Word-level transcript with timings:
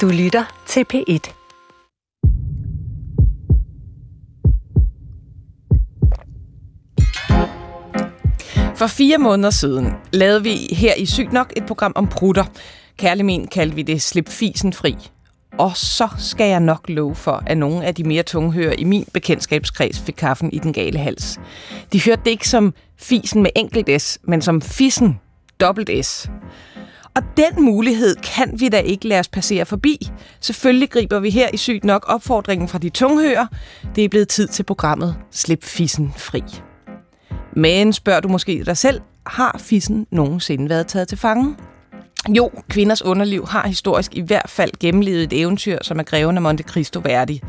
Du 0.00 0.08
lytter 0.08 0.44
til 0.66 0.84
P1. 0.94 1.32
For 8.76 8.86
fire 8.86 9.18
måneder 9.18 9.50
siden 9.50 9.92
lavede 10.12 10.42
vi 10.42 10.56
her 10.72 10.94
i 10.94 11.06
Sygt 11.06 11.32
Nok 11.32 11.52
et 11.56 11.66
program 11.66 11.92
om 11.94 12.06
prutter. 12.06 12.44
Kærlig 12.96 13.24
min 13.24 13.46
kaldte 13.46 13.76
vi 13.76 13.82
det 13.82 14.02
Slip 14.02 14.28
fisen 14.28 14.72
fri. 14.72 14.96
Og 15.58 15.76
så 15.76 16.08
skal 16.18 16.48
jeg 16.48 16.60
nok 16.60 16.88
love 16.88 17.14
for, 17.14 17.42
at 17.46 17.58
nogle 17.58 17.84
af 17.84 17.94
de 17.94 18.04
mere 18.04 18.22
tunghører 18.22 18.74
i 18.78 18.84
min 18.84 19.06
bekendtskabskreds 19.12 20.00
fik 20.00 20.14
kaffen 20.14 20.52
i 20.52 20.58
den 20.58 20.72
gale 20.72 20.98
hals. 20.98 21.40
De 21.92 22.02
hørte 22.02 22.22
det 22.24 22.30
ikke 22.30 22.48
som 22.48 22.74
fisen 22.98 23.42
med 23.42 23.50
enkelt 23.56 24.02
S, 24.02 24.18
men 24.22 24.42
som 24.42 24.60
fissen 24.60 25.20
dobbelt 25.60 26.06
S. 26.06 26.30
Og 27.16 27.22
den 27.36 27.64
mulighed 27.64 28.16
kan 28.16 28.60
vi 28.60 28.68
da 28.68 28.78
ikke 28.78 29.08
lade 29.08 29.20
os 29.20 29.28
passere 29.28 29.64
forbi. 29.64 30.10
Selvfølgelig 30.40 30.90
griber 30.90 31.20
vi 31.20 31.30
her 31.30 31.48
i 31.52 31.56
Sygt 31.56 31.84
Nok 31.84 32.04
opfordringen 32.08 32.68
fra 32.68 32.78
de 32.78 32.88
tunghører. 32.88 33.46
Det 33.96 34.04
er 34.04 34.08
blevet 34.08 34.28
tid 34.28 34.48
til 34.48 34.62
programmet 34.62 35.16
Slip 35.30 35.64
fissen 35.64 36.14
fri. 36.16 36.42
Men 37.56 37.92
spørger 37.92 38.20
du 38.20 38.28
måske 38.28 38.64
dig 38.66 38.76
selv, 38.76 39.00
har 39.26 39.56
fissen 39.58 40.06
nogensinde 40.10 40.68
været 40.68 40.86
taget 40.86 41.08
til 41.08 41.18
fange? 41.18 41.56
Jo, 42.28 42.50
kvinders 42.70 43.02
underliv 43.02 43.46
har 43.46 43.66
historisk 43.66 44.14
i 44.14 44.20
hvert 44.20 44.50
fald 44.50 44.70
gennemlevet 44.80 45.22
et 45.22 45.40
eventyr, 45.40 45.78
som 45.82 45.98
er 45.98 46.02
greven 46.02 46.36
af 46.36 46.42
Monte 46.42 46.62
Cristo 46.62 47.00
værdig. 47.00 47.42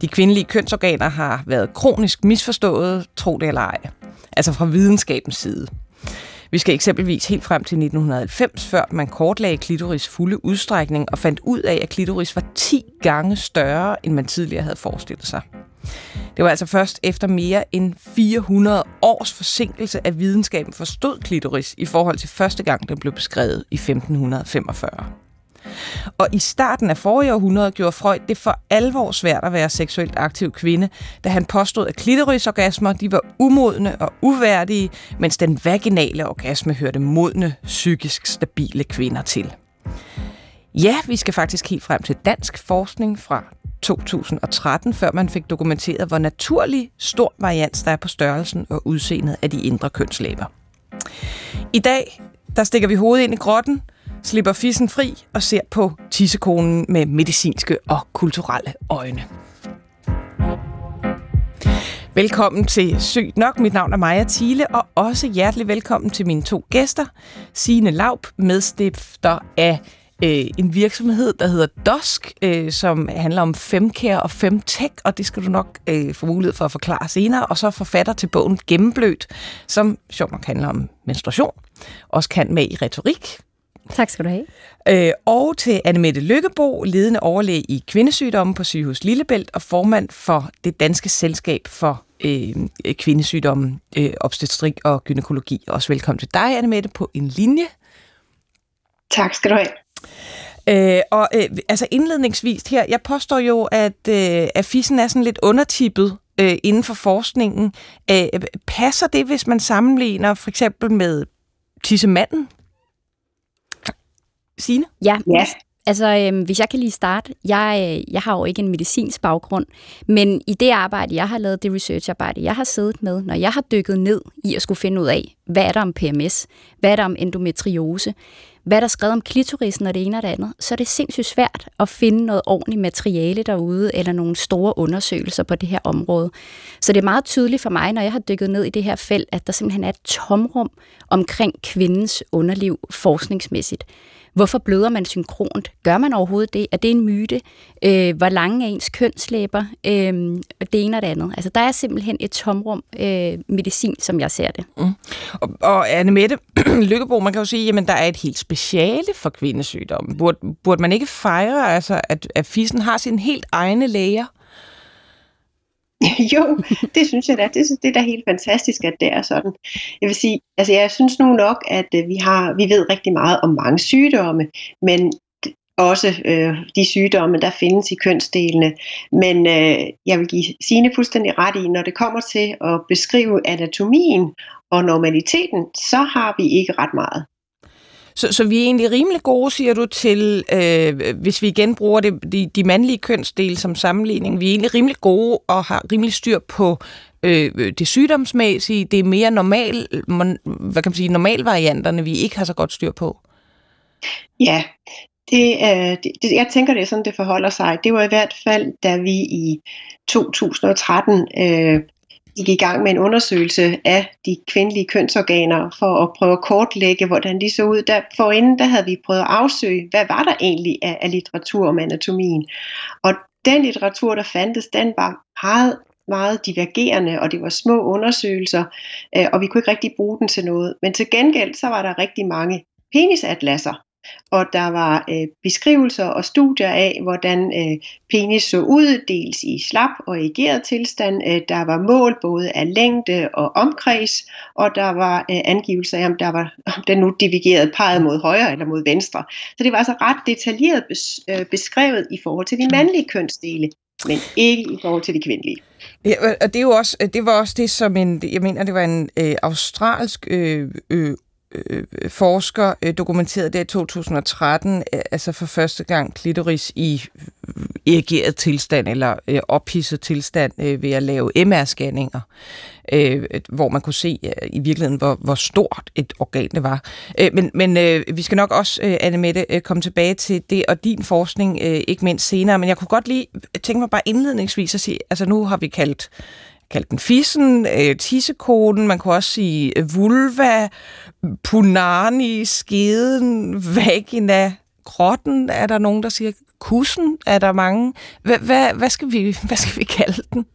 De 0.00 0.08
kvindelige 0.08 0.44
kønsorganer 0.44 1.08
har 1.08 1.42
været 1.46 1.74
kronisk 1.74 2.24
misforstået, 2.24 3.06
tro 3.16 3.38
det 3.38 3.48
eller 3.48 3.60
ej. 3.60 3.78
Altså 4.36 4.52
fra 4.52 4.64
videnskabens 4.64 5.36
side. 5.36 5.66
Vi 6.52 6.58
skal 6.58 6.74
eksempelvis 6.74 7.26
helt 7.26 7.44
frem 7.44 7.64
til 7.64 7.76
1990, 7.76 8.66
før 8.66 8.84
man 8.90 9.06
kortlagde 9.06 9.56
klitoris 9.56 10.08
fulde 10.08 10.44
udstrækning 10.44 11.06
og 11.12 11.18
fandt 11.18 11.40
ud 11.42 11.60
af, 11.60 11.78
at 11.82 11.88
klitoris 11.88 12.36
var 12.36 12.44
10 12.54 12.84
gange 13.02 13.36
større, 13.36 14.06
end 14.06 14.14
man 14.14 14.24
tidligere 14.24 14.62
havde 14.62 14.76
forestillet 14.76 15.26
sig. 15.26 15.40
Det 16.36 16.44
var 16.44 16.50
altså 16.50 16.66
først 16.66 17.00
efter 17.02 17.28
mere 17.28 17.64
end 17.74 17.94
400 17.98 18.84
års 19.02 19.32
forsinkelse 19.32 20.06
at 20.06 20.18
videnskaben 20.18 20.72
forstod 20.72 21.18
klitoris 21.18 21.74
i 21.78 21.86
forhold 21.86 22.16
til 22.16 22.28
første 22.28 22.62
gang, 22.62 22.88
den 22.88 22.98
blev 22.98 23.12
beskrevet 23.12 23.64
i 23.70 23.74
1545. 23.74 25.21
Og 26.18 26.28
i 26.32 26.38
starten 26.38 26.90
af 26.90 26.96
forrige 26.96 27.34
århundrede 27.34 27.70
gjorde 27.70 27.92
Freud 27.92 28.18
det 28.28 28.38
for 28.38 28.60
alvor 28.70 29.10
svært 29.10 29.44
at 29.44 29.52
være 29.52 29.68
seksuelt 29.68 30.14
aktiv 30.16 30.52
kvinde, 30.52 30.88
da 31.24 31.28
han 31.28 31.44
påstod, 31.44 31.86
at 31.86 31.96
klitorisorgasmer 31.96 32.92
de 32.92 33.12
var 33.12 33.20
umodne 33.38 33.96
og 34.00 34.12
uværdige, 34.22 34.90
mens 35.18 35.36
den 35.36 35.60
vaginale 35.64 36.28
orgasme 36.28 36.74
hørte 36.74 36.98
modne, 36.98 37.54
psykisk 37.64 38.26
stabile 38.26 38.84
kvinder 38.84 39.22
til. 39.22 39.54
Ja, 40.74 40.96
vi 41.06 41.16
skal 41.16 41.34
faktisk 41.34 41.70
helt 41.70 41.82
frem 41.82 42.02
til 42.02 42.16
dansk 42.24 42.58
forskning 42.58 43.18
fra 43.18 43.44
2013, 43.82 44.94
før 44.94 45.10
man 45.14 45.28
fik 45.28 45.50
dokumenteret, 45.50 46.08
hvor 46.08 46.18
naturlig 46.18 46.90
stor 46.98 47.34
varians 47.38 47.82
der 47.82 47.90
er 47.90 47.96
på 47.96 48.08
størrelsen 48.08 48.66
og 48.70 48.86
udseendet 48.86 49.36
af 49.42 49.50
de 49.50 49.62
indre 49.62 49.90
kønslæber. 49.90 50.44
I 51.72 51.78
dag, 51.78 52.22
der 52.56 52.64
stikker 52.64 52.88
vi 52.88 52.94
hovedet 52.94 53.24
ind 53.24 53.34
i 53.34 53.36
grotten, 53.36 53.82
slipper 54.22 54.52
fissen 54.52 54.88
fri 54.88 55.24
og 55.34 55.42
ser 55.42 55.60
på 55.70 55.92
tissekonen 56.10 56.86
med 56.88 57.06
medicinske 57.06 57.78
og 57.88 57.98
kulturelle 58.12 58.74
øjne. 58.90 59.24
Velkommen 62.14 62.64
til 62.64 63.00
Sygt 63.00 63.36
Nok. 63.36 63.58
Mit 63.58 63.72
navn 63.72 63.92
er 63.92 63.96
Maja 63.96 64.24
Thiele, 64.28 64.66
og 64.74 64.86
også 64.94 65.26
hjertelig 65.26 65.68
velkommen 65.68 66.10
til 66.10 66.26
mine 66.26 66.42
to 66.42 66.64
gæster. 66.70 67.04
Signe 67.52 67.90
Laup, 67.90 68.26
medstifter 68.36 69.38
af 69.56 69.80
øh, 70.24 70.46
en 70.58 70.74
virksomhed, 70.74 71.32
der 71.32 71.46
hedder 71.46 71.66
Dusk, 71.86 72.32
øh, 72.42 72.72
som 72.72 73.08
handler 73.16 73.42
om 73.42 73.54
femcare 73.54 74.22
og 74.22 74.30
femtech, 74.30 74.94
og 75.04 75.18
det 75.18 75.26
skal 75.26 75.44
du 75.46 75.50
nok 75.50 75.78
øh, 75.86 76.14
få 76.14 76.26
mulighed 76.26 76.52
for 76.52 76.64
at 76.64 76.72
forklare 76.72 77.08
senere. 77.08 77.46
Og 77.46 77.58
så 77.58 77.70
forfatter 77.70 78.12
til 78.12 78.26
bogen 78.26 78.58
Gennemblødt, 78.66 79.26
som 79.68 79.98
sjovt 80.10 80.32
nok 80.32 80.44
handler 80.44 80.68
om 80.68 80.88
menstruation. 81.06 81.52
Også 82.08 82.28
kan 82.28 82.54
med 82.54 82.66
i 82.70 82.76
retorik. 82.82 83.38
Tak 83.92 84.10
skal 84.10 84.24
du 84.24 84.30
have. 84.30 84.46
Øh, 84.88 85.12
og 85.26 85.56
til 85.56 85.80
Annemette 85.84 86.20
Lykkebo, 86.20 86.82
ledende 86.82 87.20
overlæge 87.20 87.60
i 87.60 87.84
kvindesygdomme 87.88 88.54
på 88.54 88.64
sygehus 88.64 89.04
Lillebælt 89.04 89.50
og 89.54 89.62
formand 89.62 90.08
for 90.10 90.50
det 90.64 90.80
danske 90.80 91.08
selskab 91.08 91.60
for 91.66 92.04
øh, 92.24 92.54
kvindesygdomme, 92.92 93.78
øh, 93.96 94.12
obstetrik 94.20 94.80
og 94.84 95.04
gynækologi. 95.04 95.64
Også 95.68 95.88
velkommen 95.88 96.18
til 96.18 96.28
dig, 96.34 96.58
Annemette, 96.58 96.88
på 96.88 97.10
en 97.14 97.28
linje. 97.28 97.64
Tak 99.10 99.34
skal 99.34 99.50
du 99.50 99.56
have. 99.56 99.68
Øh, 100.68 101.02
og 101.10 101.28
øh, 101.34 101.48
altså 101.68 101.86
indledningsvis 101.90 102.62
her, 102.62 102.84
jeg 102.88 103.02
påstår 103.02 103.38
jo, 103.38 103.62
at, 103.64 104.08
øh, 104.08 104.48
at 104.54 104.64
fissen 104.64 104.98
er 104.98 105.08
sådan 105.08 105.24
lidt 105.24 105.38
undertippet 105.42 106.18
øh, 106.40 106.58
inden 106.62 106.82
for 106.82 106.94
forskningen. 106.94 107.72
Øh, 108.10 108.26
passer 108.66 109.06
det, 109.06 109.26
hvis 109.26 109.46
man 109.46 109.60
sammenligner 109.60 110.34
for 110.34 110.50
eksempel 110.50 110.92
med 110.92 111.24
tissemanden? 111.84 112.48
Signe? 114.58 114.84
Ja, 115.04 115.18
ja. 115.26 115.46
Altså, 115.86 116.30
øh, 116.32 116.44
hvis 116.44 116.60
jeg 116.60 116.68
kan 116.68 116.80
lige 116.80 116.90
starte. 116.90 117.34
Jeg, 117.44 117.98
øh, 117.98 118.14
jeg 118.14 118.22
har 118.22 118.36
jo 118.36 118.44
ikke 118.44 118.62
en 118.62 118.68
medicinsk 118.68 119.20
baggrund, 119.20 119.66
men 120.06 120.40
i 120.46 120.54
det 120.54 120.70
arbejde, 120.70 121.14
jeg 121.14 121.28
har 121.28 121.38
lavet, 121.38 121.62
det 121.62 121.72
researcharbejde, 121.72 122.42
jeg 122.42 122.56
har 122.56 122.64
siddet 122.64 123.02
med, 123.02 123.22
når 123.22 123.34
jeg 123.34 123.50
har 123.50 123.60
dykket 123.60 123.98
ned 123.98 124.20
i 124.44 124.54
at 124.54 124.62
skulle 124.62 124.78
finde 124.78 125.00
ud 125.00 125.06
af, 125.06 125.36
hvad 125.46 125.62
er 125.62 125.72
der 125.72 125.80
om 125.80 125.92
PMS, 125.92 126.46
hvad 126.78 126.92
er 126.92 126.96
der 126.96 127.04
om 127.04 127.16
endometriose, 127.18 128.14
hvad 128.64 128.80
der 128.80 128.84
er 128.84 128.88
skrevet 128.88 129.12
om 129.12 129.20
klitorisen 129.20 129.86
og 129.86 129.94
det 129.94 130.06
ene 130.06 130.16
og 130.16 130.22
det 130.22 130.28
andet, 130.28 130.52
så 130.60 130.74
er 130.74 130.76
det 130.76 130.88
sindssygt 130.88 131.26
svært 131.26 131.68
at 131.80 131.88
finde 131.88 132.24
noget 132.24 132.42
ordentligt 132.46 132.80
materiale 132.80 133.42
derude, 133.42 133.90
eller 133.94 134.12
nogle 134.12 134.36
store 134.36 134.78
undersøgelser 134.78 135.42
på 135.42 135.54
det 135.54 135.68
her 135.68 135.78
område. 135.84 136.30
Så 136.80 136.92
det 136.92 137.00
er 137.00 137.04
meget 137.04 137.24
tydeligt 137.24 137.62
for 137.62 137.70
mig, 137.70 137.92
når 137.92 138.02
jeg 138.02 138.12
har 138.12 138.18
dykket 138.18 138.50
ned 138.50 138.64
i 138.64 138.70
det 138.70 138.84
her 138.84 138.96
felt, 138.96 139.28
at 139.32 139.46
der 139.46 139.52
simpelthen 139.52 139.84
er 139.84 139.88
et 139.88 140.00
tomrum 140.04 140.70
omkring 141.10 141.54
kvindens 141.62 142.24
underliv 142.32 142.78
forskningsmæssigt. 142.90 143.84
Hvorfor 144.34 144.58
bløder 144.58 144.88
man 144.88 145.04
synkront? 145.04 145.72
Gør 145.82 145.98
man 145.98 146.12
overhovedet 146.12 146.54
det? 146.54 146.66
Er 146.72 146.76
det 146.76 146.90
en 146.90 147.00
myte? 147.00 147.40
Øh, 147.84 148.16
hvor 148.16 148.28
lange 148.28 148.66
er 148.66 148.70
ens 148.70 148.88
kønslæber? 148.88 149.64
Øh, 149.86 150.12
det 150.72 150.84
ene 150.84 150.96
og 150.96 151.02
det 151.02 151.08
andet. 151.08 151.32
Altså, 151.36 151.50
der 151.54 151.60
er 151.60 151.72
simpelthen 151.72 152.16
et 152.20 152.30
tomrum 152.30 152.84
øh, 153.00 153.38
medicin, 153.48 153.94
som 153.98 154.20
jeg 154.20 154.30
ser 154.30 154.50
det. 154.50 154.64
Mm. 154.76 154.90
Og, 155.32 155.50
og 155.60 156.00
Anne-Mette 156.00 156.36
Lykkebo, 156.90 157.20
man 157.20 157.32
kan 157.32 157.40
jo 157.40 157.46
sige, 157.46 157.78
at 157.78 157.88
der 157.88 157.94
er 157.94 158.06
et 158.06 158.16
helt 158.16 158.38
speciale 158.38 159.14
for 159.14 159.30
kvindesygdomme. 159.30 160.16
Burde, 160.16 160.38
burde 160.64 160.82
man 160.82 160.92
ikke 160.92 161.06
fejre, 161.06 161.74
altså, 161.74 162.00
at, 162.08 162.32
at 162.34 162.46
fissen 162.46 162.80
har 162.80 162.98
sin 162.98 163.18
helt 163.18 163.46
egne 163.52 163.86
læger? 163.86 164.24
jo, 166.34 166.58
det 166.94 167.06
synes 167.06 167.28
jeg 167.28 167.38
da. 167.38 167.48
Det, 167.54 167.68
det 167.82 167.88
er 167.88 167.92
da 167.92 168.00
helt 168.00 168.24
fantastisk, 168.28 168.84
at 168.84 168.94
det 169.00 169.12
er 169.12 169.22
sådan. 169.22 169.52
Jeg 170.00 170.06
vil 170.06 170.14
sige, 170.14 170.40
altså 170.58 170.72
jeg 170.72 170.90
synes 170.90 171.18
nu 171.18 171.32
nok, 171.32 171.64
at 171.68 171.88
øh, 171.94 172.08
vi 172.08 172.16
har, 172.16 172.54
vi 172.56 172.64
ved 172.74 172.90
rigtig 172.90 173.12
meget 173.12 173.40
om 173.40 173.50
mange 173.62 173.78
sygdomme, 173.78 174.48
men 174.82 175.12
også 175.76 176.08
øh, 176.24 176.56
de 176.76 176.84
sygdomme, 176.84 177.38
der 177.38 177.50
findes 177.50 177.90
i 177.90 177.94
kønsdelene. 177.94 178.72
Men 179.12 179.46
øh, 179.46 179.86
jeg 180.06 180.18
vil 180.18 180.28
give 180.28 180.44
sine 180.60 180.92
fuldstændig 180.94 181.38
ret 181.38 181.64
i, 181.64 181.68
når 181.68 181.82
det 181.82 181.94
kommer 181.94 182.20
til 182.20 182.56
at 182.60 182.80
beskrive 182.88 183.46
anatomien 183.46 184.34
og 184.70 184.84
normaliteten, 184.84 185.66
så 185.74 185.96
har 185.96 186.34
vi 186.38 186.48
ikke 186.48 186.72
ret 186.78 186.94
meget. 186.94 187.26
Så, 188.14 188.32
så 188.32 188.44
vi 188.44 188.58
er 188.58 188.62
egentlig 188.62 188.90
rimelig 188.90 189.22
gode, 189.22 189.50
siger 189.50 189.74
du, 189.74 189.86
til, 189.86 190.44
øh, 190.52 191.16
hvis 191.16 191.42
vi 191.42 191.48
igen 191.48 191.74
bruger 191.74 192.00
det, 192.00 192.32
de, 192.32 192.50
de 192.56 192.64
mandlige 192.64 192.98
kønsdele 192.98 193.56
som 193.56 193.74
sammenligning, 193.74 194.40
vi 194.40 194.46
er 194.46 194.50
egentlig 194.50 194.74
rimelig 194.74 194.96
gode 195.00 195.38
og 195.48 195.64
har 195.64 195.82
rimelig 195.92 196.12
styr 196.12 196.38
på 196.38 196.78
øh, 197.22 197.72
det 197.78 197.88
sygdomsmæssige, 197.88 198.84
det 198.84 198.98
er 198.98 199.04
mere 199.04 199.30
normal, 199.30 199.88
hvad 200.44 200.82
kan 200.82 200.90
man 200.90 200.96
sige, 200.96 201.08
normalvarianterne, 201.08 202.04
vi 202.04 202.12
ikke 202.12 202.38
har 202.38 202.44
så 202.44 202.54
godt 202.54 202.72
styr 202.72 202.92
på. 202.92 203.18
Ja, 204.40 204.62
det, 205.30 205.56
øh, 205.62 205.96
det, 206.22 206.32
jeg 206.32 206.46
tænker, 206.52 206.74
det 206.74 206.82
er 206.82 206.86
sådan, 206.86 207.04
det 207.04 207.14
forholder 207.14 207.50
sig. 207.50 207.78
Det 207.84 207.92
var 207.92 208.02
i 208.02 208.08
hvert 208.08 208.34
fald, 208.44 208.72
da 208.82 208.96
vi 208.96 209.12
i 209.12 209.60
2013 210.08 211.28
øh, 211.38 211.80
gik 212.36 212.48
i 212.48 212.56
gang 212.56 212.82
med 212.82 212.90
en 212.90 212.98
undersøgelse 212.98 213.78
af 213.84 214.14
de 214.26 214.36
kvindelige 214.46 214.86
kønsorganer 214.86 215.76
for 215.78 216.02
at 216.02 216.10
prøve 216.18 216.32
at 216.32 216.40
kortlægge, 216.40 217.06
hvordan 217.06 217.40
de 217.40 217.50
så 217.50 217.64
ud. 217.64 217.82
Der, 217.82 218.00
forinden 218.16 218.58
der 218.58 218.64
havde 218.64 218.84
vi 218.84 219.00
prøvet 219.06 219.20
at 219.20 219.26
afsøge, 219.28 219.88
hvad 219.90 220.04
var 220.08 220.22
der 220.22 220.34
egentlig 220.40 220.78
af, 220.82 220.98
af 221.00 221.10
litteratur 221.10 221.68
om 221.68 221.78
anatomien. 221.78 222.46
Og 223.02 223.14
den 223.44 223.62
litteratur, 223.62 224.14
der 224.14 224.22
fandtes, 224.22 224.66
den 224.66 224.94
var 224.98 225.24
meget 225.42 225.78
meget 226.08 226.46
divergerende, 226.46 227.20
og 227.20 227.30
det 227.32 227.42
var 227.42 227.48
små 227.48 227.82
undersøgelser, 227.82 228.64
øh, 229.16 229.26
og 229.32 229.40
vi 229.40 229.46
kunne 229.46 229.58
ikke 229.58 229.70
rigtig 229.70 229.92
bruge 229.96 230.18
den 230.18 230.28
til 230.28 230.44
noget. 230.44 230.74
Men 230.82 230.92
til 230.92 231.10
gengæld, 231.10 231.54
så 231.54 231.66
var 231.68 231.82
der 231.82 231.98
rigtig 231.98 232.26
mange 232.26 232.64
penisatlasser, 232.92 233.74
og 234.30 234.46
der 234.52 234.66
var 234.66 235.04
øh, 235.08 235.28
beskrivelser 235.42 236.04
og 236.04 236.24
studier 236.24 236.68
af, 236.68 236.98
hvordan 237.02 237.38
øh, 237.38 237.78
penis 238.10 238.42
så 238.42 238.60
ud, 238.60 239.04
dels 239.08 239.42
i 239.42 239.64
slap 239.68 239.90
og 240.06 240.18
erigeret 240.18 240.62
tilstand. 240.62 241.22
Øh, 241.26 241.40
der 241.48 241.64
var 241.64 241.78
mål 241.78 242.18
både 242.22 242.50
af 242.50 242.74
længde 242.74 243.28
og 243.34 243.52
omkreds, 243.56 244.12
og 244.54 244.70
der 244.74 244.90
var 244.90 245.18
øh, 245.30 245.40
angivelser 245.44 245.98
af, 245.98 246.06
om, 246.06 246.16
der 246.18 246.28
var, 246.28 246.54
om 246.76 246.82
den 246.86 246.98
nu 246.98 247.14
divigerede 247.20 247.72
peget 247.76 248.02
mod 248.02 248.22
højre 248.22 248.52
eller 248.52 248.66
mod 248.66 248.84
venstre. 248.84 249.24
Så 249.30 249.64
det 249.64 249.72
var 249.72 249.78
altså 249.78 249.94
ret 250.00 250.16
detaljeret 250.26 250.84
bes, 250.88 251.20
øh, 251.30 251.46
beskrevet 251.46 252.06
i 252.10 252.18
forhold 252.22 252.46
til 252.46 252.58
de 252.58 252.68
mandlige 252.72 253.08
kønsdele, 253.08 253.70
men 254.06 254.18
ikke 254.36 254.62
i 254.62 254.78
forhold 254.82 255.02
til 255.02 255.14
de 255.14 255.20
kvindelige. 255.20 255.56
Ja, 256.04 256.14
og 256.40 256.54
det 256.54 256.56
er 256.56 256.62
jo 256.62 256.70
også, 256.70 256.96
det 257.12 257.26
var 257.26 257.40
også 257.40 257.54
det 257.56 257.70
som 257.70 257.96
en, 257.96 258.22
jeg 258.32 258.42
mener, 258.42 258.64
det 258.64 258.74
var 258.74 258.84
en 258.84 259.10
øh, 259.18 259.34
australsk 259.42 260.26
øh, 260.30 260.68
øh, 260.90 261.16
øh, 261.54 261.84
forsker 262.08 262.74
øh, 262.82 262.94
dokumenterede 262.98 263.50
det 263.50 263.60
i 263.60 263.64
2013, 263.64 264.82
øh, 264.94 265.00
altså 265.10 265.32
for 265.32 265.46
første 265.46 265.84
gang 265.84 266.14
klitoris 266.14 266.72
i 266.76 267.02
øh, 267.18 267.94
erigeret 267.94 268.36
tilstand 268.36 268.88
eller 268.88 269.14
øh, 269.28 269.40
ophidset 269.48 270.00
tilstand 270.00 270.52
øh, 270.58 270.82
ved 270.82 270.90
at 270.90 271.02
lave 271.02 271.30
MR-scanninger, 271.36 272.20
øh, 272.92 273.24
hvor 273.48 273.68
man 273.68 273.80
kunne 273.80 273.94
se 273.94 274.18
øh, 274.24 274.48
i 274.52 274.58
virkeligheden, 274.58 274.98
hvor, 274.98 275.18
hvor 275.20 275.34
stort 275.34 275.90
et 275.94 276.12
organ 276.18 276.48
det 276.54 276.62
var. 276.62 276.84
Øh, 277.18 277.30
men 277.34 277.50
men 277.54 277.76
øh, 277.76 278.04
vi 278.14 278.22
skal 278.22 278.36
nok 278.36 278.50
også, 278.50 278.82
øh, 278.82 278.96
Anne-Mette, 279.02 279.44
øh, 279.50 279.60
komme 279.60 279.80
tilbage 279.80 280.14
til 280.14 280.42
det 280.50 280.64
og 280.68 280.84
din 280.84 281.02
forskning, 281.02 281.58
øh, 281.62 281.80
ikke 281.88 282.04
mindst 282.04 282.28
senere, 282.28 282.58
men 282.58 282.68
jeg 282.68 282.76
kunne 282.76 282.88
godt 282.88 283.08
lige 283.08 283.26
tænke 283.62 283.80
mig 283.80 283.90
bare 283.90 284.02
indledningsvis 284.04 284.74
at 284.74 284.80
sige, 284.80 284.98
altså 285.10 285.26
nu 285.26 285.44
har 285.44 285.56
vi 285.56 285.68
kaldt 285.68 286.10
kaldt 286.72 286.90
den 286.90 286.98
fissen, 286.98 287.66
øh, 287.66 287.96
tissekoden, 287.96 288.86
man 288.86 288.98
kunne 288.98 289.14
også 289.14 289.30
sige 289.30 289.78
øh, 289.78 289.94
vulva, 289.94 290.68
punani, 291.42 292.44
skeden, 292.44 293.64
vagina, 293.76 294.54
grotten, 294.84 295.50
er 295.50 295.66
der 295.66 295.78
nogen, 295.78 296.02
der 296.02 296.08
siger 296.08 296.32
kussen, 296.58 297.18
er 297.26 297.38
der 297.38 297.52
mange. 297.52 297.92
Hvad, 298.22 298.38
hvad, 298.38 298.74
hvad, 298.74 298.90
skal, 298.90 299.12
vi, 299.12 299.36
hvad 299.48 299.56
skal 299.56 299.78
vi 299.78 299.84
kalde 299.84 300.22
den? 300.32 300.46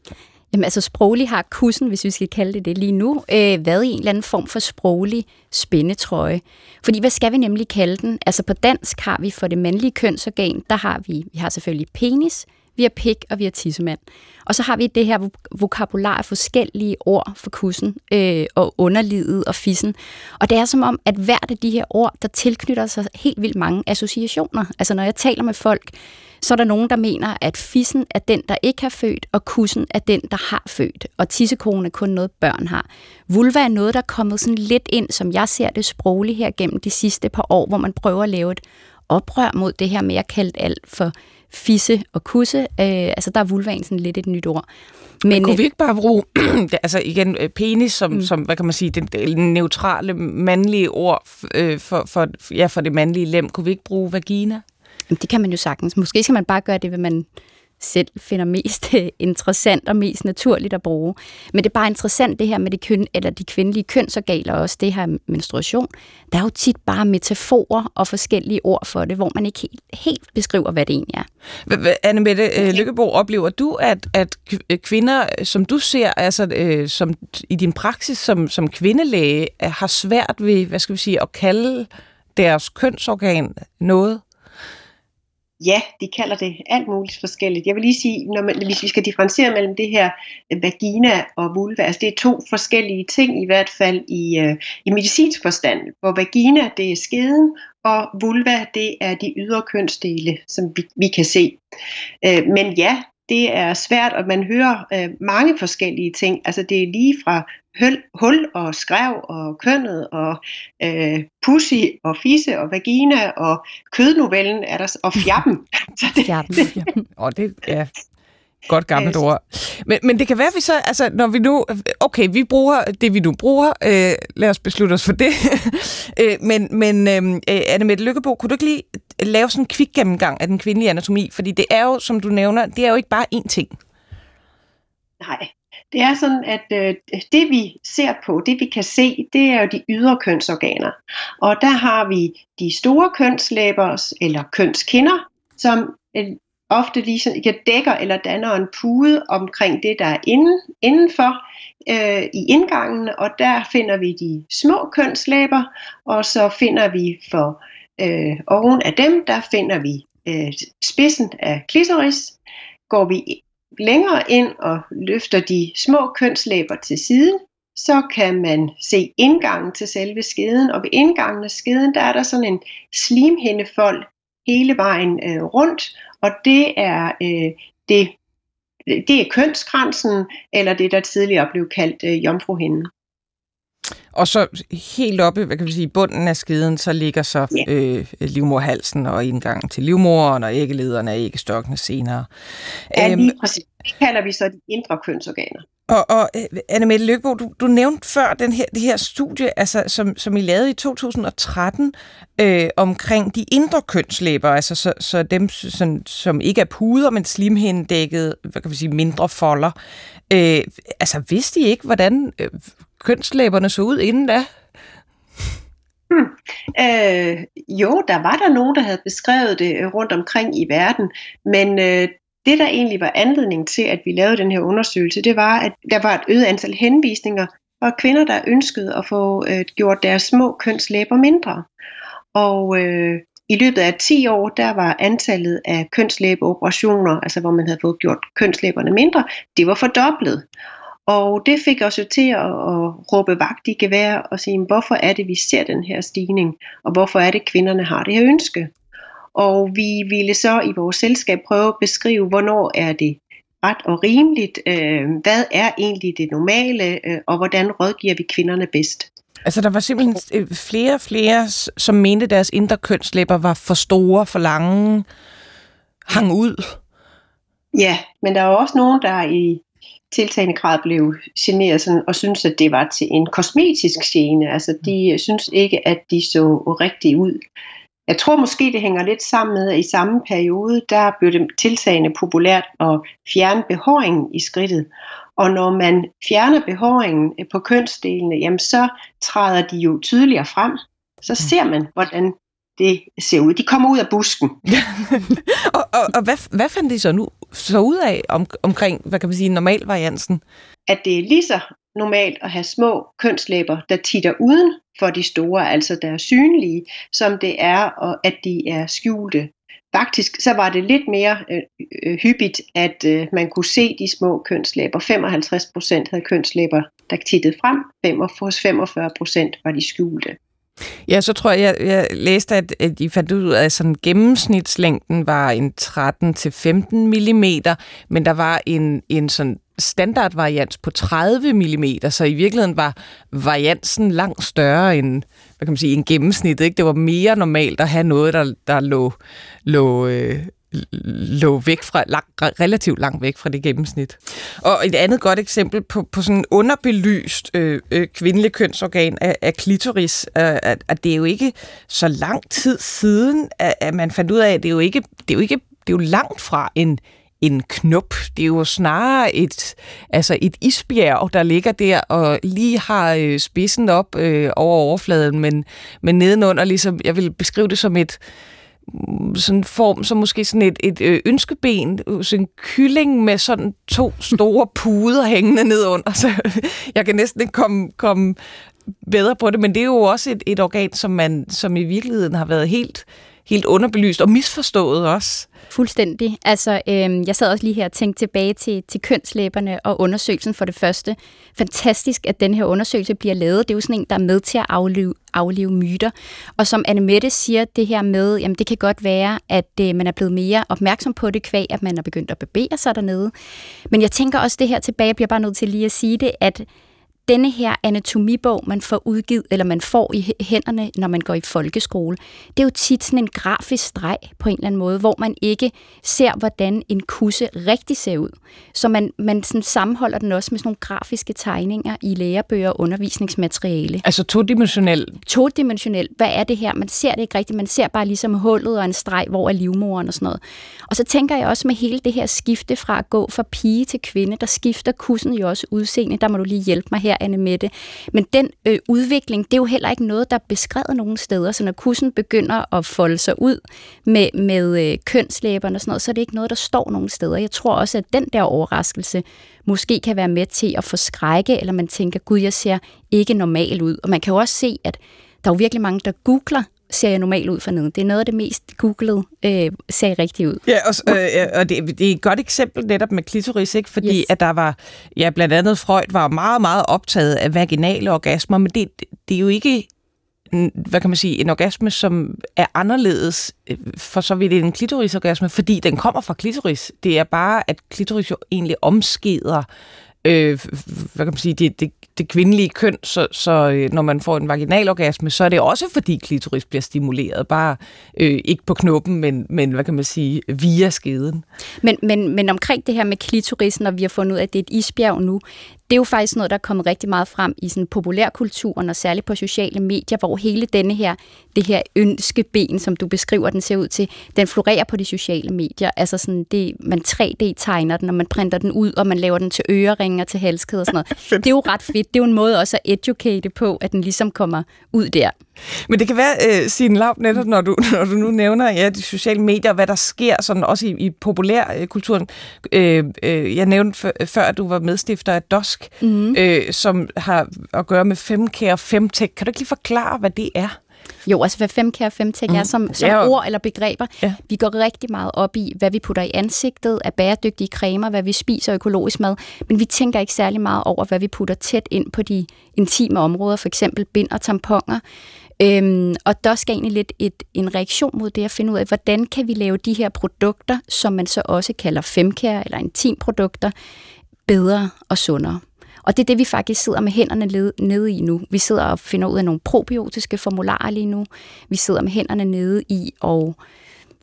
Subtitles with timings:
[0.53, 3.83] Jamen altså sproglig har kussen, hvis vi skal kalde det det lige nu, øh, været
[3.83, 6.41] i en eller anden form for sproglig spændetrøje.
[6.83, 8.19] Fordi hvad skal vi nemlig kalde den?
[8.25, 11.87] Altså på dansk har vi for det mandlige kønsorgan, der har vi, vi har selvfølgelig
[11.93, 12.45] penis,
[12.77, 13.99] vi har pik, og vi har tissemand.
[14.45, 19.45] Og så har vi det her vokabular af forskellige ord for kussen øh, og underlivet
[19.45, 19.95] og fissen.
[20.39, 23.41] Og det er som om, at hvert af de her ord, der tilknytter sig helt
[23.41, 24.65] vildt mange associationer.
[24.79, 25.89] Altså når jeg taler med folk,
[26.41, 29.45] så er der nogen, der mener, at fissen er den, der ikke har født, og
[29.45, 31.07] kussen er den, der har født.
[31.17, 32.89] Og tissekonen er kun noget, børn har.
[33.27, 36.51] Vulva er noget, der er kommet sådan lidt ind, som jeg ser det sprogligt her
[36.57, 38.59] gennem de sidste par år, hvor man prøver at lave et
[39.09, 41.11] oprør mod det her med at kalde alt for
[41.53, 42.59] fisse og kusse.
[42.59, 44.65] Øh, altså der er vulvaen sådan lidt et nyt ord.
[45.23, 46.23] Men, Men kunne øh, vi ikke bare bruge,
[46.83, 48.21] altså igen, øh, penis som, mm.
[48.21, 52.93] som hvad kan man sige, den neutrale mandlige ord øh, for, for, ja, for det
[52.93, 53.49] mandlige lem.
[53.49, 54.61] Kunne vi ikke bruge vagina?
[55.09, 55.97] Det kan man jo sagtens.
[55.97, 57.25] Måske skal man bare gøre det, hvad man
[57.79, 61.15] selv finder mest interessant og mest naturligt at bruge.
[61.53, 64.77] Men det er bare interessant det her med det køn, eller de kvindelige kønsorganer også,
[64.79, 65.87] det her menstruation.
[66.31, 69.81] Der er jo tit bare metaforer og forskellige ord for det, hvor man ikke helt,
[69.93, 71.95] helt beskriver, hvad det egentlig er.
[72.03, 74.35] Anne Mette øh, Lykkebo, oplever du, at, at
[74.83, 77.13] kvinder, som du ser, altså øh, som
[77.49, 81.85] i din praksis som, som kvindelæge, har svært ved, hvad skal vi sige, at kalde
[82.37, 84.21] deres kønsorgan noget?
[85.65, 87.67] Ja, de kalder det alt muligt forskelligt.
[87.67, 90.09] Jeg vil lige sige, når man, hvis vi skal differentiere mellem det her
[90.53, 94.55] øh, vagina og vulva, altså det er to forskellige ting i hvert fald i, øh,
[94.85, 95.79] i medicinsk forstand.
[95.99, 101.07] Hvor vagina, det er skeden, og vulva, det er de ydre kønsdele, som vi, vi
[101.07, 101.57] kan se.
[102.25, 106.41] Øh, men ja, det er svært, og man hører uh, mange forskellige ting.
[106.45, 107.43] Altså det er lige fra
[107.79, 110.43] hul, hul og skrev og kønnet og
[110.83, 115.57] øh, pussy og fisse og vagina og kødnovellen er der, og fjappen.
[116.27, 117.07] fjappen.
[117.17, 117.87] Og det, ja,
[118.67, 119.43] Godt gammelt øh, ord.
[119.85, 121.65] Men, men det kan være, at vi så, altså, når vi nu,
[121.99, 125.31] okay, vi bruger det, vi nu bruger, øh, lad os beslutte os for det.
[126.21, 128.83] øh, men men øh, Anne Mette Lykkebo, kunne du ikke lige
[129.19, 131.29] lave sådan en kvik gennemgang af den kvindelige anatomi?
[131.33, 133.67] Fordi det er jo, som du nævner, det er jo ikke bare én ting.
[135.19, 135.47] Nej,
[135.93, 136.95] det er sådan, at øh,
[137.31, 140.91] det vi ser på, det vi kan se, det er jo de ydre kønsorganer.
[141.41, 145.27] Og der har vi de store kønslæber eller kønskinder,
[145.57, 146.27] som øh,
[146.69, 151.33] ofte ligesom jeg dækker eller danner en pude omkring det, der er inden, indenfor
[151.89, 155.63] øh, i indgangen, og der finder vi de små kønslæber,
[156.05, 157.63] og så finder vi for
[158.01, 160.53] øh, oven af dem, der finder vi øh,
[160.83, 162.33] spidsen af klitoris.
[162.89, 163.41] Går vi
[163.79, 167.39] længere ind og løfter de små kønslæber til siden,
[167.75, 172.13] så kan man se indgangen til selve skeden, og ved indgangen af skeden, der er
[172.13, 172.59] der sådan en
[172.95, 174.05] slimhændefold
[174.47, 177.51] hele vejen øh, rundt, og det er øh,
[177.89, 178.09] det,
[179.07, 182.87] det er kønsgrænsen, eller det, der tidligere blev kaldt øh, jomfruhinden.
[184.11, 184.47] Og så
[184.97, 187.73] helt oppe, hvad kan vi sige, bunden af skeden, så ligger så ja.
[187.73, 192.25] øh, livmorhalsen og indgangen til livmoren og æggelederne og æggestokkene senere.
[192.97, 193.63] Ja, lige æm, præcis.
[193.83, 195.61] Det kalder vi så de indre kønsorganer.
[195.89, 199.83] Og, og øh, Anne-Mette Løkbo, du, du nævnte før den her, det her studie, altså,
[199.87, 201.93] som, som I lavede i 2013
[202.41, 207.25] øh, omkring de indre kønslæber, altså så, så dem, som, som ikke er puder, men
[207.25, 209.71] slimhindedækket, hvad kan vi sige, mindre folder.
[210.33, 210.61] Øh,
[210.99, 212.49] altså vidste I ikke, hvordan øh,
[213.03, 214.39] kønslæberne så ud inden da?
[216.09, 216.27] Hmm.
[216.79, 217.37] Øh,
[217.67, 221.11] jo, der var der nogen, der havde beskrevet det øh, rundt omkring i verden,
[221.45, 222.07] men øh,
[222.45, 225.73] det, der egentlig var anledning til, at vi lavede den her undersøgelse, det var, at
[225.91, 227.45] der var et øget antal henvisninger
[227.83, 231.63] fra kvinder, der ønskede at få øh, gjort deres små kønslæber mindre.
[232.33, 237.67] Og øh, i løbet af 10 år, der var antallet af kønslæbeoperationer, altså hvor man
[237.67, 239.23] havde fået gjort kønslæberne mindre,
[239.57, 240.43] det var fordoblet.
[241.07, 244.95] Og det fik os jo til at, at råbe vagt i gevær og sige, hvorfor
[244.95, 248.23] er det, vi ser den her stigning, og hvorfor er det, kvinderne har det her
[248.23, 248.67] ønske.
[249.33, 253.17] Og vi ville så i vores selskab prøve at beskrive, hvornår er det
[253.63, 258.67] ret og rimeligt, øh, hvad er egentlig det normale, øh, og hvordan rådgiver vi kvinderne
[258.67, 259.11] bedst.
[259.45, 261.47] Altså, der var simpelthen øh, flere og flere,
[261.77, 265.03] som mente, at deres indre kønslæber var for store, for lange,
[266.07, 266.63] hang ud.
[267.77, 269.61] Ja, men der var også nogen, der i
[270.11, 274.49] tiltagende grad blev generet sådan, og synes at det var til en kosmetisk gene.
[274.49, 277.39] Altså, de synes ikke, at de så rigtigt ud.
[278.07, 281.47] Jeg tror måske, det hænger lidt sammen med, at i samme periode, der blev det
[281.57, 282.99] tiltagende populært at
[283.33, 284.85] fjerne behåringen i skridtet.
[285.37, 288.89] Og når man fjerner behåringen på kønsdelene, jamen så
[289.21, 290.77] træder de jo tydeligere frem.
[291.21, 291.47] Så mm.
[291.49, 292.33] ser man, hvordan
[292.77, 293.53] det ser ud.
[293.53, 294.49] De kommer ud af busken.
[295.77, 299.19] og og, og hvad, hvad fandt de så nu så ud af om, omkring, hvad
[299.19, 300.41] kan man sige, normalvariansen?
[300.87, 301.59] At det er lige så
[301.95, 306.85] normalt at have små kønslæber, der titter uden for de store, altså der er synlige,
[307.13, 309.49] som det er, at de er skjulte.
[309.95, 311.61] Faktisk så var det lidt mere øh,
[312.05, 314.99] øh, hyppigt, at øh, man kunne se de små kønslæber.
[314.99, 317.77] 55 procent havde kønslæber, der tittede frem.
[318.61, 320.37] 45 procent var de skjulte.
[321.07, 323.95] Ja, så tror jeg, jeg, jeg læste, at, at I fandt ud af, at sådan
[324.03, 327.75] gennemsnitslængden var en 13-15 mm,
[328.09, 332.95] men der var en, en sådan standardvarians på 30 mm, så i virkeligheden var
[333.31, 335.23] variansen langt større end,
[335.57, 336.59] hvad kan man sige, en gennemsnit.
[336.59, 336.77] Ikke?
[336.77, 339.13] Det var mere normalt at have noget, der, der lå,
[339.63, 340.39] lå, øh,
[341.41, 344.17] lå væk fra, lang, relativt langt væk fra det gennemsnit.
[344.61, 349.33] Og et andet godt eksempel på, på sådan en underbelyst øh, øh, kvindelig kønsorgan er,
[349.41, 351.53] er klitoris, øh, at, at det er jo ikke
[351.87, 355.01] så lang tid siden, at, at man fandt ud af, at det er jo ikke,
[355.27, 356.99] det er jo ikke det er jo langt fra en,
[357.41, 358.13] en knop.
[358.37, 359.75] Det er jo snarere et,
[360.09, 365.39] altså et isbjerg, der ligger der og lige har øh, spidsen op øh, over overfladen,
[365.39, 365.65] men,
[366.01, 368.17] men nedenunder, ligesom, jeg vil beskrive det som et,
[369.35, 374.13] sådan form som måske sådan et, et øh, ønskeben, sådan en kylling med sådan to
[374.19, 376.31] store puder hængende ned under, så
[376.95, 378.35] jeg kan næsten ikke komme, komme
[379.11, 381.83] bedre på det, men det er jo også et, et organ, som man som i
[381.83, 383.05] virkeligheden har været helt,
[383.47, 385.47] helt underbelyst og misforstået også.
[385.69, 386.37] Fuldstændig.
[386.45, 390.53] Altså, øh, jeg sad også lige her og tænkte tilbage til, til kønslæberne og undersøgelsen
[390.53, 391.15] for det første.
[391.57, 393.67] Fantastisk, at den her undersøgelse bliver lavet.
[393.67, 396.09] Det er jo sådan en, der er med til at aflive, aflive myter.
[396.57, 399.95] Og som Anne Mette siger, det her med, jamen det kan godt være, at øh,
[399.95, 402.95] man er blevet mere opmærksom på det kvæg, at man er begyndt at bevæge sig
[402.95, 403.31] dernede.
[403.91, 406.17] Men jeg tænker også det her tilbage, jeg bliver bare nødt til lige at sige
[406.17, 406.61] det, at
[407.27, 411.41] denne her anatomibog, man får udgivet, eller man får i hænderne, når man går i
[411.41, 412.17] folkeskole,
[412.47, 415.35] det er jo tit sådan en grafisk streg på en eller anden måde, hvor man
[415.41, 415.71] ikke
[416.03, 418.29] ser, hvordan en kusse rigtig ser ud.
[418.73, 422.81] Så man, man sådan sammenholder den også med sådan nogle grafiske tegninger i lærebøger og
[422.81, 424.01] undervisningsmateriale.
[424.05, 425.05] Altså todimensionel?
[425.27, 426.07] Todimensionel.
[426.17, 426.73] Hvad er det her?
[426.73, 427.57] Man ser det ikke rigtigt.
[427.57, 430.39] Man ser bare ligesom hullet og en streg, hvor er livmoren og sådan noget.
[430.87, 433.85] Og så tænker jeg også med hele det her skifte fra at gå fra pige
[433.85, 436.17] til kvinde, der skifter kussen jo også udseende.
[436.17, 437.69] Der må du lige hjælpe mig her Anne Mette.
[438.13, 441.51] Men den øh, udvikling, det er jo heller ikke noget, der er beskrevet nogen steder.
[441.51, 443.59] Så når kussen begynder at folde sig ud
[444.05, 447.09] med, med øh, kønslæberne og sådan noget, så er det ikke noget, der står nogen
[447.09, 447.37] steder.
[447.37, 449.23] Jeg tror også, at den der overraskelse
[449.65, 452.77] måske kan være med til at forskrække, eller man tænker, gud, jeg ser
[453.11, 453.97] ikke normal ud.
[454.03, 454.97] Og man kan jo også se, at
[455.43, 457.91] der er jo virkelig mange, der googler ser jeg normalt ud for neden.
[457.91, 460.57] Det er noget af det mest googlede, øh, ser rigtigt ud.
[460.67, 463.89] Ja, og, øh, og det, det er et godt eksempel netop med klitoris, ikke?
[463.89, 464.25] fordi yes.
[464.29, 464.77] at der var,
[465.17, 468.89] ja, blandt andet Freud var meget, meget optaget af vaginale orgasmer, men det,
[469.29, 469.87] det er jo ikke
[470.73, 475.49] hvad kan man sige, en orgasme, som er anderledes øh, for så vidt en klitorisorgasme,
[475.49, 476.91] fordi den kommer fra klitoris.
[477.03, 479.63] Det er bare, at klitoris jo egentlig omskeder
[480.27, 480.59] øh,
[481.13, 484.37] hvad kan man sige, det, det, det kvindelige køn, så, så øh, når man får
[484.37, 487.75] en vaginal orgasme, så er det også fordi klitoris bliver stimuleret, bare
[488.19, 491.43] øh, ikke på knoppen, men, men hvad kan man sige, via skeden.
[491.81, 494.53] Men, men, men omkring det her med klitoris, når vi har fundet ud af, at
[494.53, 495.39] det er et isbjerg nu,
[495.89, 498.95] det er jo faktisk noget, der er kommet rigtig meget frem i sådan populærkulturen, og
[498.95, 501.15] særligt på sociale medier, hvor hele denne her,
[501.55, 505.49] det her ønskeben, som du beskriver, den ser ud til, den florerer på de sociale
[505.49, 505.91] medier.
[505.97, 509.49] Altså sådan, det, man 3D-tegner den, og man printer den ud, og man laver den
[509.49, 511.31] til øreringer, til halskæder og sådan noget.
[511.43, 512.13] det er jo ret fedt.
[512.13, 514.63] Det er jo en måde også at educate på, at den ligesom kommer
[514.93, 515.29] ud der.
[515.89, 518.89] Men det kan være, uh, Signe Lav, netop når du, når du nu nævner ja,
[518.89, 522.27] de sociale medier, hvad der sker sådan også i, i populærkulturen.
[522.75, 525.43] Uh, uh, jeg nævnte før, at du var medstifter af
[525.77, 526.29] DOSK, mm.
[526.29, 530.29] uh, som har at gøre med 5K og 5 Kan du ikke lige forklare, hvad
[530.29, 530.79] det er?
[531.27, 532.55] Jo, altså hvad 5K og 5 mm.
[532.55, 534.05] er som, som ja, ord eller begreber.
[534.23, 534.33] Ja.
[534.49, 538.23] Vi går rigtig meget op i, hvad vi putter i ansigtet af bæredygtige cremer, hvad
[538.23, 539.35] vi spiser økologisk mad,
[539.69, 542.45] men vi tænker ikke særlig meget over, hvad vi putter tæt ind på de
[542.77, 544.99] intime områder, for eksempel bind og tamponer.
[545.61, 548.85] Øhm, og der skal egentlig lidt et, en reaktion mod det at finde ud af,
[548.85, 553.71] hvordan kan vi lave de her produkter, som man så også kalder femkær eller intimprodukter,
[554.47, 555.59] bedre og sundere.
[556.03, 558.41] Og det er det, vi faktisk sidder med hænderne nede i nu.
[558.49, 561.25] Vi sidder og finder ud af nogle probiotiske formularer lige nu.
[561.69, 563.55] Vi sidder med hænderne nede i og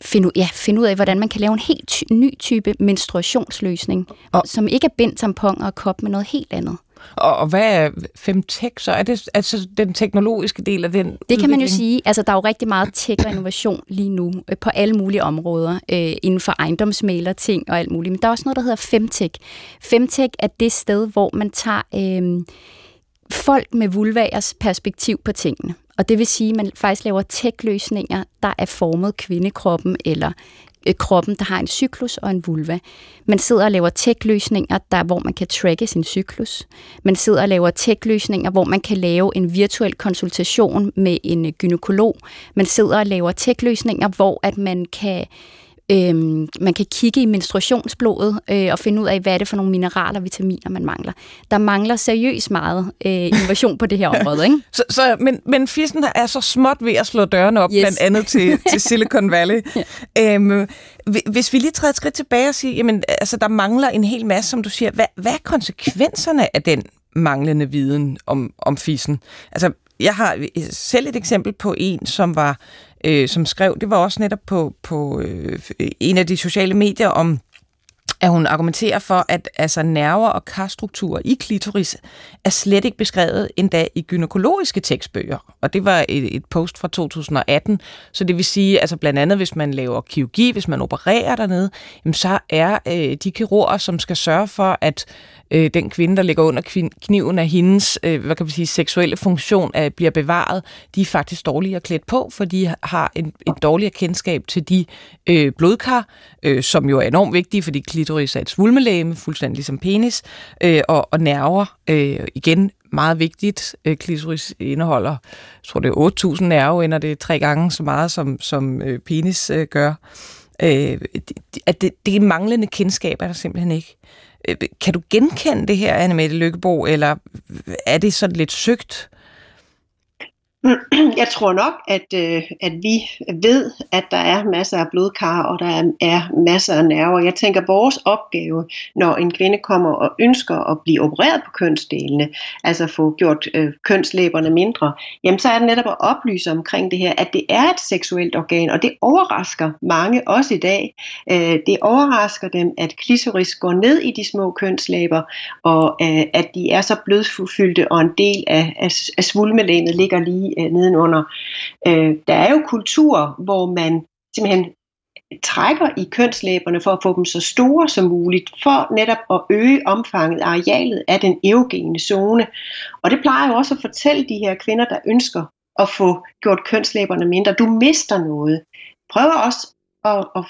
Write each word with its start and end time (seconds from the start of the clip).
finde, 0.02 0.30
ja, 0.36 0.48
finde 0.52 0.80
ud 0.80 0.86
af, 0.86 0.94
hvordan 0.94 1.18
man 1.18 1.28
kan 1.28 1.40
lave 1.40 1.52
en 1.52 1.58
helt 1.58 1.88
ty- 1.88 2.04
ny 2.10 2.38
type 2.38 2.74
menstruationsløsning, 2.80 4.06
og, 4.32 4.42
som 4.44 4.68
ikke 4.68 4.84
er 4.84 4.94
bind, 4.98 5.16
tampon 5.16 5.62
og 5.62 5.74
kop, 5.74 6.02
men 6.02 6.12
noget 6.12 6.26
helt 6.26 6.52
andet. 6.52 6.76
Og, 7.16 7.36
og 7.36 7.46
hvad 7.46 7.74
er 7.74 7.90
femtech 8.16 8.74
så? 8.78 8.92
Er 8.92 9.02
det 9.02 9.28
altså 9.34 9.68
den 9.76 9.94
teknologiske 9.94 10.62
del 10.62 10.84
af 10.84 10.92
den 10.92 11.06
Det 11.06 11.12
udvikling? 11.12 11.40
kan 11.40 11.50
man 11.50 11.60
jo 11.60 11.66
sige. 11.68 12.00
Altså, 12.04 12.22
der 12.22 12.32
er 12.32 12.36
jo 12.36 12.40
rigtig 12.40 12.68
meget 12.68 12.90
tech 12.92 13.24
og 13.26 13.30
innovation 13.30 13.80
lige 13.88 14.08
nu 14.10 14.32
øh, 14.50 14.56
på 14.60 14.70
alle 14.70 14.94
mulige 14.94 15.22
områder 15.22 15.74
øh, 15.74 16.12
inden 16.22 16.40
for 16.40 16.54
ejendomsmaler 16.58 17.32
ting 17.32 17.70
og 17.70 17.78
alt 17.78 17.90
muligt. 17.90 18.12
Men 18.12 18.18
der 18.22 18.28
er 18.28 18.32
også 18.32 18.42
noget, 18.46 18.56
der 18.56 18.62
hedder 18.62 18.76
femtech. 18.76 19.40
Femtech 19.82 20.34
er 20.38 20.48
det 20.60 20.72
sted, 20.72 21.08
hvor 21.08 21.30
man 21.32 21.50
tager 21.50 21.82
øh, 21.94 22.44
folk 23.30 23.74
med 23.74 23.88
vulvagers 23.88 24.54
perspektiv 24.60 25.20
på 25.24 25.32
tingene. 25.32 25.74
Og 25.98 26.08
det 26.08 26.18
vil 26.18 26.26
sige, 26.26 26.50
at 26.50 26.56
man 26.56 26.70
faktisk 26.74 27.04
laver 27.04 27.22
tech-løsninger, 27.22 28.24
der 28.42 28.52
er 28.58 28.64
formet 28.66 29.16
kvindekroppen 29.16 29.96
eller 30.04 30.32
Øh, 30.86 30.94
kroppen, 30.98 31.36
der 31.38 31.44
har 31.44 31.58
en 31.58 31.66
cyklus 31.66 32.16
og 32.16 32.30
en 32.30 32.42
vulva. 32.46 32.78
Man 33.26 33.38
sidder 33.38 33.64
og 33.64 33.70
laver 33.70 33.88
tech-løsninger, 33.88 34.78
der, 34.92 35.04
hvor 35.04 35.18
man 35.18 35.32
kan 35.32 35.46
tracke 35.46 35.86
sin 35.86 36.04
cyklus. 36.04 36.68
Man 37.02 37.16
sidder 37.16 37.42
og 37.42 37.48
laver 37.48 37.70
tech-løsninger, 37.70 38.50
hvor 38.50 38.64
man 38.64 38.80
kan 38.80 38.96
lave 38.96 39.36
en 39.36 39.54
virtuel 39.54 39.94
konsultation 39.94 40.92
med 40.96 41.18
en 41.22 41.52
gynekolog. 41.52 42.16
Man 42.54 42.66
sidder 42.66 42.98
og 42.98 43.06
laver 43.06 43.32
tech-løsninger, 43.32 44.08
hvor 44.08 44.40
at 44.42 44.58
man 44.58 44.84
kan 44.92 45.26
Øhm, 45.90 46.48
man 46.60 46.74
kan 46.74 46.86
kigge 46.90 47.22
i 47.22 47.26
menstruationsblodet 47.26 48.40
øh, 48.50 48.68
og 48.72 48.78
finde 48.78 49.02
ud 49.02 49.06
af, 49.06 49.20
hvad 49.20 49.34
er 49.34 49.38
det 49.38 49.48
for 49.48 49.56
nogle 49.56 49.70
mineraler 49.70 50.20
og 50.20 50.24
vitaminer, 50.24 50.70
man 50.70 50.84
mangler. 50.84 51.12
Der 51.50 51.58
mangler 51.58 51.96
seriøst 51.96 52.50
meget 52.50 52.92
øh, 53.06 53.12
innovation 53.12 53.78
på 53.78 53.86
det 53.86 53.98
her 53.98 54.08
område. 54.18 54.44
Ikke? 54.44 54.58
så, 54.72 54.82
så, 54.90 55.16
men, 55.20 55.40
men 55.46 55.68
fissen 55.68 56.04
er 56.14 56.26
så 56.26 56.40
småt 56.40 56.76
ved 56.80 56.92
at 56.92 57.06
slå 57.06 57.24
dørene 57.24 57.60
op, 57.60 57.70
yes. 57.72 57.82
blandt 57.82 58.00
andet 58.00 58.26
til, 58.26 58.58
til 58.70 58.80
Silicon 58.80 59.30
Valley. 59.30 59.62
ja. 60.16 60.34
øhm, 60.34 60.68
hvis 61.30 61.52
vi 61.52 61.58
lige 61.58 61.70
træder 61.70 61.90
et 61.90 61.96
skridt 61.96 62.14
tilbage 62.14 62.48
og 62.48 62.54
siger, 62.54 62.74
jamen, 62.74 63.02
altså, 63.08 63.36
der 63.36 63.48
mangler 63.48 63.88
en 63.88 64.04
hel 64.04 64.26
masse, 64.26 64.50
som 64.50 64.62
du 64.62 64.68
siger. 64.68 64.90
Hvad, 64.90 65.06
hvad 65.16 65.32
er 65.32 65.38
konsekvenserne 65.42 66.56
af 66.56 66.62
den 66.62 66.82
manglende 67.16 67.70
viden 67.70 68.18
om, 68.26 68.52
om 68.58 68.76
fissen? 68.76 69.20
Altså, 69.52 69.70
jeg 70.00 70.14
har 70.14 70.46
selv 70.70 71.06
et 71.06 71.16
eksempel 71.16 71.52
på 71.52 71.74
en, 71.78 72.06
som 72.06 72.36
var 72.36 72.58
øh, 73.04 73.28
som 73.28 73.46
skrev, 73.46 73.76
det 73.80 73.90
var 73.90 73.96
også 73.96 74.20
netop 74.20 74.38
på, 74.46 74.74
på 74.82 75.20
øh, 75.20 75.58
en 76.00 76.18
af 76.18 76.26
de 76.26 76.36
sociale 76.36 76.74
medier 76.74 77.08
om 77.08 77.40
at 78.24 78.30
hun 78.30 78.46
argumenterer 78.46 78.98
for, 78.98 79.24
at 79.28 79.48
altså, 79.56 79.82
nerver 79.82 80.28
og 80.28 80.44
karstrukturer 80.44 81.22
i 81.24 81.36
klitoris 81.40 81.96
er 82.44 82.50
slet 82.50 82.84
ikke 82.84 82.96
beskrevet 82.96 83.48
endda 83.56 83.86
i 83.94 84.02
gynækologiske 84.02 84.80
tekstbøger. 84.80 85.54
Og 85.60 85.72
det 85.72 85.84
var 85.84 86.04
et, 86.08 86.36
et 86.36 86.44
post 86.44 86.78
fra 86.78 86.88
2018. 86.88 87.80
Så 88.12 88.24
det 88.24 88.36
vil 88.36 88.44
sige, 88.44 88.80
altså 88.80 88.96
blandt 88.96 89.18
andet, 89.18 89.38
hvis 89.38 89.56
man 89.56 89.74
laver 89.74 90.00
kirurgi, 90.00 90.52
hvis 90.52 90.68
man 90.68 90.82
opererer 90.82 91.36
dernede, 91.36 91.70
jamen, 92.04 92.14
så 92.14 92.38
er 92.50 92.78
øh, 92.88 93.16
de 93.24 93.30
kirurger, 93.30 93.76
som 93.76 93.98
skal 93.98 94.16
sørge 94.16 94.48
for, 94.48 94.78
at 94.80 95.06
øh, 95.50 95.70
den 95.74 95.90
kvinde, 95.90 96.16
der 96.16 96.22
ligger 96.22 96.42
under 96.42 96.88
kniven 97.02 97.38
af 97.38 97.48
hendes 97.48 97.98
øh, 98.02 98.24
hvad 98.24 98.36
kan 98.36 98.44
man 98.44 98.50
sige, 98.50 98.66
seksuelle 98.66 99.16
funktion, 99.16 99.70
øh, 99.76 99.90
bliver 99.90 100.10
bevaret, 100.10 100.64
de 100.94 101.00
er 101.00 101.04
faktisk 101.04 101.46
dårligere 101.46 101.80
klædt 101.80 102.06
på, 102.06 102.30
for 102.32 102.44
de 102.44 102.74
har 102.82 103.12
en, 103.14 103.32
et 103.46 103.62
dårligere 103.62 103.90
kendskab 103.90 104.46
til 104.48 104.68
de 104.68 104.84
øh, 105.26 105.52
blodkar, 105.58 106.08
øh, 106.42 106.62
som 106.62 106.88
jo 106.88 106.98
er 106.98 107.06
enormt 107.06 107.32
vigtige, 107.32 107.62
fordi 107.62 107.80
klitoris 107.80 108.13
er 108.16 108.40
et 108.40 108.50
svulmelæme, 108.50 109.16
fuldstændig 109.16 109.56
ligesom 109.56 109.78
penis, 109.78 110.22
øh, 110.60 110.82
og, 110.88 111.12
og 111.12 111.20
nerver, 111.20 111.76
øh, 111.90 112.20
igen 112.34 112.70
meget 112.92 113.18
vigtigt. 113.18 113.76
Øh, 113.84 113.96
klitoris 113.96 114.54
indeholder, 114.58 115.10
jeg 115.10 115.66
tror 115.68 115.80
det 115.80 115.88
er 115.88 116.36
8.000 116.36 116.44
nerveender, 116.44 116.98
det 116.98 117.12
er 117.12 117.16
tre 117.16 117.38
gange 117.38 117.70
så 117.70 117.82
meget, 117.82 118.10
som, 118.10 118.40
som 118.40 118.82
øh, 118.82 118.98
penis 118.98 119.50
øh, 119.50 119.66
gør. 119.66 119.94
Øh, 120.62 120.98
at 121.66 121.80
det, 121.80 121.90
det 122.06 122.22
manglende 122.22 122.66
kendskab, 122.66 123.22
er 123.22 123.26
der 123.26 123.34
simpelthen 123.34 123.72
ikke. 123.72 123.96
Øh, 124.48 124.56
kan 124.80 124.94
du 124.94 125.02
genkende 125.10 125.66
det 125.66 125.76
her, 125.76 125.94
Annemette 125.94 126.36
Lykkebo, 126.36 126.84
eller 126.84 127.16
er 127.86 127.98
det 127.98 128.14
sådan 128.14 128.36
lidt 128.36 128.52
søgt? 128.52 129.08
Jeg 131.22 131.28
tror 131.30 131.52
nok, 131.52 131.72
at, 131.88 132.06
øh, 132.14 132.42
at 132.60 132.72
vi 132.72 132.94
ved, 133.42 133.70
at 133.92 134.04
der 134.10 134.16
er 134.16 134.44
masser 134.44 134.78
af 134.78 134.86
blodkar, 134.90 135.42
og 135.42 135.58
der 135.58 135.66
er 136.00 136.44
masser 136.44 136.74
af 136.74 136.84
nerver. 136.84 137.18
Jeg 137.18 137.34
tænker, 137.34 137.60
at 137.60 137.68
vores 137.68 137.96
opgave, 138.04 138.64
når 138.96 139.14
en 139.14 139.32
kvinde 139.32 139.58
kommer 139.58 139.90
og 139.90 140.10
ønsker 140.20 140.70
at 140.70 140.78
blive 140.84 141.00
opereret 141.00 141.40
på 141.44 141.50
kønsdelene, 141.50 142.28
altså 142.64 142.86
få 142.86 143.14
gjort 143.18 143.48
øh, 143.54 143.72
kønslæberne 143.82 144.50
mindre, 144.50 144.92
jamen 145.24 145.38
så 145.38 145.48
er 145.48 145.58
det 145.58 145.66
netop 145.66 145.86
at 145.86 145.96
oplyse 146.00 146.50
omkring 146.50 146.90
det 146.90 146.98
her, 146.98 147.12
at 147.18 147.32
det 147.32 147.42
er 147.48 147.70
et 147.70 147.80
seksuelt 147.80 148.36
organ, 148.36 148.70
og 148.70 148.82
det 148.82 148.92
overrasker 149.00 149.70
mange 149.82 150.28
også 150.28 150.54
i 150.54 150.58
dag. 150.58 150.94
Øh, 151.30 151.58
det 151.66 151.78
overrasker 151.82 152.48
dem, 152.48 152.72
at 152.78 152.96
klitoris 152.96 153.54
går 153.54 153.72
ned 153.72 153.98
i 153.98 154.10
de 154.10 154.24
små 154.24 154.50
kønslæber, 154.50 155.22
og 155.62 155.96
øh, 156.02 156.22
at 156.32 156.54
de 156.54 156.70
er 156.70 156.80
så 156.80 156.96
blødfyldte, 157.04 157.92
og 157.92 158.00
en 158.00 158.10
del 158.18 158.44
af, 158.46 158.76
af, 158.80 158.90
af 159.18 159.24
svulmelænet 159.24 159.94
ligger 159.94 160.18
lige 160.18 160.53
øh, 160.58 160.72
nedenunder. 160.72 161.22
Øh, 161.86 162.16
der 162.28 162.34
er 162.34 162.50
jo 162.50 162.62
kulturer, 162.66 163.42
hvor 163.44 163.66
man 163.66 164.06
simpelthen 164.34 164.72
trækker 165.42 165.88
i 165.96 166.08
kønslæberne 166.10 166.80
for 166.80 166.90
at 166.92 167.02
få 167.02 167.16
dem 167.16 167.24
så 167.24 167.40
store 167.40 167.88
som 167.88 168.04
muligt, 168.04 168.50
for 168.62 168.94
netop 168.94 169.18
at 169.30 169.40
øge 169.50 169.82
omfanget 169.86 170.40
af 170.40 170.46
arealet 170.46 171.04
af 171.08 171.20
den 171.20 171.40
erogene 171.44 171.98
zone. 171.98 172.46
Og 173.02 173.10
det 173.10 173.18
plejer 173.22 173.48
jo 173.48 173.54
også 173.54 173.74
at 173.74 173.80
fortælle 173.80 174.28
de 174.28 174.38
her 174.38 174.54
kvinder, 174.54 174.84
der 174.84 174.98
ønsker 175.06 175.44
at 175.78 175.88
få 175.88 176.26
gjort 176.42 176.64
kønslæberne 176.64 177.26
mindre. 177.26 177.52
Du 177.52 177.66
mister 177.66 178.18
noget. 178.18 178.62
Prøv 179.12 179.30
også 179.46 179.74
at, 180.04 180.26
at 180.36 180.44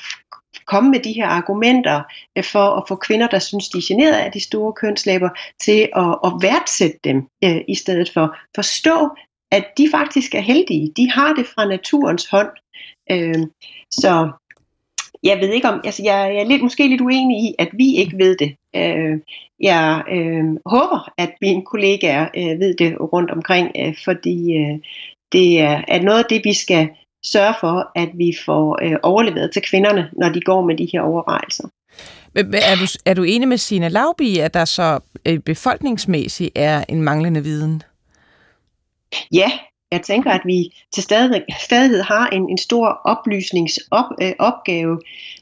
komme 0.67 0.91
med 0.91 1.01
de 1.01 1.13
her 1.13 1.27
argumenter 1.27 2.03
øh, 2.39 2.45
for 2.45 2.77
at 2.77 2.85
få 2.89 2.95
kvinder, 2.97 3.29
der 3.29 3.39
synes, 3.39 3.69
de 3.69 3.79
er 3.79 3.87
generet 3.89 4.13
af 4.13 4.33
de 4.33 4.41
store 4.41 4.73
kønslæber, 4.73 5.29
til 5.61 5.89
at, 5.97 6.19
at 6.25 6.33
værdsætte 6.43 6.99
dem 7.05 7.29
øh, 7.45 7.61
i 7.69 7.75
stedet 7.75 8.11
for. 8.15 8.37
Forstå, 8.55 9.17
at 9.57 9.65
de 9.79 9.89
faktisk 9.91 10.35
er 10.35 10.41
heldige. 10.41 10.93
De 10.97 11.11
har 11.11 11.33
det 11.33 11.47
fra 11.47 11.65
naturens 11.65 12.27
hånd. 12.31 12.49
Øh, 13.11 13.47
så 13.91 14.31
jeg 15.23 15.41
ved 15.41 15.53
ikke 15.53 15.69
om, 15.69 15.81
altså 15.85 16.03
jeg, 16.03 16.33
jeg 16.35 16.43
er 16.43 16.49
lidt, 16.49 16.63
måske 16.63 16.89
lidt 16.89 17.01
uenig 17.01 17.37
i, 17.45 17.55
at 17.59 17.69
vi 17.73 17.97
ikke 17.97 18.19
ved 18.19 18.37
det. 18.37 18.57
Øh, 18.77 19.19
jeg 19.61 20.03
øh, 20.11 20.45
håber, 20.67 21.13
at 21.19 21.31
mine 21.41 21.63
kollegaer 21.63 22.29
øh, 22.37 22.61
ved 22.61 22.75
det 22.75 22.97
rundt 23.13 23.31
omkring, 23.31 23.71
øh, 23.79 23.95
fordi 24.05 24.57
øh, 24.57 24.79
det 25.33 25.61
er, 25.61 25.83
er 25.89 26.03
noget 26.03 26.19
af 26.19 26.29
det, 26.31 26.41
vi 26.45 26.53
skal 26.53 26.89
sørge 27.25 27.55
for, 27.61 27.91
at 27.95 28.11
vi 28.15 28.35
får 28.45 28.79
øh, 28.83 28.97
overleveret 29.03 29.51
til 29.53 29.63
kvinderne, 29.63 30.11
når 30.13 30.29
de 30.29 30.41
går 30.41 30.67
med 30.67 30.77
de 30.77 30.89
her 30.93 31.01
overvejelser. 31.01 31.69
Er 32.35 32.77
du, 32.81 32.87
er 33.05 33.15
du 33.15 33.23
enig 33.23 33.49
med 33.49 33.57
Sina 33.57 33.89
Laubi, 33.89 34.39
at 34.39 34.55
der 34.55 34.65
så 34.65 34.99
øh, 35.27 35.39
befolkningsmæssigt 35.39 36.51
er 36.55 36.85
en 36.89 37.03
manglende 37.03 37.43
viden? 37.43 37.83
Ja, 39.33 39.51
jeg 39.93 40.03
tænker, 40.03 40.31
at 40.31 40.41
vi 40.45 40.75
til 40.95 41.03
stadig, 41.03 41.43
stadighed 41.61 42.03
har 42.03 42.27
en, 42.27 42.51
en 42.51 42.59
stor 42.59 42.87
oplysningsopgave. 43.05 44.93
Øh, 44.93 44.99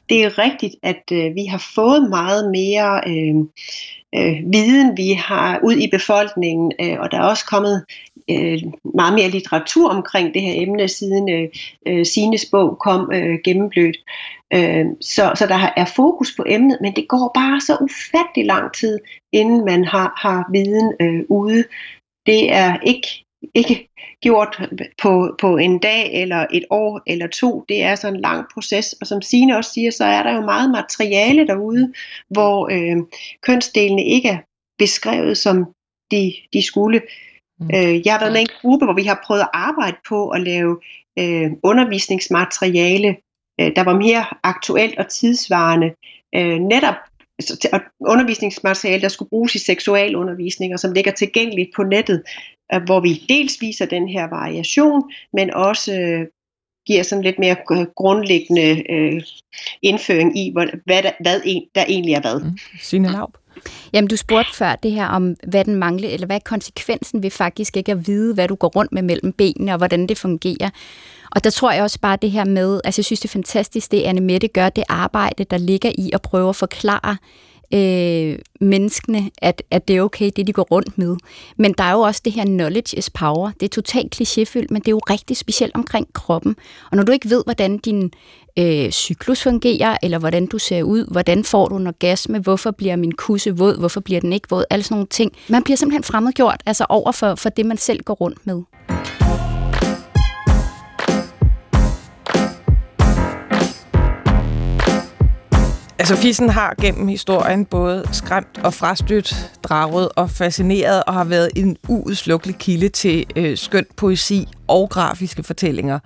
det 0.09 0.23
er 0.23 0.39
rigtigt, 0.39 0.75
at 0.83 1.03
øh, 1.11 1.35
vi 1.35 1.45
har 1.45 1.71
fået 1.75 2.09
meget 2.09 2.51
mere 2.51 3.01
øh, 3.07 3.35
øh, 4.15 4.51
viden, 4.53 4.97
vi 4.97 5.13
har 5.13 5.59
ud 5.63 5.75
i 5.75 5.89
befolkningen, 5.91 6.71
øh, 6.81 6.99
og 6.99 7.11
der 7.11 7.17
er 7.17 7.23
også 7.23 7.45
kommet 7.45 7.85
øh, 8.29 8.59
meget 8.95 9.13
mere 9.13 9.29
litteratur 9.29 9.89
omkring 9.89 10.33
det 10.33 10.41
her 10.41 10.61
emne, 10.61 10.87
siden 10.87 11.29
øh, 11.29 11.49
øh 11.87 12.05
Sines 12.05 12.45
bog 12.51 12.77
kom 12.79 13.11
øh, 13.13 13.39
gennemblødt. 13.43 13.97
Øh, 14.53 14.85
så, 15.01 15.31
så 15.35 15.45
der 15.47 15.73
er 15.75 15.85
fokus 15.95 16.35
på 16.37 16.43
emnet, 16.47 16.77
men 16.81 16.95
det 16.95 17.07
går 17.07 17.31
bare 17.33 17.61
så 17.61 17.77
ufattelig 17.81 18.45
lang 18.45 18.73
tid, 18.73 18.99
inden 19.31 19.65
man 19.65 19.85
har, 19.85 20.13
har 20.17 20.49
viden 20.51 20.93
øh, 21.01 21.23
ude. 21.29 21.63
Det 22.25 22.53
er 22.53 22.77
ikke 22.85 23.23
ikke 23.55 23.89
gjort 24.21 24.69
på, 25.01 25.35
på 25.41 25.57
en 25.57 25.79
dag 25.79 26.21
eller 26.21 26.45
et 26.51 26.65
år 26.69 27.01
eller 27.07 27.27
to. 27.27 27.65
Det 27.69 27.83
er 27.83 27.95
sådan 27.95 28.15
en 28.15 28.21
lang 28.21 28.45
proces, 28.53 28.95
og 29.01 29.07
som 29.07 29.21
Signe 29.21 29.57
også 29.57 29.71
siger, 29.73 29.91
så 29.91 30.05
er 30.05 30.23
der 30.23 30.35
jo 30.35 30.41
meget 30.41 30.71
materiale 30.71 31.47
derude, 31.47 31.93
hvor 32.29 32.69
øh, 32.71 32.97
kønsdelene 33.41 34.05
ikke 34.05 34.29
er 34.29 34.37
beskrevet 34.77 35.37
som 35.37 35.65
de, 36.11 36.33
de 36.53 36.65
skulle. 36.65 37.01
Mm. 37.59 37.69
Øh, 37.75 38.05
jeg 38.05 38.13
har 38.13 38.19
været 38.19 38.33
med 38.33 38.39
i 38.39 38.43
en 38.51 38.59
gruppe, 38.61 38.85
hvor 38.85 38.93
vi 38.93 39.03
har 39.03 39.23
prøvet 39.25 39.41
at 39.41 39.49
arbejde 39.53 39.97
på 40.07 40.29
at 40.29 40.41
lave 40.41 40.79
øh, 41.19 41.51
undervisningsmateriale, 41.63 43.17
øh, 43.59 43.71
der 43.75 43.83
var 43.83 43.95
mere 43.95 44.25
aktuelt 44.43 44.99
og 44.99 45.07
tidsvarende, 45.09 45.93
øh, 46.35 46.59
netop 46.59 46.95
undervisningsmateriale, 47.99 49.01
der 49.01 49.07
skulle 49.07 49.29
bruges 49.29 49.55
i 49.55 49.59
seksualundervisning, 49.59 50.73
og 50.73 50.79
som 50.79 50.91
ligger 50.91 51.11
tilgængeligt 51.11 51.69
på 51.75 51.83
nettet, 51.83 52.23
øh, 52.73 52.81
hvor 52.83 52.99
vi 52.99 53.21
dels 53.29 53.61
viser 53.61 53.85
den 53.85 54.07
her 54.07 54.29
variation, 54.29 55.11
men 55.33 55.53
også 55.53 55.99
øh, 55.99 56.27
giver 56.87 57.03
sådan 57.03 57.23
lidt 57.23 57.39
mere 57.39 57.55
grundlæggende 57.95 58.91
øh, 58.91 59.23
indføring 59.81 60.37
i, 60.37 60.51
hvad, 60.53 60.67
hvad, 60.85 61.03
der, 61.03 61.11
hvad 61.21 61.41
en, 61.45 61.63
der 61.75 61.85
egentlig 61.87 62.13
er 62.13 62.21
hvad. 62.21 62.39
Mm. 62.39 62.57
Signe 62.81 63.11
Laub. 63.11 63.37
Jamen, 63.93 64.07
du 64.07 64.17
spurgte 64.17 64.55
før 64.55 64.75
det 64.75 64.91
her 64.91 65.07
om, 65.07 65.35
hvad 65.47 65.65
den 65.65 65.75
mangler, 65.75 66.09
eller 66.09 66.25
hvad 66.25 66.35
er 66.35 66.39
konsekvensen 66.45 67.23
ved 67.23 67.29
faktisk 67.29 67.77
ikke 67.77 67.91
at 67.91 68.07
vide, 68.07 68.33
hvad 68.33 68.47
du 68.47 68.55
går 68.55 68.67
rundt 68.67 68.91
med 68.91 69.01
mellem 69.01 69.33
benene, 69.33 69.71
og 69.71 69.77
hvordan 69.77 70.07
det 70.07 70.17
fungerer. 70.17 70.69
Og 71.35 71.43
der 71.43 71.49
tror 71.49 71.71
jeg 71.71 71.83
også 71.83 71.99
bare 71.99 72.17
det 72.21 72.31
her 72.31 72.45
med, 72.45 72.81
altså 72.83 72.99
jeg 72.99 73.05
synes 73.05 73.19
det 73.19 73.29
er 73.29 73.31
fantastisk, 73.31 73.91
det 73.91 74.01
Anne 74.01 74.21
Mette 74.21 74.47
gør, 74.47 74.69
det 74.69 74.83
arbejde, 74.89 75.43
der 75.43 75.57
ligger 75.57 75.91
i 75.97 76.09
at 76.13 76.21
prøve 76.21 76.49
at 76.49 76.55
forklare 76.55 77.17
øh, 77.73 78.39
menneskene, 78.61 79.31
at, 79.37 79.63
at 79.71 79.87
det 79.87 79.95
er 79.95 80.01
okay, 80.01 80.31
det 80.35 80.47
de 80.47 80.53
går 80.53 80.63
rundt 80.63 80.97
med. 80.97 81.15
Men 81.57 81.73
der 81.77 81.83
er 81.83 81.91
jo 81.91 81.99
også 81.99 82.21
det 82.25 82.33
her 82.33 82.45
knowledge 82.45 82.97
is 82.97 83.09
power. 83.09 83.51
Det 83.59 83.65
er 83.65 83.69
totalt 83.69 84.21
klichéfyldt, 84.21 84.67
men 84.69 84.81
det 84.81 84.87
er 84.87 84.91
jo 84.91 85.01
rigtig 85.09 85.37
specielt 85.37 85.75
omkring 85.75 86.07
kroppen. 86.13 86.55
Og 86.91 86.97
når 86.97 87.03
du 87.03 87.11
ikke 87.11 87.29
ved, 87.29 87.43
hvordan 87.45 87.77
din 87.77 88.11
øh, 88.59 88.91
cyklus 88.91 89.41
fungerer, 89.41 89.97
eller 90.03 90.19
hvordan 90.19 90.45
du 90.45 90.57
ser 90.57 90.83
ud, 90.83 91.05
hvordan 91.11 91.43
får 91.43 91.67
du 91.67 91.77
en 91.77 91.87
orgasme, 91.87 92.39
hvorfor 92.39 92.71
bliver 92.71 92.95
min 92.95 93.11
kusse 93.11 93.57
våd, 93.57 93.79
hvorfor 93.79 93.99
bliver 93.99 94.21
den 94.21 94.33
ikke 94.33 94.49
våd, 94.49 94.63
alle 94.69 94.83
sådan 94.83 94.95
nogle 94.95 95.07
ting. 95.07 95.31
Man 95.49 95.63
bliver 95.63 95.77
simpelthen 95.77 96.03
fremmedgjort 96.03 96.63
altså 96.65 96.85
over 96.89 97.11
for, 97.11 97.35
for 97.35 97.49
det, 97.49 97.65
man 97.65 97.77
selv 97.77 98.03
går 98.03 98.13
rundt 98.13 98.47
med. 98.47 98.61
Altså 105.99 106.15
Fissen 106.15 106.49
har 106.49 106.75
gennem 106.81 107.07
historien 107.07 107.65
både 107.65 108.05
skræmt 108.11 108.59
og 108.63 108.73
frastødt, 108.73 109.51
draget 109.63 110.09
og 110.15 110.29
fascineret 110.29 111.03
og 111.03 111.13
har 111.13 111.23
været 111.23 111.49
en 111.55 111.77
uudslukkelig 111.87 112.55
kilde 112.55 112.89
til 112.89 113.25
øh, 113.35 113.57
skønt 113.57 113.95
poesi 113.95 114.47
og 114.67 114.89
grafiske 114.89 115.43
fortællinger. 115.43 115.99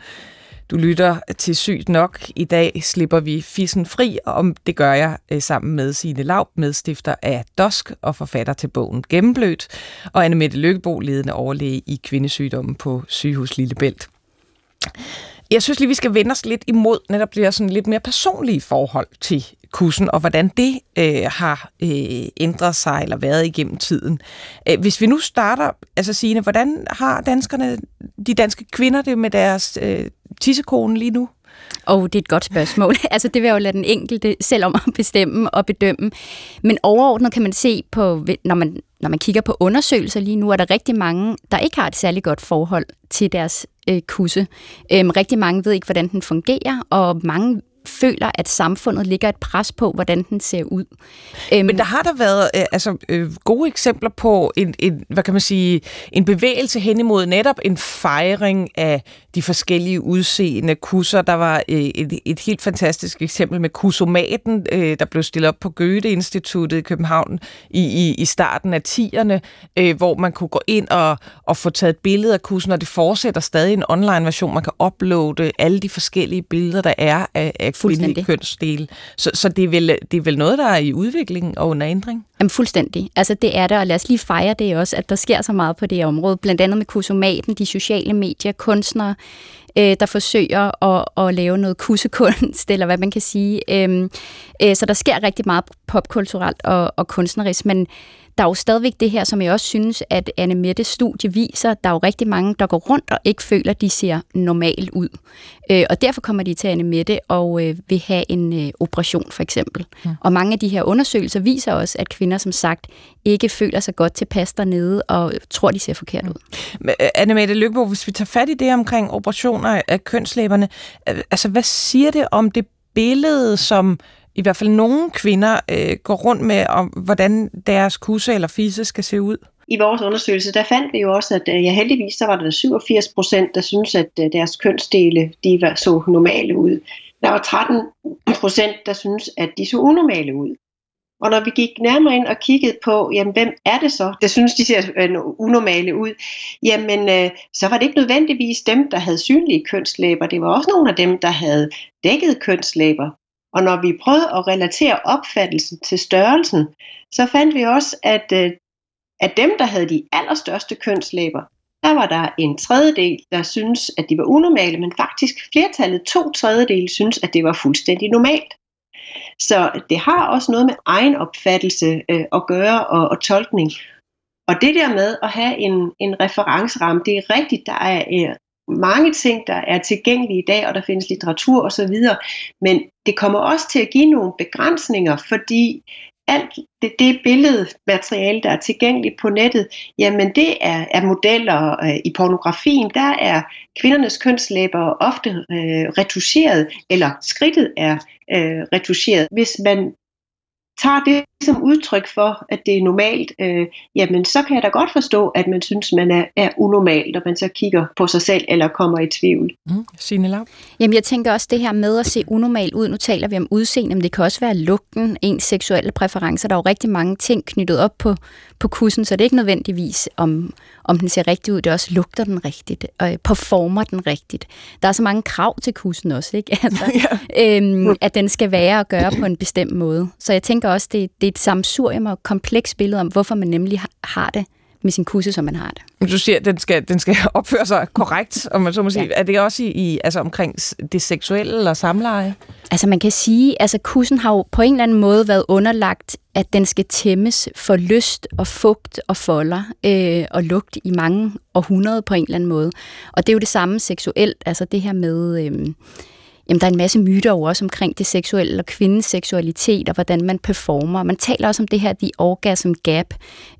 Du 0.71 0.77
lytter 0.77 1.17
til 1.37 1.55
Sygt 1.55 1.89
Nok. 1.89 2.19
I 2.35 2.43
dag 2.43 2.81
slipper 2.83 3.19
vi 3.19 3.41
Fissen 3.41 3.85
fri, 3.85 4.19
og 4.25 4.45
det 4.65 4.75
gør 4.75 4.93
jeg 4.93 5.17
øh, 5.31 5.41
sammen 5.41 5.75
med 5.75 5.93
Signe 5.93 6.23
Laub, 6.23 6.47
medstifter 6.55 7.15
af 7.21 7.45
DOSK 7.57 7.93
og 8.01 8.15
forfatter 8.15 8.53
til 8.53 8.67
bogen 8.67 9.03
Gennemblødt, 9.09 9.67
og 10.13 10.25
Anne 10.25 10.35
Mette 10.35 10.57
Lykkebo, 10.57 10.99
ledende 10.99 11.33
overlæge 11.33 11.81
i 11.85 11.99
kvindesygdommen 12.03 12.75
på 12.75 13.03
sygehus 13.07 13.57
Lillebælt. 13.57 14.09
Jeg 15.51 15.63
synes 15.63 15.79
lige, 15.79 15.87
vi 15.87 15.93
skal 15.93 16.13
vende 16.13 16.31
os 16.31 16.45
lidt 16.45 16.63
imod 16.67 16.99
netop 17.09 17.35
det 17.35 17.43
her 17.43 17.51
sådan 17.51 17.69
lidt 17.69 17.87
mere 17.87 17.99
personlige 17.99 18.61
forhold 18.61 19.07
til 19.21 19.45
kussen, 19.71 20.11
og 20.13 20.19
hvordan 20.19 20.51
det 20.57 20.79
øh, 20.97 21.23
har 21.25 21.69
øh, 21.83 22.25
ændret 22.37 22.75
sig 22.75 22.99
eller 23.03 23.17
været 23.17 23.45
igennem 23.45 23.77
tiden. 23.77 24.19
Øh, 24.69 24.79
hvis 24.79 25.01
vi 25.01 25.05
nu 25.05 25.19
starter, 25.19 25.71
altså 25.97 26.13
Signe, 26.13 26.41
hvordan 26.41 26.87
har 26.89 27.21
danskerne, 27.21 27.77
de 28.27 28.33
danske 28.33 28.65
kvinder 28.71 29.01
det 29.01 29.17
med 29.17 29.29
deres 29.29 29.77
øh, 29.81 30.05
tissekone 30.41 30.97
lige 30.97 31.11
nu? 31.11 31.29
Og 31.85 31.97
oh, 31.97 32.03
det 32.03 32.15
er 32.15 32.19
et 32.19 32.27
godt 32.27 32.45
spørgsmål. 32.45 32.95
altså, 33.11 33.27
det 33.27 33.41
vil 33.41 33.47
jeg 33.47 33.53
jo 33.53 33.59
lade 33.59 33.77
den 33.77 33.85
enkelte 33.85 34.35
selv 34.41 34.65
om 34.65 34.75
at 34.75 34.93
bestemme 34.95 35.49
og 35.49 35.65
bedømme. 35.65 36.11
Men 36.63 36.77
overordnet 36.83 37.33
kan 37.33 37.41
man 37.43 37.53
se 37.53 37.83
på, 37.91 38.25
når 38.45 38.55
man, 38.55 38.79
når 39.01 39.09
man 39.09 39.19
kigger 39.19 39.41
på 39.41 39.57
undersøgelser 39.59 40.19
lige 40.19 40.35
nu, 40.35 40.49
er 40.49 40.55
der 40.55 40.71
rigtig 40.71 40.97
mange, 40.97 41.37
der 41.51 41.59
ikke 41.59 41.79
har 41.79 41.87
et 41.87 41.95
særligt 41.95 42.23
godt 42.23 42.41
forhold 42.41 42.85
til 43.09 43.31
deres 43.31 43.67
øh, 43.89 44.01
kusse. 44.01 44.47
Øhm, 44.93 45.09
rigtig 45.09 45.39
mange 45.39 45.65
ved 45.65 45.71
ikke, 45.71 45.85
hvordan 45.85 46.07
den 46.07 46.21
fungerer, 46.21 46.81
og 46.89 47.21
mange 47.23 47.61
føler, 47.87 48.31
at 48.35 48.49
samfundet 48.49 49.07
ligger 49.07 49.29
et 49.29 49.35
pres 49.35 49.71
på, 49.71 49.91
hvordan 49.91 50.23
den 50.29 50.39
ser 50.39 50.63
ud. 50.63 50.85
Øhm, 51.53 51.65
Men 51.65 51.77
der 51.77 51.83
har 51.83 52.01
der 52.01 52.13
været 52.13 52.49
øh, 52.55 52.61
altså, 52.71 52.97
øh, 53.09 53.35
gode 53.35 53.67
eksempler 53.67 54.09
på 54.09 54.51
en, 54.57 54.73
en, 54.79 55.03
hvad 55.09 55.23
kan 55.23 55.33
man 55.33 55.41
sige, 55.41 55.81
en 56.11 56.25
bevægelse 56.25 56.79
hen 56.79 56.99
imod 56.99 57.25
netop 57.25 57.55
en 57.65 57.77
fejring 57.77 58.69
af 58.77 59.01
de 59.35 59.41
forskellige 59.41 60.01
udseende 60.01 60.75
kusser. 60.75 61.21
Der 61.21 61.33
var 61.33 61.63
øh, 61.69 61.79
et, 61.79 62.19
et 62.25 62.39
helt 62.39 62.61
fantastisk 62.61 63.21
eksempel 63.21 63.61
med 63.61 63.69
kusomaten, 63.69 64.65
øh, 64.71 64.97
der 64.99 65.05
blev 65.05 65.23
stillet 65.23 65.47
op 65.47 65.55
på 65.61 65.69
Goethe-instituttet 65.69 66.77
i 66.77 66.81
København 66.81 67.39
i, 67.69 67.81
i, 67.81 68.13
i 68.13 68.25
starten 68.25 68.73
af 68.73 68.81
10'erne, 68.87 69.39
øh, 69.77 69.97
hvor 69.97 70.15
man 70.15 70.31
kunne 70.31 70.47
gå 70.47 70.61
ind 70.67 70.87
og, 70.87 71.17
og 71.43 71.57
få 71.57 71.69
taget 71.69 71.93
et 71.93 71.97
billede 71.97 72.33
af 72.33 72.41
kussen, 72.41 72.71
og 72.71 72.79
det 72.81 72.87
fortsætter 72.87 73.41
stadig 73.41 73.73
en 73.73 73.83
online-version. 73.89 74.53
Man 74.53 74.63
kan 74.63 74.73
uploade 74.85 75.51
alle 75.59 75.79
de 75.79 75.89
forskellige 75.89 76.41
billeder, 76.41 76.81
der 76.81 76.93
er 76.97 77.25
af, 77.33 77.53
af 77.59 77.67
kvindelige 77.81 78.25
kønsdele. 78.25 78.87
Så, 79.17 79.31
så 79.33 79.49
det, 79.49 79.63
er 79.63 79.67
vel, 79.67 79.97
det 80.11 80.17
er 80.17 80.21
vel 80.21 80.37
noget, 80.37 80.57
der 80.57 80.65
er 80.65 80.77
i 80.77 80.93
udvikling 80.93 81.57
og 81.57 81.69
under 81.69 81.87
ændring? 81.87 82.25
Jamen 82.39 82.49
fuldstændig. 82.49 83.09
Altså 83.15 83.33
det 83.33 83.57
er 83.57 83.67
det, 83.67 83.77
og 83.77 83.87
lad 83.87 83.95
os 83.95 84.07
lige 84.07 84.19
fejre 84.19 84.55
det 84.59 84.77
også, 84.77 84.95
at 84.95 85.09
der 85.09 85.15
sker 85.15 85.41
så 85.41 85.53
meget 85.53 85.77
på 85.77 85.85
det 85.85 86.05
område. 86.05 86.37
Blandt 86.37 86.61
andet 86.61 86.77
med 86.77 86.85
kusomaten, 86.85 87.53
de 87.53 87.65
sociale 87.65 88.13
medier, 88.13 88.51
kunstnere, 88.51 89.15
øh, 89.77 89.97
der 89.99 90.05
forsøger 90.05 90.83
at, 90.83 91.27
at 91.27 91.35
lave 91.35 91.57
noget 91.57 91.77
kussekunst, 91.77 92.71
eller 92.71 92.85
hvad 92.85 92.97
man 92.97 93.11
kan 93.11 93.21
sige. 93.21 93.61
Øh, 93.73 94.09
øh, 94.63 94.75
så 94.75 94.85
der 94.85 94.93
sker 94.93 95.23
rigtig 95.23 95.43
meget 95.45 95.63
popkulturelt 95.87 96.61
og, 96.63 96.93
og 96.95 97.07
kunstnerisk, 97.07 97.65
men 97.65 97.87
der 98.37 98.43
er 98.43 98.47
jo 98.47 98.53
stadigvæk 98.53 98.93
det 98.99 99.11
her, 99.11 99.23
som 99.23 99.41
jeg 99.41 99.53
også 99.53 99.65
synes, 99.65 100.03
at 100.09 100.31
Anne 100.37 100.55
Mettes 100.55 100.87
studie 100.87 101.33
viser. 101.33 101.73
Der 101.73 101.89
er 101.89 101.93
jo 101.93 101.97
rigtig 101.97 102.27
mange, 102.27 102.55
der 102.59 102.67
går 102.67 102.77
rundt 102.77 103.11
og 103.11 103.19
ikke 103.23 103.43
føler, 103.43 103.71
at 103.71 103.81
de 103.81 103.89
ser 103.89 104.19
normal 104.35 104.89
ud. 104.93 105.09
Øh, 105.71 105.83
og 105.89 106.01
derfor 106.01 106.21
kommer 106.21 106.43
de 106.43 106.53
til 106.53 106.67
Anne 106.67 106.83
Mette 106.83 107.19
og 107.27 107.65
øh, 107.65 107.75
vil 107.89 108.03
have 108.07 108.23
en 108.29 108.53
øh, 108.53 108.71
operation, 108.79 109.31
for 109.31 109.43
eksempel. 109.43 109.85
Ja. 110.05 110.15
Og 110.21 110.33
mange 110.33 110.53
af 110.53 110.59
de 110.59 110.67
her 110.67 110.83
undersøgelser 110.83 111.39
viser 111.39 111.73
også, 111.73 111.97
at 111.99 112.09
kvinder, 112.09 112.37
som 112.37 112.51
sagt, 112.51 112.87
ikke 113.25 113.49
føler 113.49 113.79
sig 113.79 113.95
godt 113.95 114.13
tilpas 114.13 114.53
dernede 114.53 115.01
og 115.01 115.33
tror, 115.49 115.71
de 115.71 115.79
ser 115.79 115.93
forkert 115.93 116.27
ud. 116.27 116.57
Ja. 116.85 116.89
Øh, 116.89 117.09
Anne 117.15 117.33
Mette 117.33 117.53
Lykkebo, 117.53 117.85
hvis 117.85 118.07
vi 118.07 118.11
tager 118.11 118.25
fat 118.25 118.49
i 118.49 118.53
det 118.53 118.73
omkring 118.73 119.11
operationer 119.11 119.81
af 119.87 120.03
kønslæberne, 120.03 120.69
øh, 121.09 121.21
altså 121.31 121.49
hvad 121.49 121.63
siger 121.63 122.11
det 122.11 122.27
om 122.31 122.51
det 122.51 122.65
billede, 122.93 123.57
som 123.57 123.99
i 124.37 124.41
hvert 124.41 124.55
fald 124.55 124.69
nogle 124.69 125.11
kvinder 125.11 125.59
øh, 125.71 125.97
går 126.03 126.15
rundt 126.15 126.41
med, 126.41 126.65
om 126.69 126.87
hvordan 126.87 127.49
deres 127.67 127.97
kusse 127.97 128.33
eller 128.33 128.47
fisse 128.47 128.85
skal 128.85 129.03
se 129.03 129.21
ud? 129.21 129.37
I 129.67 129.77
vores 129.77 130.01
undersøgelse, 130.01 130.53
der 130.53 130.63
fandt 130.63 130.93
vi 130.93 130.99
jo 130.99 131.13
også, 131.13 131.35
at 131.35 131.49
øh, 131.49 131.63
ja, 131.63 131.71
heldigvis 131.71 132.15
så 132.15 132.25
var 132.25 132.35
der 132.35 132.49
87 132.49 133.07
procent, 133.07 133.55
der 133.55 133.61
synes 133.61 133.95
at 133.95 134.09
øh, 134.19 134.25
deres 134.31 134.55
kønsdele 134.55 135.33
de 135.43 135.57
var, 135.61 135.75
så 135.75 136.03
normale 136.07 136.57
ud. 136.57 136.79
Der 137.21 137.29
var 137.29 137.41
13 137.41 137.81
procent, 138.39 138.75
der 138.85 138.93
synes 138.93 139.29
at 139.37 139.49
de 139.57 139.65
så 139.65 139.77
unormale 139.77 140.35
ud. 140.35 140.55
Og 141.21 141.29
når 141.29 141.43
vi 141.45 141.51
gik 141.55 141.69
nærmere 141.79 142.15
ind 142.15 142.27
og 142.27 142.39
kiggede 142.39 142.77
på, 142.83 143.11
jamen, 143.13 143.33
hvem 143.33 143.53
er 143.65 143.79
det 143.79 143.91
så, 143.91 144.13
der 144.21 144.27
synes, 144.27 144.53
de 144.53 144.65
ser 144.65 144.81
øh, 144.97 145.09
unormale 145.39 145.95
ud, 145.95 146.13
jamen, 146.63 147.09
øh, 147.09 147.31
så 147.53 147.67
var 147.67 147.77
det 147.77 147.85
ikke 147.85 147.99
nødvendigvis 147.99 148.61
dem, 148.61 148.89
der 148.89 148.97
havde 148.97 149.17
synlige 149.17 149.65
kønslæber. 149.65 150.27
Det 150.27 150.41
var 150.41 150.57
også 150.57 150.69
nogle 150.73 150.89
af 150.89 150.95
dem, 150.95 151.17
der 151.17 151.27
havde 151.27 151.69
dækket 152.03 152.39
kønslæber. 152.39 153.09
Og 153.53 153.63
når 153.63 153.81
vi 153.81 153.99
prøvede 154.03 154.29
at 154.35 154.47
relatere 154.47 154.99
opfattelsen 155.05 155.79
til 155.79 155.99
størrelsen, 155.99 156.67
så 157.11 157.25
fandt 157.25 157.55
vi 157.55 157.61
også, 157.63 157.97
at, 158.03 158.31
øh, 158.33 158.51
at 159.19 159.37
dem, 159.37 159.51
der 159.59 159.65
havde 159.65 159.89
de 159.89 160.03
allerstørste 160.11 160.75
kønslæber, 160.75 161.41
der 161.83 161.93
var 161.93 162.05
der 162.05 162.29
en 162.37 162.57
tredjedel, 162.57 163.19
der 163.31 163.43
synes, 163.43 163.91
at 163.97 164.05
de 164.09 164.17
var 164.17 164.23
unormale, 164.23 164.77
men 164.77 164.93
faktisk 164.97 165.35
flertallet, 165.53 166.03
to 166.03 166.31
tredjedel, 166.31 166.89
synes, 166.89 167.19
at 167.23 167.33
det 167.33 167.43
var 167.43 167.53
fuldstændig 167.53 168.09
normalt. 168.09 168.53
Så 169.39 169.81
det 169.89 169.97
har 169.97 170.27
også 170.27 170.51
noget 170.51 170.65
med 170.65 170.75
egen 170.85 171.15
opfattelse 171.15 172.01
øh, 172.09 172.25
at 172.33 172.47
gøre 172.47 172.87
og, 172.87 173.09
og 173.09 173.21
tolkning. 173.21 173.71
Og 174.47 174.55
det 174.61 174.75
der 174.75 174.89
med 174.89 175.17
at 175.23 175.29
have 175.29 175.57
en, 175.57 175.91
en 175.99 176.19
referenceramme, 176.19 177.01
det 177.05 177.17
er 177.17 177.29
rigtigt, 177.29 177.65
der 177.65 177.73
er 177.73 177.99
øh, 177.99 178.35
mange 178.67 179.13
ting, 179.13 179.47
der 179.47 179.61
er 179.67 179.77
tilgængelige 179.77 180.39
i 180.39 180.45
dag, 180.47 180.67
og 180.67 180.73
der 180.73 180.81
findes 180.81 181.09
litteratur 181.09 181.65
osv., 181.65 181.95
men 182.61 182.81
det 183.05 183.15
kommer 183.17 183.39
også 183.39 183.69
til 183.71 183.79
at 183.79 183.89
give 183.89 184.05
nogle 184.05 184.31
begrænsninger, 184.37 185.17
fordi 185.29 185.83
alt 186.27 186.55
det, 186.81 186.91
det 186.99 187.19
billedmateriale, 187.23 188.41
der 188.41 188.49
er 188.49 188.59
tilgængeligt 188.59 189.19
på 189.21 189.29
nettet, 189.29 189.67
jamen 189.99 190.35
det 190.35 190.57
er, 190.61 190.85
er 190.91 191.05
modeller 191.05 191.83
øh, 191.83 191.95
i 192.05 192.13
pornografien. 192.17 192.91
Der 192.93 193.15
er 193.19 193.41
kvindernes 193.79 194.17
kønslæber 194.17 194.97
ofte 194.99 195.29
øh, 195.29 195.85
retuscheret, 195.97 196.67
eller 196.89 197.11
skridtet 197.21 197.73
er 197.77 197.93
øh, 198.35 198.61
retuscheret. 198.73 199.27
Hvis 199.31 199.51
man 199.63 199.93
tager 200.81 200.99
det 200.99 201.23
som 201.43 201.63
udtryk 201.63 202.07
for, 202.13 202.45
at 202.49 202.59
det 202.65 202.77
er 202.77 202.83
normalt, 202.83 203.31
øh, 203.41 203.67
jamen 203.95 204.25
så 204.25 204.43
kan 204.43 204.55
jeg 204.55 204.63
da 204.63 204.67
godt 204.67 204.93
forstå, 204.93 205.27
at 205.27 205.47
man 205.47 205.61
synes, 205.61 205.93
man 205.93 206.11
er, 206.11 206.25
er 206.35 206.49
unormal, 206.57 207.11
når 207.13 207.21
man 207.25 207.35
så 207.35 207.47
kigger 207.47 207.85
på 207.95 208.07
sig 208.07 208.21
selv 208.21 208.45
eller 208.47 208.67
kommer 208.67 208.99
i 208.99 209.07
tvivl. 209.07 209.55
Mm. 209.65 209.85
Signe 209.97 210.27
Lav? 210.27 210.45
Jamen 210.79 210.93
jeg 210.93 211.03
tænker 211.03 211.33
også 211.33 211.47
det 211.49 211.59
her 211.59 211.71
med 211.71 211.99
at 211.99 212.05
se 212.05 212.23
unormal 212.27 212.73
ud. 212.73 212.87
Nu 212.87 212.97
taler 212.97 213.27
vi 213.27 213.37
om 213.37 213.47
udseende, 213.51 213.95
men 213.95 214.03
det 214.03 214.11
kan 214.11 214.23
også 214.23 214.39
være 214.39 214.57
lugten, 214.57 215.17
ens 215.21 215.43
seksuelle 215.43 215.91
præferencer. 215.91 216.47
Der 216.47 216.55
er 216.55 216.59
jo 216.59 216.69
rigtig 216.69 216.89
mange 216.89 217.15
ting 217.15 217.45
knyttet 217.45 217.79
op 217.79 217.97
på, 217.97 218.15
på 218.59 218.67
kussen, 218.67 219.05
så 219.05 219.15
det 219.15 219.21
er 219.21 219.25
ikke 219.25 219.35
nødvendigvis 219.35 220.09
om, 220.17 220.53
om 220.87 220.99
den 220.99 221.09
ser 221.09 221.27
rigtig 221.27 221.53
ud, 221.53 221.61
det 221.61 221.71
også 221.71 221.87
lugter 221.93 222.23
den 222.23 222.45
rigtigt, 222.45 222.87
og 222.99 223.17
performer 223.23 223.83
den 223.83 224.07
rigtigt. 224.07 224.47
Der 224.81 224.87
er 224.87 224.91
så 224.91 225.01
mange 225.01 225.21
krav 225.21 225.59
til 225.59 225.73
kussen 225.73 226.11
også, 226.11 226.37
ikke? 226.37 226.57
Altså, 226.67 226.91
ja. 227.35 227.57
øhm, 227.57 227.95
at 228.01 228.15
den 228.15 228.29
skal 228.29 228.51
være 228.51 228.79
og 228.79 228.87
gøre 228.87 229.11
på 229.19 229.25
en 229.25 229.37
bestemt 229.37 229.71
måde. 229.71 230.09
Så 230.19 230.33
jeg 230.33 230.43
tænker 230.43 230.69
også, 230.69 230.87
det, 230.91 231.09
det 231.21 231.27
er 231.27 231.31
et 231.31 231.39
samsurium 231.39 232.05
og 232.05 232.23
komplekst 232.23 232.77
billede 232.77 233.01
om, 233.01 233.07
hvorfor 233.07 233.35
man 233.35 233.47
nemlig 233.47 233.81
har 234.03 234.29
det 234.29 234.45
med 234.81 234.91
sin 234.91 235.05
kusse, 235.05 235.31
som 235.31 235.45
man 235.45 235.55
har 235.55 235.71
det. 235.71 236.11
Du 236.11 236.17
siger, 236.17 236.37
at 236.37 236.45
den 236.45 236.57
skal, 236.57 236.87
den 236.87 236.99
skal 236.99 237.15
opføre 237.33 237.65
sig 237.65 237.87
korrekt, 237.93 238.47
om 238.51 238.61
man 238.61 238.73
så 238.73 238.81
må 238.81 238.89
sige. 238.89 239.05
Ja. 239.05 239.11
Er 239.15 239.23
det 239.23 239.39
også 239.39 239.63
i, 239.63 239.67
i, 239.67 239.99
altså 240.03 240.19
omkring 240.19 240.55
det 240.91 241.01
seksuelle 241.01 241.57
eller 241.57 241.73
samleje? 241.73 242.35
Altså 242.71 242.87
man 242.87 242.99
kan 242.99 243.11
sige, 243.11 243.51
at 243.51 243.57
altså 243.61 243.77
kussen 243.83 244.17
har 244.17 244.31
jo 244.31 244.45
på 244.51 244.61
en 244.61 244.73
eller 244.73 244.83
anden 244.83 244.99
måde 244.99 245.27
været 245.27 245.43
underlagt, 245.47 246.17
at 246.35 246.53
den 246.53 246.65
skal 246.65 246.85
tæmmes 246.85 247.49
for 247.55 247.75
lyst 247.75 248.27
og 248.37 248.47
fugt 248.47 248.99
og 249.07 249.17
folder 249.17 249.63
øh, 249.85 250.25
og 250.31 250.43
lugt 250.43 250.77
i 250.83 250.91
mange 250.91 251.31
århundreder 251.53 252.01
på 252.01 252.13
en 252.13 252.23
eller 252.23 252.35
anden 252.35 252.49
måde. 252.49 252.71
Og 253.13 253.27
det 253.27 253.29
er 253.29 253.33
jo 253.33 253.39
det 253.39 253.47
samme 253.47 253.79
seksuelt, 253.79 254.43
altså 254.45 254.65
det 254.65 254.81
her 254.81 254.93
med... 254.93 255.45
Øh, 255.45 255.67
jamen, 256.49 256.61
der 256.61 256.67
er 256.67 256.71
en 256.71 256.77
masse 256.77 256.99
myter 256.99 257.29
jo 257.29 257.41
også 257.41 257.65
omkring 257.65 257.97
det 257.97 258.05
seksuelle 258.05 258.61
og 258.61 258.65
kvindens 258.65 259.05
seksualitet 259.05 259.89
og 259.89 259.95
hvordan 259.95 260.25
man 260.25 260.39
performer. 260.39 261.03
Man 261.03 261.15
taler 261.15 261.47
også 261.47 261.63
om 261.63 261.67
det 261.67 261.79
her 261.79 261.93
the 261.93 262.11
orgasm 262.17 262.71
gap. 262.83 263.13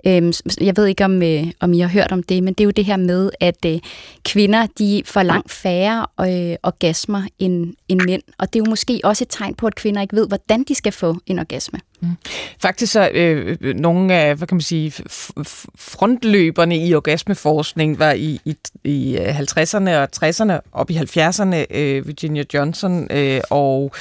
Øhm, 0.08 0.34
jeg 0.62 0.78
ved 0.78 0.86
ikke, 0.86 1.06
om, 1.06 1.24
øh, 1.24 1.44
om 1.60 1.74
I 1.74 1.80
har 1.80 1.90
hørt 1.90 2.12
om 2.12 2.24
det, 2.24 2.44
men 2.44 2.54
det 2.54 2.64
er 2.64 2.66
jo 2.66 2.72
det 2.72 2.86
her 2.86 2.98
med, 2.98 3.30
at 3.40 3.66
øh, 3.66 3.80
kvinder 4.26 4.68
de 4.80 5.02
får 5.06 5.24
langt 5.24 5.52
færre 5.52 6.06
øh, 6.22 6.56
orgasmer 6.64 7.24
end, 7.40 7.74
end 7.88 8.02
mænd. 8.02 8.22
Og 8.38 8.54
det 8.54 8.60
er 8.60 8.64
jo 8.66 8.70
måske 8.70 9.02
også 9.04 9.24
et 9.24 9.30
tegn 9.30 9.56
på, 9.56 9.68
at 9.68 9.76
kvinder 9.76 10.02
ikke 10.02 10.16
ved, 10.16 10.28
hvordan 10.28 10.64
de 10.64 10.76
skal 10.76 10.92
få 10.92 11.18
en 11.26 11.40
orgasme. 11.40 11.80
Mm. 12.02 12.08
Faktisk 12.62 12.94
så 12.94 13.10
øh, 13.14 13.58
nogle 13.76 14.14
af, 14.14 14.36
hvad 14.36 14.48
kan 14.48 14.56
man 14.56 14.62
sige, 14.62 14.94
frontløberne 15.76 16.78
i 16.78 16.96
orgasmeforskning 16.96 18.00
var 18.00 18.12
i, 18.12 18.40
i, 18.46 18.56
i 18.84 19.18
øh, 19.18 19.40
50'erne 19.40 19.90
og 19.90 20.08
60'erne, 20.24 20.70
op 20.72 20.90
i 20.90 20.98
70'erne, 20.98 21.78
øh, 21.78 22.08
Virginia 22.08 22.44
Johnson 22.54 23.08
øh, 23.12 23.42
og 23.50 23.92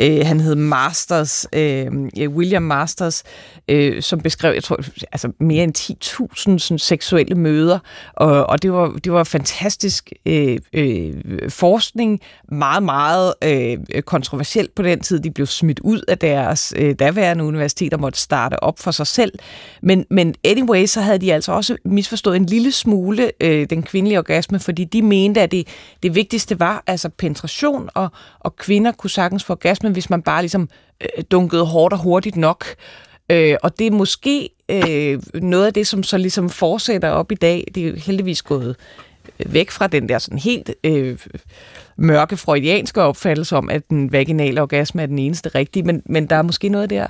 øh, 0.00 0.26
han 0.26 0.40
hed 0.40 0.54
Masters, 0.54 1.46
øh, 1.52 1.86
øh, 2.20 2.30
William 2.30 2.62
Masters, 2.62 3.24
øh, 3.68 4.02
som 4.02 4.20
beskrev, 4.20 4.54
jeg 4.54 4.64
tror, 4.64 4.78
altså 5.12 5.32
mere 5.40 5.64
end 5.64 5.78
10.000 5.78 6.58
sådan, 6.58 6.78
seksuelle 6.78 7.34
møder, 7.34 7.78
og, 8.12 8.46
og 8.46 8.62
det 8.62 8.72
var 8.72 8.88
det 8.88 9.12
var 9.12 9.24
fantastisk 9.24 10.12
øh, 10.26 10.58
øh, 10.72 11.14
forskning, 11.48 12.20
meget, 12.48 12.82
meget 12.82 13.34
øh, 13.44 14.02
kontroversielt 14.02 14.74
på 14.74 14.82
den 14.82 15.00
tid. 15.00 15.20
De 15.20 15.30
blev 15.30 15.46
smidt 15.46 15.80
ud 15.80 16.02
af 16.08 16.18
deres 16.18 16.74
øh, 16.76 16.94
daværende 16.98 17.35
universiteter, 17.44 17.96
måtte 17.96 18.18
starte 18.18 18.62
op 18.62 18.78
for 18.78 18.90
sig 18.90 19.06
selv. 19.06 19.32
Men, 19.82 20.06
men 20.10 20.34
anyway, 20.44 20.86
så 20.86 21.00
havde 21.00 21.18
de 21.18 21.34
altså 21.34 21.52
også 21.52 21.76
misforstået 21.84 22.36
en 22.36 22.46
lille 22.46 22.72
smule 22.72 23.32
øh, 23.40 23.66
den 23.70 23.82
kvindelige 23.82 24.18
orgasme, 24.18 24.60
fordi 24.60 24.84
de 24.84 25.02
mente, 25.02 25.40
at 25.40 25.52
det, 25.52 25.68
det 26.02 26.14
vigtigste 26.14 26.60
var 26.60 26.82
altså 26.86 27.08
penetration, 27.08 27.88
og, 27.94 28.08
og 28.40 28.56
kvinder 28.56 28.92
kunne 28.92 29.10
sagtens 29.10 29.44
få 29.44 29.52
orgasme, 29.52 29.90
hvis 29.90 30.10
man 30.10 30.22
bare 30.22 30.42
ligesom 30.42 30.68
øh, 31.00 31.24
dunkede 31.30 31.64
hårdt 31.64 31.92
og 31.92 31.98
hurtigt 31.98 32.36
nok. 32.36 32.66
Øh, 33.30 33.56
og 33.62 33.78
det 33.78 33.86
er 33.86 33.90
måske 33.90 34.50
øh, 34.68 35.22
noget 35.42 35.66
af 35.66 35.74
det, 35.74 35.86
som 35.86 36.02
så 36.02 36.18
ligesom 36.18 36.50
fortsætter 36.50 37.08
op 37.08 37.32
i 37.32 37.34
dag. 37.34 37.64
Det 37.74 37.88
er 37.88 38.00
heldigvis 38.00 38.42
gået 38.42 38.76
øh, 39.40 39.52
væk 39.52 39.70
fra 39.70 39.86
den 39.86 40.08
der 40.08 40.18
sådan 40.18 40.38
helt 40.38 40.74
øh, 40.84 41.18
mørke 41.96 42.36
freudianske 42.36 43.02
opfattelse 43.02 43.56
om, 43.56 43.70
at 43.70 43.90
den 43.90 44.12
vaginale 44.12 44.62
orgasme 44.62 45.02
er 45.02 45.06
den 45.06 45.18
eneste 45.18 45.48
rigtige, 45.48 45.82
men, 45.82 46.02
men 46.06 46.26
der 46.26 46.36
er 46.36 46.42
måske 46.42 46.68
noget 46.68 46.90
der. 46.90 47.06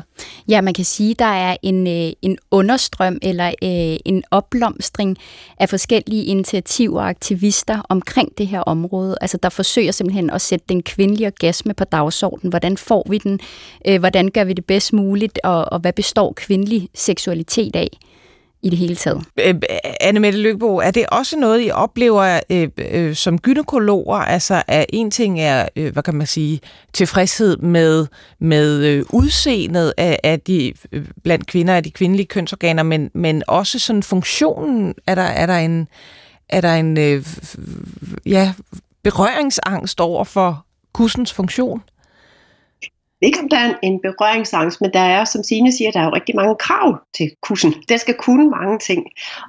Ja, 0.49 0.61
man 0.61 0.75
kan 0.75 0.85
sige, 0.85 1.11
at 1.11 1.19
der 1.19 1.25
er 1.25 1.57
en, 1.63 1.87
øh, 1.87 2.13
en 2.23 2.39
understrøm 2.51 3.19
eller 3.23 3.49
øh, 3.49 3.97
en 4.05 4.25
opblomstring 4.31 5.17
af 5.61 5.69
forskellige 5.69 6.25
initiativer 6.25 7.01
og 7.01 7.09
aktivister 7.09 7.83
omkring 7.89 8.39
det 8.39 8.47
her 8.47 8.61
område. 8.61 9.17
Altså, 9.21 9.39
der 9.43 9.49
forsøger 9.49 9.93
simpelthen 9.93 10.31
at 10.31 10.41
sætte 10.41 10.65
den 10.69 10.83
kvindelige 10.83 11.27
orgasme 11.27 11.75
på 11.75 11.85
dagsordenen. 11.85 12.51
Hvordan 12.51 12.77
får 12.77 13.07
vi 13.11 13.19
den? 13.19 13.41
Øh, 13.89 13.99
hvordan 13.99 14.29
gør 14.29 14.45
vi 14.45 14.53
det 14.53 14.65
bedst 14.65 14.93
muligt? 14.93 15.39
Og, 15.45 15.73
og 15.73 15.79
hvad 15.79 15.93
består 15.93 16.33
kvindelig 16.37 16.89
seksualitet 16.95 17.77
af? 17.77 17.89
I 18.67 18.71
det 18.71 18.79
hele 18.79 18.97
taget. 18.97 19.25
Øh, 19.41 19.55
Anne 20.01 20.21
Mette 20.21 20.39
Lykkebo, 20.39 20.77
er 20.77 20.91
det 20.91 21.07
også 21.07 21.37
noget, 21.37 21.67
I 21.67 21.71
oplever 21.71 22.41
øh, 22.51 22.69
øh, 22.79 23.15
som 23.15 23.39
gynekologer? 23.39 24.17
Altså, 24.17 24.63
at 24.67 24.87
en 24.89 25.11
ting 25.11 25.41
er, 25.41 25.69
øh, 25.77 25.93
hvad 25.93 26.03
kan 26.03 26.15
man 26.15 26.27
sige, 26.27 26.61
tilfredshed 26.93 27.57
med, 27.57 28.07
med 28.39 28.85
øh, 28.85 29.05
udseendet 29.13 29.93
af, 29.97 30.19
af 30.25 30.41
de, 30.41 30.73
øh, 30.93 31.07
blandt 31.25 31.47
kvinder 31.47 31.77
af 31.77 31.83
de 31.83 31.91
kvindelige 31.91 32.27
kønsorganer, 32.27 32.83
men, 32.83 33.11
men 33.15 33.43
også 33.49 33.79
sådan 33.79 34.03
funktionen, 34.03 34.95
er 35.07 35.15
der, 35.15 35.23
er 35.23 35.47
der 35.47 35.57
en, 35.57 35.89
er 36.49 36.61
der 36.61 36.75
en 36.75 36.99
øh, 36.99 37.27
ja, 38.27 38.53
berøringsangst 39.03 40.01
over 40.01 40.25
for 40.25 40.67
kussens 40.93 41.33
funktion? 41.33 41.83
Ikke 43.23 43.41
om 43.41 43.49
der 43.49 43.57
er 43.57 43.75
en 43.83 44.01
berøringsangst, 44.01 44.81
men 44.81 44.93
der 44.93 45.01
er, 45.01 45.25
som 45.25 45.43
Signe 45.43 45.73
siger, 45.73 45.91
der 45.91 46.01
er 46.01 46.05
jo 46.05 46.15
rigtig 46.15 46.37
mange 46.37 46.57
krav 46.61 46.99
til 47.15 47.31
kussen. 47.43 47.75
Den 47.89 47.99
skal 47.99 48.15
kunne 48.15 48.51
mange 48.51 48.79
ting. 48.79 49.07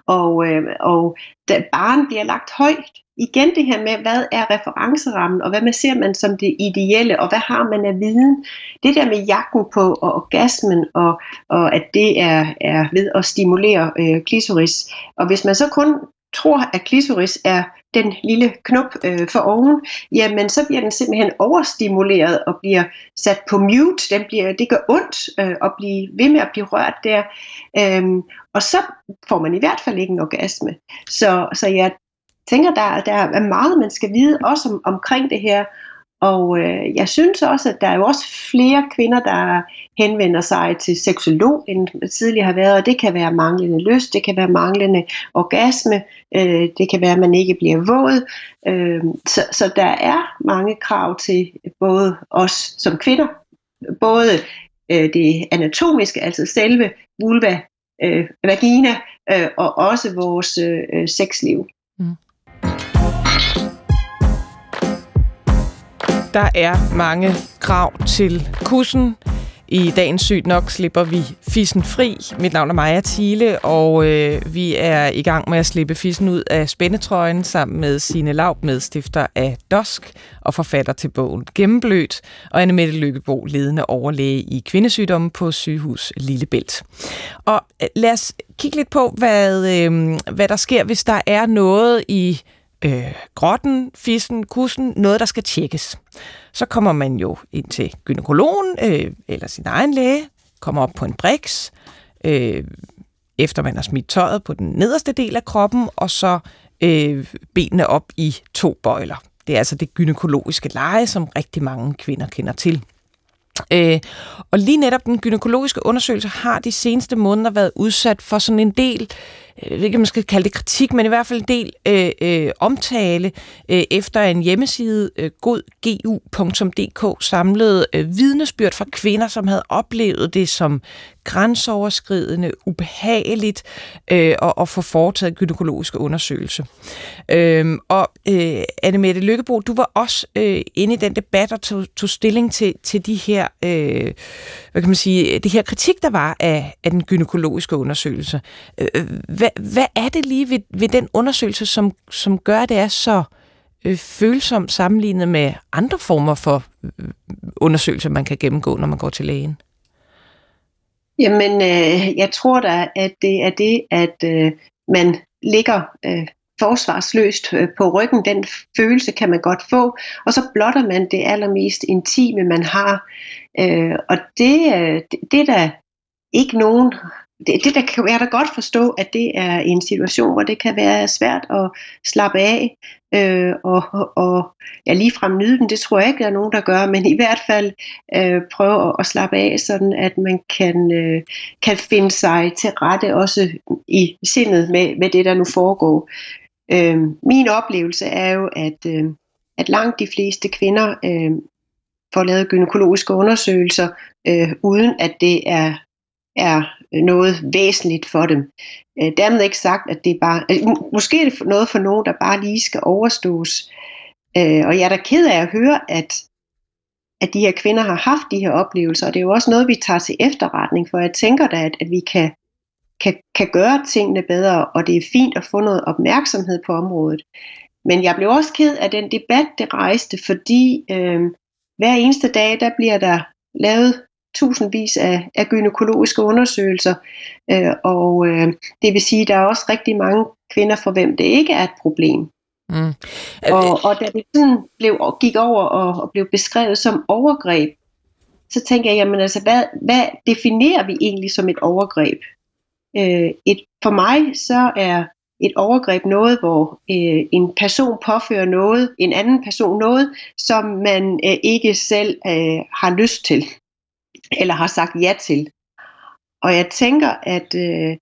Og, 0.08 0.48
øh, 0.48 0.64
og 0.80 1.18
da 1.48 1.64
barn 1.72 2.08
bliver 2.08 2.24
lagt 2.24 2.52
højt, 2.58 2.92
igen 3.18 3.56
det 3.56 3.66
her 3.66 3.84
med, 3.84 3.98
hvad 3.98 4.26
er 4.32 4.46
referencerammen, 4.52 5.42
og 5.42 5.50
hvad 5.50 5.62
man 5.62 5.74
ser 5.74 5.96
man 5.96 6.16
som 6.16 6.38
det 6.38 6.56
ideelle, 6.60 7.20
og 7.20 7.30
hvad 7.30 7.40
har 7.40 7.64
man 7.70 7.86
af 7.86 8.00
viden. 8.00 8.46
Det 8.84 8.96
der 8.96 9.06
med 9.06 9.26
jakken 9.26 9.66
på 9.74 9.94
og 9.94 10.16
orgasmen, 10.16 10.86
og, 10.94 11.22
og 11.50 11.76
at 11.76 11.84
det 11.94 12.22
er, 12.22 12.54
er 12.62 12.86
ved 12.94 13.12
at 13.16 13.26
stimulere 13.26 13.92
øh, 14.00 14.22
klitoris. 14.24 14.94
Og 15.18 15.28
hvis 15.28 15.46
man 15.46 15.56
så 15.56 15.70
kun 15.70 15.96
tror, 16.34 16.70
at 16.74 16.84
klitoris 16.84 17.40
er 17.46 17.64
den 18.04 18.14
lille 18.24 18.54
knop 18.64 18.96
øh, 19.04 19.28
for 19.30 19.40
oven, 19.40 19.82
jamen 20.12 20.50
så 20.50 20.66
bliver 20.68 20.82
den 20.82 20.92
simpelthen 20.92 21.32
overstimuleret 21.40 22.44
og 22.48 22.56
bliver 22.62 22.84
sat 23.16 23.42
på 23.50 23.58
mute. 23.58 24.16
Den 24.16 24.24
bliver, 24.28 24.54
det 24.54 24.70
gør 24.70 24.82
ondt 24.90 25.30
øh, 25.40 25.56
at 25.64 25.72
blive 25.78 26.10
ved 26.14 26.30
med 26.30 26.40
at 26.40 26.50
blive 26.54 26.66
rørt 26.66 26.96
der. 27.04 27.24
Øhm, 27.80 28.22
og 28.54 28.64
så 28.64 28.78
får 29.28 29.40
man 29.40 29.54
i 29.54 29.60
hvert 29.60 29.80
fald 29.80 29.98
ikke 29.98 30.12
en 30.12 30.20
orgasme. 30.20 30.76
Så, 31.10 31.48
så 31.54 31.68
jeg 31.68 31.92
tænker, 32.50 32.74
der, 32.74 33.02
der 33.02 33.14
er 33.14 33.40
meget, 33.40 33.80
man 33.80 33.92
skal 33.92 34.14
vide 34.14 34.40
også 34.44 34.70
om, 34.70 34.82
omkring 34.86 35.30
det 35.30 35.42
her. 35.42 35.66
Og 36.22 36.60
øh, 36.60 36.96
jeg 36.96 37.10
synes 37.10 37.42
også, 37.42 37.70
at 37.70 37.82
der 37.82 37.88
er 37.88 37.96
jo 37.96 38.06
også 38.06 38.26
flere 38.52 38.90
kvinder, 38.96 39.20
der 39.20 39.62
henvender 39.98 40.42
sig 40.42 40.76
til 40.80 40.96
seksolog, 40.96 41.64
end 41.68 42.10
tidligere 42.10 42.46
har 42.46 42.54
været, 42.54 42.74
og 42.74 42.86
det 42.86 43.00
kan 43.00 43.14
være 43.14 43.34
manglende 43.34 43.92
lyst, 43.92 44.14
det 44.14 44.24
kan 44.24 44.38
være 44.38 44.48
manglende 44.48 45.06
orgasme, 45.34 46.04
øh, 46.36 46.70
det 46.78 46.90
kan 46.90 47.02
være, 47.02 47.12
at 47.12 47.20
man 47.20 47.34
ikke 47.34 47.56
bliver 47.60 47.78
våd. 47.78 48.28
Øh, 48.68 49.04
så, 49.28 49.42
så 49.52 49.72
der 49.76 49.96
er 50.14 50.38
mange 50.44 50.76
krav 50.76 51.20
til 51.20 51.52
både 51.80 52.18
os 52.30 52.76
som 52.78 52.98
kvinder, 52.98 53.28
både 54.00 54.32
øh, 54.92 55.14
det 55.14 55.48
anatomiske, 55.52 56.24
altså 56.24 56.46
selve 56.46 56.92
vulva, 57.22 57.62
øh, 58.04 58.30
vagina, 58.44 58.96
øh, 59.32 59.48
og 59.58 59.78
også 59.78 60.16
vores 60.16 60.58
øh, 60.58 61.08
sexliv. 61.08 61.68
Mm. 62.00 62.16
Der 66.34 66.50
er 66.56 66.96
mange 66.96 67.34
krav 67.60 68.06
til 68.06 68.50
kussen. 68.64 69.16
I 69.68 69.94
dagens 69.96 70.22
Sygt 70.22 70.48
Nok 70.48 70.72
slipper 70.72 71.04
vi 71.04 71.22
fissen 71.50 71.84
fri. 71.84 72.18
Mit 72.40 72.54
navn 72.54 72.70
er 72.70 72.74
Maja 72.74 73.02
Thiele, 73.06 73.60
og 73.60 74.06
øh, 74.06 74.54
vi 74.54 74.76
er 74.76 75.08
i 75.08 75.22
gang 75.22 75.50
med 75.50 75.58
at 75.58 75.66
slippe 75.66 75.96
fissen 75.96 76.30
ud 76.30 76.44
af 76.50 76.70
spændetrøjen 76.70 77.44
sammen 77.44 77.82
med 77.82 78.00
Sine 78.00 78.34
Laub, 78.34 78.64
medstifter 78.64 79.28
af 79.36 79.58
DOSK 79.72 80.12
og 80.42 80.54
forfatter 80.54 80.94
til 80.94 81.08
bogen 81.10 81.46
Gennemblødt, 81.56 82.22
og 82.52 82.62
Anne 82.62 82.74
Mette 82.74 82.94
Lykkebo, 82.94 83.46
ledende 83.46 83.86
overlæge 83.86 84.42
i 84.42 84.64
kvindesygdomme 84.66 85.30
på 85.30 85.52
sygehus 85.52 86.14
Lillebælt. 86.18 86.84
Og 87.46 87.62
øh, 87.84 87.88
lad 87.96 88.12
os 88.12 88.34
kigge 88.58 88.78
lidt 88.78 88.90
på, 88.90 89.14
hvad, 89.18 89.68
øh, 89.84 90.20
hvad 90.32 90.48
der 90.48 90.56
sker, 90.56 90.84
hvis 90.84 91.04
der 91.04 91.22
er 91.26 91.46
noget 91.46 92.04
i 92.08 92.42
øh, 92.86 93.14
grotten, 93.36 93.92
fissen, 93.96 94.46
kussen, 94.46 94.94
noget, 94.96 95.20
der 95.20 95.26
skal 95.26 95.44
tjekkes. 95.44 96.00
Så 96.54 96.66
kommer 96.66 96.92
man 96.92 97.16
jo 97.16 97.38
ind 97.52 97.66
til 97.66 97.94
gynekologen 98.06 98.76
øh, 98.82 99.12
eller 99.28 99.48
sin 99.48 99.64
egen 99.68 99.94
læge, 99.94 100.30
kommer 100.60 100.82
op 100.82 100.92
på 100.96 101.06
en 101.06 101.14
briks, 101.14 101.72
øh, 102.26 102.64
efter 103.38 103.62
man 103.62 103.76
har 103.76 103.82
smidt 103.82 104.08
tøjet 104.08 104.44
på 104.44 104.54
den 104.54 104.68
nederste 104.70 105.12
del 105.12 105.36
af 105.36 105.46
kroppen, 105.46 105.90
og 105.96 106.10
så 106.10 106.40
øh, 106.84 107.34
benene 107.54 107.88
op 107.88 108.06
i 108.18 108.36
to 108.54 108.78
bøjler. 108.84 109.24
Det 109.48 109.56
er 109.56 109.58
altså 109.58 109.76
det 109.76 109.94
gynækologiske 109.94 110.70
leje, 110.74 111.08
som 111.08 111.26
rigtig 111.26 111.64
mange 111.64 111.94
kvinder 111.94 112.28
kender 112.28 112.54
til. 112.54 112.84
Øh, 113.74 114.00
og 114.52 114.60
lige 114.60 114.78
netop 114.78 115.06
den 115.06 115.20
gynækologiske 115.20 115.86
undersøgelse 115.86 116.28
har 116.28 116.60
de 116.60 116.72
seneste 116.72 117.16
måneder 117.16 117.50
været 117.50 117.72
udsat 117.76 118.22
for 118.22 118.40
sådan 118.40 118.60
en 118.60 118.72
del, 118.72 119.12
jeg 119.64 119.78
ved 119.78 119.86
ikke, 119.86 119.98
man 119.98 120.06
skal 120.06 120.24
kalde 120.24 120.44
det 120.44 120.54
kritik, 120.54 120.94
men 120.94 121.06
i 121.06 121.10
hvert 121.10 121.28
fald 121.28 121.42
en 121.42 121.48
del 121.48 121.72
øh, 121.88 122.12
øh, 122.22 122.52
omtale 122.60 123.32
øh, 123.70 123.84
efter 123.92 124.22
en 124.22 124.42
hjemmeside, 124.42 125.10
øh, 125.18 125.32
godgu.dk, 125.42 127.24
samlede 127.24 127.86
øh, 127.94 128.18
vidnesbyrd 128.18 128.74
fra 128.74 128.86
kvinder, 128.92 129.28
som 129.28 129.48
havde 129.48 129.64
oplevet 129.70 130.34
det 130.34 130.50
som 130.50 130.82
grænseoverskridende, 131.24 132.52
ubehageligt 132.66 133.64
øh, 134.12 134.36
at, 134.42 134.54
at 134.62 134.70
få 134.70 134.82
foretaget 134.82 135.36
gynækologiske 135.36 136.00
undersøgelser. 136.00 136.64
Øh, 137.32 137.78
og 137.90 138.12
øh, 138.30 138.64
Annemette 138.84 139.22
Lykkebo, 139.22 139.60
du 139.60 139.74
var 139.74 139.92
også 139.94 140.28
øh, 140.36 140.62
inde 140.76 140.94
i 140.94 140.98
den 140.98 141.16
debat 141.16 141.52
og 141.52 141.62
tog, 141.62 141.86
tog 141.96 142.10
stilling 142.10 142.54
til, 142.54 142.74
til 142.84 143.06
de 143.06 143.16
her, 143.16 143.48
øh, 143.66 144.14
hvad 144.78 144.82
kan 144.82 144.90
man 144.90 144.96
sige, 144.96 145.40
det 145.40 145.52
her 145.52 145.62
kritik, 145.62 145.96
der 146.02 146.10
var 146.10 146.36
af, 146.40 146.74
af 146.84 146.92
den 146.92 147.04
gynækologiske 147.04 147.76
undersøgelse. 147.76 148.42
Øh, 148.78 148.88
øh, 148.96 149.08
hvad, 149.30 149.50
hvad 149.74 149.86
er 149.96 150.10
det 150.10 150.26
lige 150.26 150.50
ved, 150.50 150.60
ved 150.74 150.90
den 150.90 151.10
undersøgelse, 151.14 151.66
som, 151.66 151.92
som 152.12 152.38
gør, 152.38 152.60
at 152.60 152.70
det 152.70 152.78
er 152.78 152.88
så 152.88 153.24
øh, 153.86 153.98
følsomt 153.98 154.72
sammenlignet 154.72 155.28
med 155.28 155.54
andre 155.74 156.00
former 156.00 156.36
for 156.36 156.64
øh, 156.84 157.10
undersøgelser, 157.58 158.10
man 158.10 158.26
kan 158.26 158.38
gennemgå, 158.40 158.76
når 158.78 158.88
man 158.88 158.98
går 158.98 159.10
til 159.10 159.26
lægen? 159.26 159.58
Jamen, 161.20 161.52
øh, 161.52 162.18
jeg 162.18 162.32
tror 162.32 162.60
da, 162.60 162.88
at 162.96 163.14
det 163.22 163.44
er 163.44 163.50
det, 163.50 163.82
at 163.92 164.16
øh, 164.24 164.52
man 164.88 165.16
ligger 165.44 165.82
øh, 166.06 166.28
forsvarsløst 166.60 167.54
øh, 167.54 167.68
på 167.78 167.90
ryggen. 167.90 168.26
Den 168.26 168.46
følelse 168.78 169.12
kan 169.12 169.30
man 169.30 169.42
godt 169.42 169.62
få, 169.70 169.98
og 170.26 170.34
så 170.34 170.42
blotter 170.54 170.88
man 170.88 171.08
det 171.12 171.24
allermest 171.26 171.84
intime, 171.84 172.44
man 172.44 172.64
har. 172.64 173.08
Øh, 173.60 173.96
og 174.10 174.18
det, 174.38 174.74
øh, 174.76 175.02
det, 175.12 175.20
det 175.32 175.40
er 175.40 175.46
da 175.46 175.72
ikke 176.34 176.58
nogen 176.58 176.94
det, 177.48 177.64
det 177.64 177.76
der 177.76 177.82
kan 177.82 178.08
jeg 178.10 178.20
da 178.20 178.26
godt 178.26 178.54
forstå, 178.54 178.90
at 178.90 179.14
det 179.14 179.32
er 179.36 179.60
en 179.60 179.82
situation, 179.82 180.34
hvor 180.34 180.44
det 180.44 180.60
kan 180.60 180.76
være 180.76 181.08
svært 181.08 181.46
at 181.50 181.72
slappe 182.06 182.40
af, 182.40 182.78
øh, 183.14 183.54
og, 183.64 183.84
og 184.16 184.52
ja, 184.86 184.94
ligefrem 184.94 185.38
nyde 185.38 185.58
den, 185.58 185.70
det 185.70 185.80
tror 185.80 186.00
jeg 186.00 186.08
ikke, 186.08 186.20
der 186.20 186.30
er 186.30 186.34
nogen, 186.34 186.52
der 186.52 186.62
gør, 186.62 186.86
men 186.86 187.06
i 187.06 187.16
hvert 187.16 187.40
fald 187.48 187.72
øh, 188.16 188.42
prøve 188.54 188.88
at, 188.88 188.96
at 189.00 189.06
slappe 189.06 189.38
af, 189.38 189.60
sådan 189.60 189.94
at 189.94 190.18
man 190.18 190.40
kan, 190.58 190.92
øh, 190.92 191.22
kan 191.62 191.78
finde 191.78 192.12
sig 192.12 192.52
til 192.58 192.70
rette 192.70 193.16
også 193.16 193.50
i 193.88 194.18
sindet 194.24 194.70
med, 194.70 194.96
med 194.96 195.10
det, 195.10 195.26
der 195.26 195.34
nu 195.34 195.46
foregår. 195.54 196.10
Øh, 196.72 196.98
min 197.24 197.48
oplevelse 197.48 198.06
er 198.06 198.32
jo, 198.32 198.50
at, 198.56 198.86
øh, 198.88 199.06
at 199.58 199.70
langt 199.70 200.00
de 200.00 200.08
fleste 200.16 200.48
kvinder 200.48 200.96
øh, 201.06 201.32
får 202.14 202.24
lavet 202.24 202.50
gynækologiske 202.50 203.14
undersøgelser, 203.14 203.88
øh, 204.28 204.50
uden 204.64 204.96
at 205.00 205.16
det 205.22 205.50
er 205.50 205.74
er 206.38 206.62
noget 207.04 207.36
væsentligt 207.54 208.06
for 208.06 208.26
dem. 208.26 208.52
Øh, 209.02 209.12
dermed 209.18 209.42
ikke 209.42 209.58
sagt, 209.58 209.92
at 209.92 210.04
det 210.04 210.12
er 210.12 210.20
bare... 210.22 210.44
Altså, 210.50 210.90
måske 210.94 211.22
er 211.22 211.30
det 211.30 211.48
noget 211.48 211.70
for 211.70 211.80
nogen, 211.80 212.06
der 212.06 212.14
bare 212.22 212.42
lige 212.42 212.60
skal 212.60 212.82
overstås. 212.84 213.72
Øh, 214.38 214.64
og 214.68 214.80
jeg 214.80 214.86
er 214.86 214.90
da 214.90 214.98
ked 214.98 215.28
af 215.28 215.42
at 215.42 215.52
høre, 215.52 215.92
at, 215.92 216.24
at 217.22 217.34
de 217.34 217.40
her 217.40 217.52
kvinder 217.52 217.84
har 217.84 217.96
haft 217.96 218.32
de 218.32 218.40
her 218.40 218.52
oplevelser, 218.52 219.08
og 219.08 219.14
det 219.14 219.20
er 219.20 219.24
jo 219.24 219.32
også 219.32 219.52
noget, 219.52 219.68
vi 219.68 219.76
tager 219.76 220.00
til 220.00 220.16
efterretning, 220.20 220.90
for 220.90 220.98
jeg 221.00 221.14
tænker 221.14 221.48
da, 221.48 221.66
at, 221.66 221.78
at 221.82 221.90
vi 221.90 222.00
kan, 222.12 222.32
kan, 223.04 223.18
kan 223.36 223.50
gøre 223.54 223.86
tingene 223.88 224.24
bedre, 224.28 224.66
og 224.66 224.88
det 224.88 224.98
er 224.98 225.10
fint 225.12 225.38
at 225.38 225.48
få 225.52 225.60
noget 225.60 225.86
opmærksomhed 225.86 226.60
på 226.66 226.74
området. 226.74 227.22
Men 227.86 228.04
jeg 228.04 228.16
blev 228.16 228.30
også 228.30 228.54
ked 228.54 228.78
af 228.78 228.92
den 228.92 229.12
debat, 229.12 229.48
det 229.58 229.74
rejste, 229.74 230.18
fordi 230.26 230.86
øh, 230.92 231.22
hver 231.78 231.94
eneste 231.94 232.32
dag, 232.32 232.60
der 232.60 232.70
bliver 232.78 232.98
der 232.98 233.20
lavet 233.60 234.04
tusindvis 234.36 234.98
af, 234.98 235.30
af 235.36 235.48
gynækologiske 235.48 236.22
undersøgelser, 236.22 236.96
øh, 237.52 237.74
og 237.84 238.28
øh, 238.28 238.48
det 238.82 238.94
vil 238.94 239.02
sige, 239.02 239.22
at 239.22 239.28
der 239.28 239.36
er 239.36 239.46
også 239.46 239.66
rigtig 239.70 239.98
mange 239.98 240.26
kvinder, 240.54 240.76
for 240.76 240.92
hvem 240.92 241.18
det 241.18 241.24
ikke 241.24 241.54
er 241.54 241.64
et 241.64 241.78
problem. 241.82 242.20
Mm. 242.70 242.94
Og, 243.52 243.80
og 243.84 244.00
da 244.00 244.06
det 244.06 244.24
sådan 244.36 244.58
blev, 244.78 245.16
gik 245.22 245.36
over 245.36 245.64
og, 245.64 246.04
og 246.04 246.12
blev 246.12 246.28
beskrevet 246.32 246.78
som 246.78 247.06
overgreb, 247.08 247.70
så 248.50 248.64
tænker 248.66 248.90
jeg, 248.90 248.98
jamen 248.98 249.20
altså, 249.20 249.42
hvad, 249.42 249.64
hvad 249.82 250.04
definerer 250.28 250.86
vi 250.86 250.98
egentlig 251.02 251.32
som 251.32 251.50
et 251.50 251.60
overgreb? 251.60 252.20
Øh, 252.98 253.32
et, 253.46 253.60
for 253.84 253.92
mig 253.92 254.36
så 254.36 254.72
er 254.76 255.04
et 255.40 255.54
overgreb 255.56 256.06
noget, 256.06 256.40
hvor 256.40 256.82
øh, 256.92 257.26
en 257.32 257.54
person 257.58 257.98
påfører 258.06 258.46
noget, 258.46 258.96
en 258.98 259.14
anden 259.14 259.44
person 259.44 259.80
noget, 259.80 260.16
som 260.38 260.66
man 260.66 261.20
øh, 261.24 261.38
ikke 261.44 261.76
selv 261.76 262.18
øh, 262.28 262.60
har 262.74 262.96
lyst 262.98 263.26
til 263.26 263.44
eller 264.32 264.54
har 264.54 264.68
sagt 264.68 265.02
ja 265.02 265.14
til. 265.20 265.50
Og 266.42 266.56
jeg 266.56 266.68
tænker, 266.70 267.10
at 267.24 267.56
øh, 267.56 267.98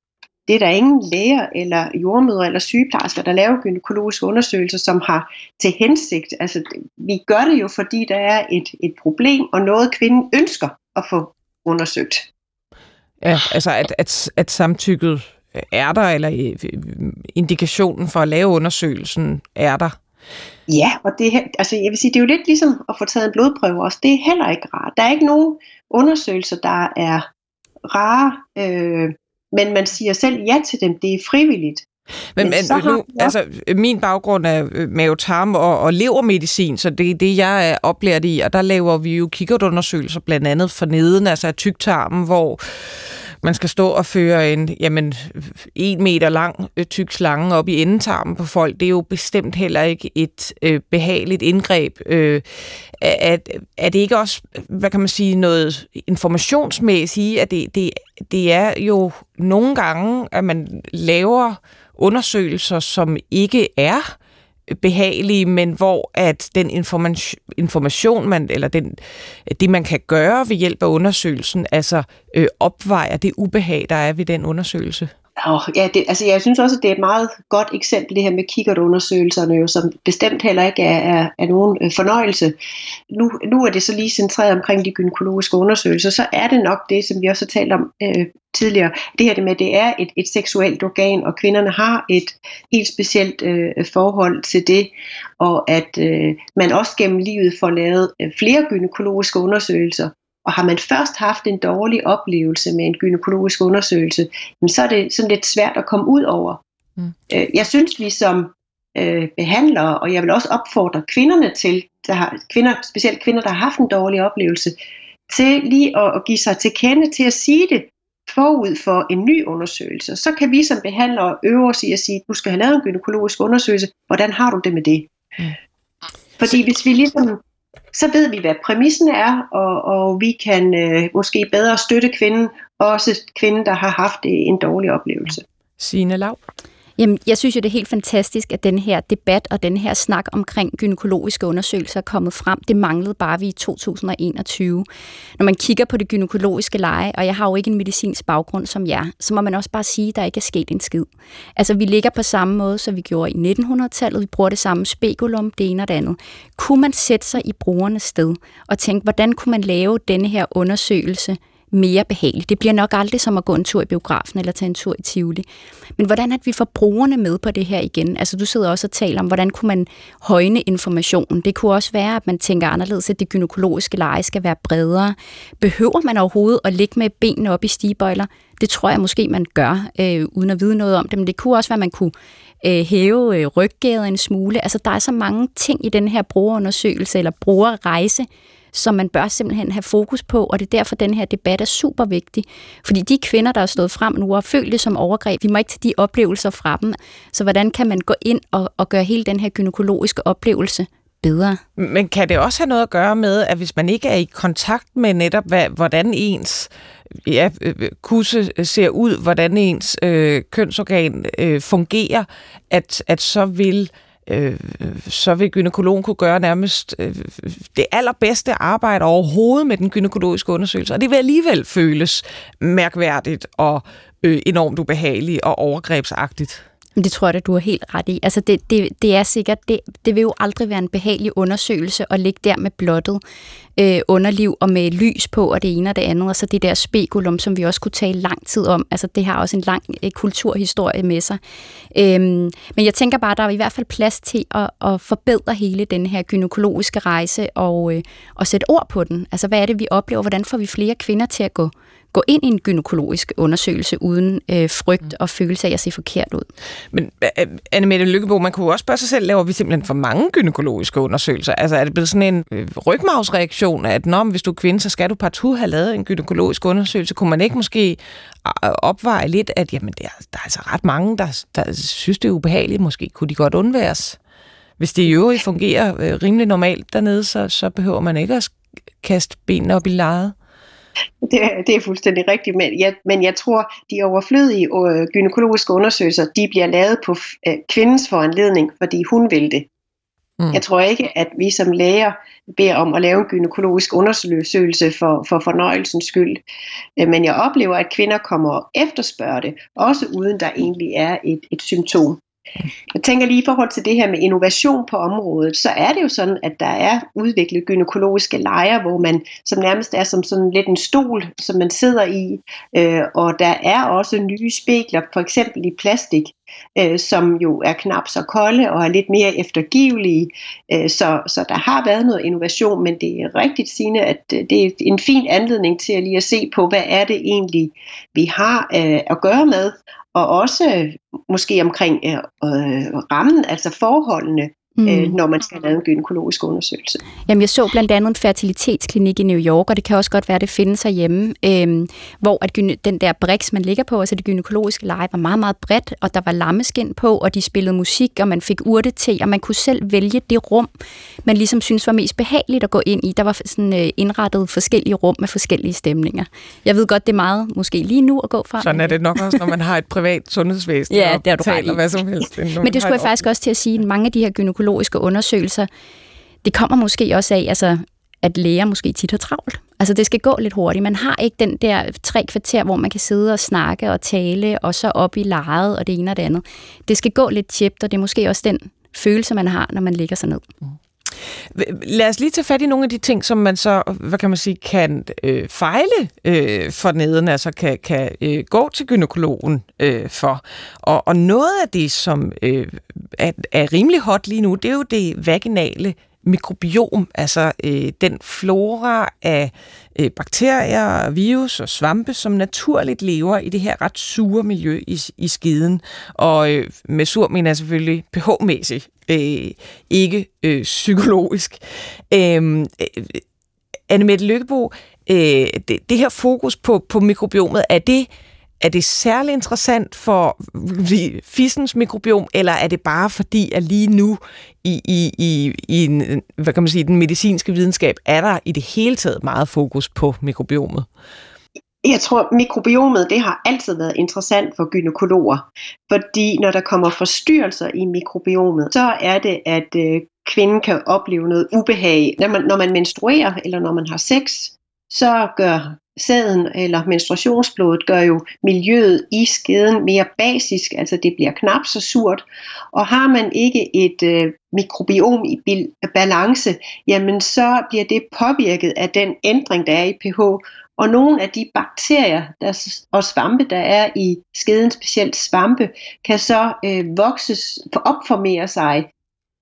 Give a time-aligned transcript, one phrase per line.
[0.47, 5.33] det er der ingen læger eller jordmøder eller sygeplejersker, der laver gynækologiske undersøgelser, som har
[5.61, 6.33] til hensigt.
[6.39, 6.63] Altså,
[6.97, 11.03] vi gør det jo, fordi der er et, et problem, og noget kvinden ønsker at
[11.09, 12.15] få undersøgt.
[13.21, 15.34] Ja, altså at, at, at samtykket
[15.71, 16.73] er der, eller øh,
[17.35, 19.89] indikationen for at lave undersøgelsen er der.
[20.67, 23.25] Ja, og det, altså jeg vil sige, det er jo lidt ligesom at få taget
[23.25, 23.99] en blodprøve også.
[24.03, 24.93] Det er heller ikke rart.
[24.97, 25.55] Der er ikke nogen
[25.89, 27.21] undersøgelser, der er
[27.95, 29.13] rare, øh,
[29.51, 30.99] men man siger selv ja til dem.
[30.99, 31.81] Det er frivilligt.
[32.35, 33.43] Men, men nu, altså,
[33.75, 38.25] min baggrund er øh, mavetarm og, og levermedicin, så det er det, jeg er oplært
[38.25, 42.59] i, og der laver vi jo kikkertundersøgelser blandt andet for neden, altså af tyktarmen, hvor
[43.45, 45.13] man skal stå og føre en jamen,
[45.75, 48.73] en meter lang øh, tyk slange op i endetarmen på folk.
[48.79, 51.99] Det er jo bestemt heller ikke et øh, behageligt indgreb.
[52.05, 52.41] Øh,
[53.01, 53.37] er,
[53.77, 57.91] er det ikke også, hvad kan man sige, noget informationsmæssigt, at det, det,
[58.31, 61.53] det er jo nogle gange, at man laver
[61.95, 64.17] undersøgelser, som ikke er
[64.81, 68.95] behagelige, men hvor at den information, information man, eller den,
[69.59, 72.03] det, man kan gøre ved hjælp af undersøgelsen, altså
[72.35, 75.09] øh, opvejer det ubehag, der er ved den undersøgelse?
[75.47, 78.23] Oh, ja, det, altså jeg synes også, at det er et meget godt eksempel, det
[78.23, 82.53] her med kikkertundersøgelserne, jo, som bestemt heller ikke er, er, er nogen øh, fornøjelse.
[83.09, 86.89] Nu, nu er det så lige centreret omkring de gynækologiske undersøgelser, så er det nok
[86.89, 88.91] det, som vi også har talt om øh, tidligere.
[89.17, 92.35] Det her det med, at det er et, et seksuelt organ, og kvinderne har et
[92.71, 94.89] helt specielt øh, forhold til det,
[95.39, 100.09] og at øh, man også gennem livet får lavet øh, flere gynækologiske undersøgelser,
[100.45, 104.27] og har man først haft en dårlig oplevelse med en gynækologisk undersøgelse,
[104.67, 106.65] så er det sådan lidt svært at komme ud over.
[106.95, 107.13] Mm.
[107.33, 108.53] Øh, jeg synes, vi som
[108.97, 113.49] øh, behandlere, og jeg vil også opfordre kvinderne til, der har, kvinder, specielt kvinder, der
[113.49, 114.71] har haft en dårlig oplevelse,
[115.33, 117.85] til lige at, at give sig til kende, til at sige det
[118.29, 120.15] forud for en ny undersøgelse.
[120.15, 122.81] Så kan vi som behandlere øve os i at sige, du skal have lavet en
[122.81, 125.07] gynækologisk undersøgelse, hvordan har du det med det?
[125.39, 125.45] Mm.
[126.39, 127.41] Fordi hvis vi ligesom
[127.99, 132.47] så ved vi, hvad præmissen er, og, og vi kan øh, måske bedre støtte kvinden,
[132.79, 135.41] også kvinden, der har haft en dårlig oplevelse.
[135.77, 136.37] Signe Lav?
[136.97, 139.93] Jamen, jeg synes jo, det er helt fantastisk, at den her debat og den her
[139.93, 142.59] snak omkring gynækologiske undersøgelser er kommet frem.
[142.67, 144.85] Det manglede bare vi i 2021.
[145.39, 148.65] Når man kigger på det gynækologiske leje, og jeg har jo ikke en medicinsk baggrund
[148.65, 151.03] som jer, så må man også bare sige, at der ikke er sket en skid.
[151.55, 154.21] Altså, vi ligger på samme måde, som vi gjorde i 1900-tallet.
[154.21, 156.15] Vi bruger det samme spekulum, det ene og det andet.
[156.57, 158.35] Kunne man sætte sig i brugernes sted
[158.67, 161.37] og tænke, hvordan kunne man lave denne her undersøgelse
[161.75, 162.49] mere behageligt.
[162.49, 164.95] Det bliver nok aldrig som at gå en tur i biografen eller tage en tur
[164.99, 165.43] i Tivoli.
[165.97, 168.17] Men hvordan at vi får brugerne med på det her igen?
[168.17, 169.87] Altså du sidder også og taler om, hvordan kunne man
[170.21, 171.41] højne informationen?
[171.41, 175.15] Det kunne også være, at man tænker anderledes, at det gynækologiske leje skal være bredere.
[175.59, 178.25] Behøver man overhovedet at ligge med benene op i stigebøjler?
[178.61, 181.19] Det tror jeg måske, man gør, øh, uden at vide noget om det.
[181.19, 182.11] Men det kunne også være, at man kunne
[182.65, 184.63] øh, hæve øh, ryggæret en smule.
[184.63, 188.25] Altså der er så mange ting i den her brugerundersøgelse eller brugerrejse,
[188.75, 191.65] som man bør simpelthen have fokus på, og det er derfor, den her debat er
[191.65, 192.43] super vigtig.
[192.85, 195.57] Fordi de kvinder, der er stået frem nu og følt det som overgreb, vi må
[195.57, 196.93] ikke tage de oplevelser fra dem.
[197.33, 200.87] Så hvordan kan man gå ind og, og gøre hele den her gynækologiske oplevelse
[201.23, 201.57] bedre.
[201.75, 204.23] Men kan det også have noget at gøre med, at hvis man ikke er i
[204.23, 206.69] kontakt med netop, hvad, hvordan ens
[207.27, 212.23] ja, øh, kusse øh, ser ud, hvordan ens øh, kønsorgan øh, fungerer,
[212.71, 213.89] at, at så vil
[214.27, 214.59] øh,
[215.07, 217.15] så vil gynekologen kunne gøre nærmest øh,
[217.75, 222.23] det allerbedste arbejde overhovedet med den gynækologiske undersøgelse, og det vil alligevel føles
[222.61, 223.81] mærkværdigt og
[224.23, 226.65] øh, enormt ubehageligt og overgrebsagtigt.
[226.95, 228.19] Det tror jeg, at du har helt ret i.
[228.23, 232.13] Altså det, det, det er sikkert, det, det vil jo aldrig være en behagelig undersøgelse
[232.13, 233.19] at ligge der med blottet
[233.79, 236.61] øh, underliv og med lys på og det ene og det andet, og så det
[236.61, 238.87] der spekulum, som vi også kunne tale lang tid om.
[238.91, 241.37] Altså det har også en lang øh, kulturhistorie med sig.
[241.97, 245.53] Øhm, men jeg tænker bare, der er i hvert fald plads til at, at forbedre
[245.53, 248.03] hele den her gynækologiske rejse og, øh,
[248.35, 249.27] og sætte ord på den.
[249.31, 250.21] Altså hvad er det, vi oplever?
[250.21, 251.69] Hvordan får vi flere kvinder til at gå
[252.15, 255.11] gå ind i en gynækologisk undersøgelse uden øh, frygt mm.
[255.19, 256.41] og følelse af at se forkert ud.
[256.91, 257.11] Men
[257.71, 260.99] Anne Mette Lykkebo, man kunne også spørge sig selv, laver vi simpelthen for mange gynækologiske
[260.99, 261.53] undersøgelser?
[261.53, 264.89] Altså er det blevet sådan en øh, rygmavsreaktion, at når hvis du er kvinde, så
[264.89, 267.13] skal du partout have lavet en gynækologisk undersøgelse?
[267.13, 267.97] Kunne man ikke måske
[268.61, 272.31] opveje lidt, at jamen, der, der er altså ret mange, der, der synes, det er
[272.31, 272.81] ubehageligt.
[272.81, 274.19] Måske kunne de godt undværes.
[274.77, 278.49] Hvis det i øvrigt fungerer øh, rimelig normalt dernede, så, så behøver man ikke at
[279.03, 280.33] kaste benene op i lejet.
[281.31, 286.25] Det, det er fuldstændig rigtigt, men jeg, men jeg tror, de overflødige øh, gynækologiske undersøgelser,
[286.35, 287.15] de bliver lavet på
[287.47, 289.65] øh, kvindens foranledning, fordi hun vil det.
[290.39, 290.53] Mm.
[290.53, 292.11] Jeg tror ikke, at vi som læger
[292.57, 296.37] beder om at lave en gynækologisk undersøgelse for, for fornøjelsens skyld.
[296.99, 301.17] Øh, men jeg oplever, at kvinder kommer og efterspørger det, også uden der egentlig er
[301.23, 302.19] et, et symptom.
[302.93, 306.03] Jeg tænker lige i forhold til det her med innovation på området, så er det
[306.03, 310.51] jo sådan, at der er udviklet gynækologiske lejer, hvor man som nærmest er som sådan
[310.51, 312.39] lidt en stol, som man sidder i,
[312.77, 316.23] øh, og der er også nye spekler, for eksempel i plastik,
[316.77, 320.29] øh, som jo er knap så kolde og er lidt mere eftergivelige.
[320.73, 324.39] Øh, så, så der har været noget innovation, men det er rigtigt sigende, at øh,
[324.49, 327.71] det er en fin anledning til at lige at se på, hvad er det egentlig,
[328.13, 329.71] vi har øh, at gøre med,
[330.15, 330.97] og også
[331.29, 334.87] måske omkring øh, øh rammen, altså forholdene mm.
[334.87, 336.99] øh, når man skal lave en gynækologisk undersøgelse.
[337.29, 340.27] Jamen, jeg så blandt andet en fertilitetsklinik i New York, og det kan også godt
[340.29, 341.87] være, at det findes herhjemme, øh,
[342.19, 342.55] hvor at
[342.85, 346.13] den der briks, man ligger på, altså det gynækologiske leje, var meget, meget bredt, og
[346.13, 349.39] der var lammeskin på, og de spillede musik, og man fik urte til, og man
[349.39, 350.69] kunne selv vælge det rum,
[351.23, 353.13] man ligesom synes var mest behageligt at gå ind i.
[353.17, 356.25] Der var sådan øh, indrettet forskellige rum med forskellige stemninger.
[356.65, 358.61] Jeg ved godt, det er meget måske lige nu at gå fra.
[358.61, 361.43] Sådan er det nok også, når man har et privat sundhedsvæsen ja, det er du
[361.43, 362.37] taler hvad som helst.
[362.37, 364.64] Men det skulle jeg faktisk også til at sige, at mange af de her gynækologer
[364.65, 365.65] psykologiske undersøgelser,
[366.45, 367.77] det kommer måske også af, altså,
[368.21, 369.59] at læger måske tit har travlt.
[369.79, 370.83] Altså det skal gå lidt hurtigt.
[370.83, 374.59] Man har ikke den der tre kvarter, hvor man kan sidde og snakke og tale,
[374.59, 376.45] og så op i lejet og det ene og det andet.
[376.87, 378.59] Det skal gå lidt tjept, og det er måske også den
[378.95, 380.39] følelse, man har, når man ligger sig ned.
[380.61, 380.67] Mm.
[381.83, 384.29] Lad os lige tage fat i nogle af de ting, som man så, hvad kan
[384.29, 389.63] man sige, kan øh, fejle øh, for neden, altså kan, kan øh, gå til gynekologen
[389.79, 390.45] øh, for.
[390.79, 392.67] Og, og noget af det, som øh,
[393.17, 395.93] er, er rimelig hot lige nu, det er jo det vaginale
[396.25, 399.51] mikrobiom, altså øh, den flora af
[399.99, 405.01] øh, bakterier, virus og svampe, som naturligt lever i det her ret sure miljø i,
[405.17, 405.81] i skiden.
[406.13, 409.51] Og øh, med sur mener jeg selvfølgelig pH-mæssigt, øh,
[409.89, 411.57] ikke øh, psykologisk.
[412.13, 413.03] Øhm, øh,
[413.89, 414.71] Anne Mette Lykkebo,
[415.09, 418.07] øh, det, det her fokus på, på mikrobiomet, er det
[418.61, 420.43] er det særlig interessant for
[421.23, 424.17] fissens mikrobiom, eller er det bare fordi, at lige nu
[424.63, 428.51] i, i, i, i en, hvad kan man sige, den medicinske videnskab, er der i
[428.51, 430.85] det hele taget meget fokus på mikrobiomet?
[431.85, 435.37] Jeg tror, mikrobiomet det har altid været interessant for gynekologer,
[435.91, 441.29] fordi når der kommer forstyrrelser i mikrobiomet, så er det, at øh, kvinden kan opleve
[441.29, 442.15] noget ubehag.
[442.19, 444.49] Når man, når man menstruerer, eller når man har sex,
[444.89, 451.31] så gør sæden eller menstruationsblodet gør jo miljøet i skeden mere basisk, altså det bliver
[451.31, 452.25] knap så surt.
[452.71, 456.55] Og har man ikke et øh, mikrobiom i balance,
[456.87, 460.19] jamen så bliver det påvirket af den ændring, der er i pH.
[460.77, 465.69] Og nogle af de bakterier der, og svampe, der er i skeden, specielt svampe,
[466.05, 468.89] kan så øh, vokses, opformere sig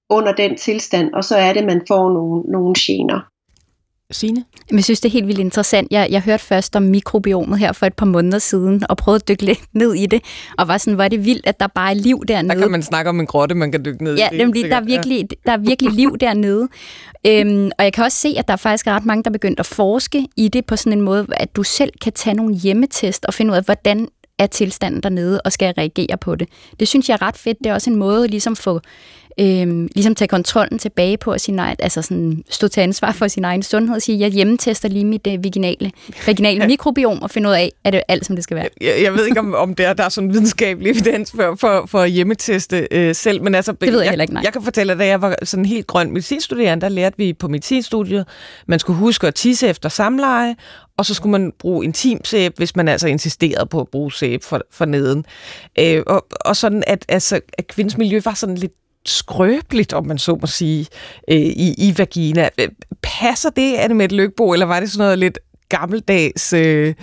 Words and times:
under 0.09 0.33
den 0.33 0.57
tilstand, 0.57 1.13
og 1.13 1.23
så 1.23 1.37
er 1.37 1.53
det, 1.53 1.65
man 1.65 1.81
får 1.87 2.09
nogle, 2.09 2.41
nogle 2.51 2.73
gener. 2.77 3.32
Signe? 4.13 4.43
Jeg 4.71 4.83
synes, 4.83 4.99
det 4.99 5.09
er 5.09 5.13
helt 5.13 5.27
vildt 5.27 5.39
interessant. 5.39 5.87
Jeg, 5.91 6.07
jeg 6.11 6.21
hørte 6.21 6.43
først 6.43 6.75
om 6.75 6.83
mikrobiomet 6.83 7.59
her 7.59 7.71
for 7.71 7.85
et 7.85 7.93
par 7.93 8.05
måneder 8.05 8.39
siden, 8.39 8.83
og 8.89 8.97
prøvede 8.97 9.15
at 9.15 9.27
dykke 9.27 9.45
lidt 9.45 9.59
ned 9.73 9.93
i 9.93 10.05
det, 10.05 10.21
og 10.57 10.67
var 10.67 10.77
sådan, 10.77 10.97
var 10.97 11.07
det 11.07 11.25
vildt, 11.25 11.47
at 11.47 11.59
der 11.59 11.67
bare 11.67 11.89
er 11.89 11.93
liv 11.93 12.23
dernede. 12.27 12.55
Der 12.55 12.61
kan 12.61 12.71
man 12.71 12.83
snakke 12.83 13.09
om 13.09 13.19
en 13.19 13.27
grotte, 13.27 13.55
man 13.55 13.71
kan 13.71 13.85
dykke 13.85 14.03
ned 14.03 14.17
ja, 14.17 14.29
i. 14.31 14.35
Ja, 14.37 14.43
der, 14.69 14.75
er 14.75 14.81
virkelig, 14.81 15.27
der 15.45 15.51
er 15.51 15.57
virkelig 15.57 15.93
liv 15.93 16.17
dernede. 16.17 16.67
Øhm, 17.27 17.71
og 17.77 17.83
jeg 17.83 17.93
kan 17.93 18.03
også 18.03 18.17
se, 18.17 18.35
at 18.37 18.47
der 18.47 18.53
er 18.53 18.57
faktisk 18.57 18.87
ret 18.87 19.05
mange, 19.05 19.23
der 19.23 19.29
er 19.29 19.33
begyndt 19.33 19.59
at 19.59 19.65
forske 19.65 20.27
i 20.37 20.47
det 20.47 20.65
på 20.65 20.75
sådan 20.75 20.93
en 20.93 21.01
måde, 21.01 21.27
at 21.29 21.55
du 21.55 21.63
selv 21.63 21.91
kan 22.01 22.13
tage 22.13 22.33
nogle 22.33 22.55
hjemmetest 22.55 23.25
og 23.25 23.33
finde 23.33 23.51
ud 23.51 23.57
af, 23.57 23.63
hvordan 23.63 24.07
er 24.39 24.47
tilstanden 24.47 25.03
dernede, 25.03 25.41
og 25.41 25.51
skal 25.51 25.65
jeg 25.65 25.77
reagere 25.77 26.17
på 26.17 26.35
det. 26.35 26.49
Det 26.79 26.87
synes 26.87 27.09
jeg 27.09 27.15
er 27.15 27.21
ret 27.21 27.37
fedt. 27.37 27.57
Det 27.63 27.69
er 27.69 27.73
også 27.73 27.89
en 27.89 27.95
måde 27.95 28.23
at 28.23 28.29
ligesom 28.29 28.55
få 28.55 28.79
øhm, 29.39 29.89
ligesom 29.95 30.15
tage 30.15 30.27
kontrollen 30.27 30.79
tilbage 30.79 31.17
på, 31.17 31.31
at 31.31 31.41
sin 31.41 31.59
egen, 31.59 31.75
altså 31.79 32.01
sådan, 32.01 32.43
stå 32.49 32.67
til 32.67 32.81
ansvar 32.81 33.11
for 33.11 33.27
sin 33.27 33.45
egen 33.45 33.63
sundhed 33.63 33.95
og 33.95 34.01
sige, 34.01 34.19
jeg 34.19 34.31
hjemmetester 34.31 34.89
lige 34.89 35.05
mit 35.05 35.27
uh, 35.27 35.43
vaginale, 35.43 35.91
vaginale 36.25 36.67
mikrobiom 36.67 37.21
og 37.21 37.31
finde 37.31 37.49
ud 37.49 37.53
af, 37.53 37.71
at 37.83 37.93
det 37.93 37.99
er 37.99 38.03
alt, 38.07 38.25
som 38.25 38.35
det 38.35 38.43
skal 38.43 38.57
være. 38.57 38.67
Jeg, 38.81 38.95
jeg 39.03 39.13
ved 39.13 39.25
ikke, 39.25 39.39
om, 39.39 39.53
om 39.53 39.75
der, 39.75 39.93
der 39.93 40.03
er 40.03 40.09
sådan 40.09 40.33
videnskabelig 40.33 40.91
evidens 40.91 41.31
for, 41.31 41.55
for, 41.59 41.85
for 41.87 41.99
at 41.99 42.11
hjemmeteste 42.11 42.87
øh, 42.91 43.15
selv, 43.15 43.43
men 43.43 43.55
altså, 43.55 43.71
det 43.71 43.81
ved 43.81 43.89
jeg, 43.89 44.03
jeg 44.05 44.11
heller 44.11 44.23
ikke, 44.23 44.33
nej. 44.33 44.43
Jeg 44.43 44.53
kan 44.53 44.63
fortælle, 44.63 44.93
at 44.93 44.99
da 44.99 45.05
jeg 45.05 45.21
var 45.21 45.35
sådan 45.43 45.65
helt 45.65 45.87
grøn 45.87 46.11
medicinstuderende, 46.11 46.81
der 46.81 46.89
lærte 46.89 47.17
vi 47.17 47.33
på 47.33 47.47
medicinstudiet, 47.47 48.27
man 48.67 48.79
skulle 48.79 48.99
huske 48.99 49.27
at 49.27 49.35
tisse 49.35 49.67
efter 49.67 49.89
samleje, 49.89 50.55
og 50.97 51.05
så 51.05 51.13
skulle 51.13 51.31
man 51.31 51.51
bruge 51.59 51.85
intimsæbe, 51.85 52.55
hvis 52.57 52.75
man 52.75 52.87
altså 52.87 53.07
insisterede 53.07 53.65
på 53.65 53.81
at 53.81 53.87
bruge 53.87 54.11
sæbe 54.11 54.45
for, 54.45 54.61
for 54.71 54.85
neden. 54.85 55.25
Øh, 55.79 56.03
og, 56.07 56.25
og 56.45 56.55
sådan, 56.55 56.83
at, 56.87 57.05
altså, 57.09 57.39
at 57.57 57.67
kvindens 57.67 57.97
miljø 57.97 58.21
var 58.25 58.33
sådan 58.33 58.55
lidt 58.55 58.73
skrøbeligt, 59.05 59.93
om 59.93 60.07
man 60.07 60.17
så 60.17 60.37
må 60.41 60.47
sige, 60.47 60.87
øh, 61.27 61.37
i, 61.37 61.75
i 61.77 61.93
vagina. 61.97 62.49
Øh, 62.59 62.67
passer 63.01 63.49
det, 63.49 63.75
Anne 63.75 63.95
med 63.95 64.09
Løgbo, 64.09 64.23
Lykbo, 64.23 64.53
eller 64.53 64.65
var 64.65 64.79
det 64.79 64.91
sådan 64.91 65.03
noget 65.03 65.19
lidt 65.19 65.39
gammeldags 65.69 66.53
øh, 66.53 66.93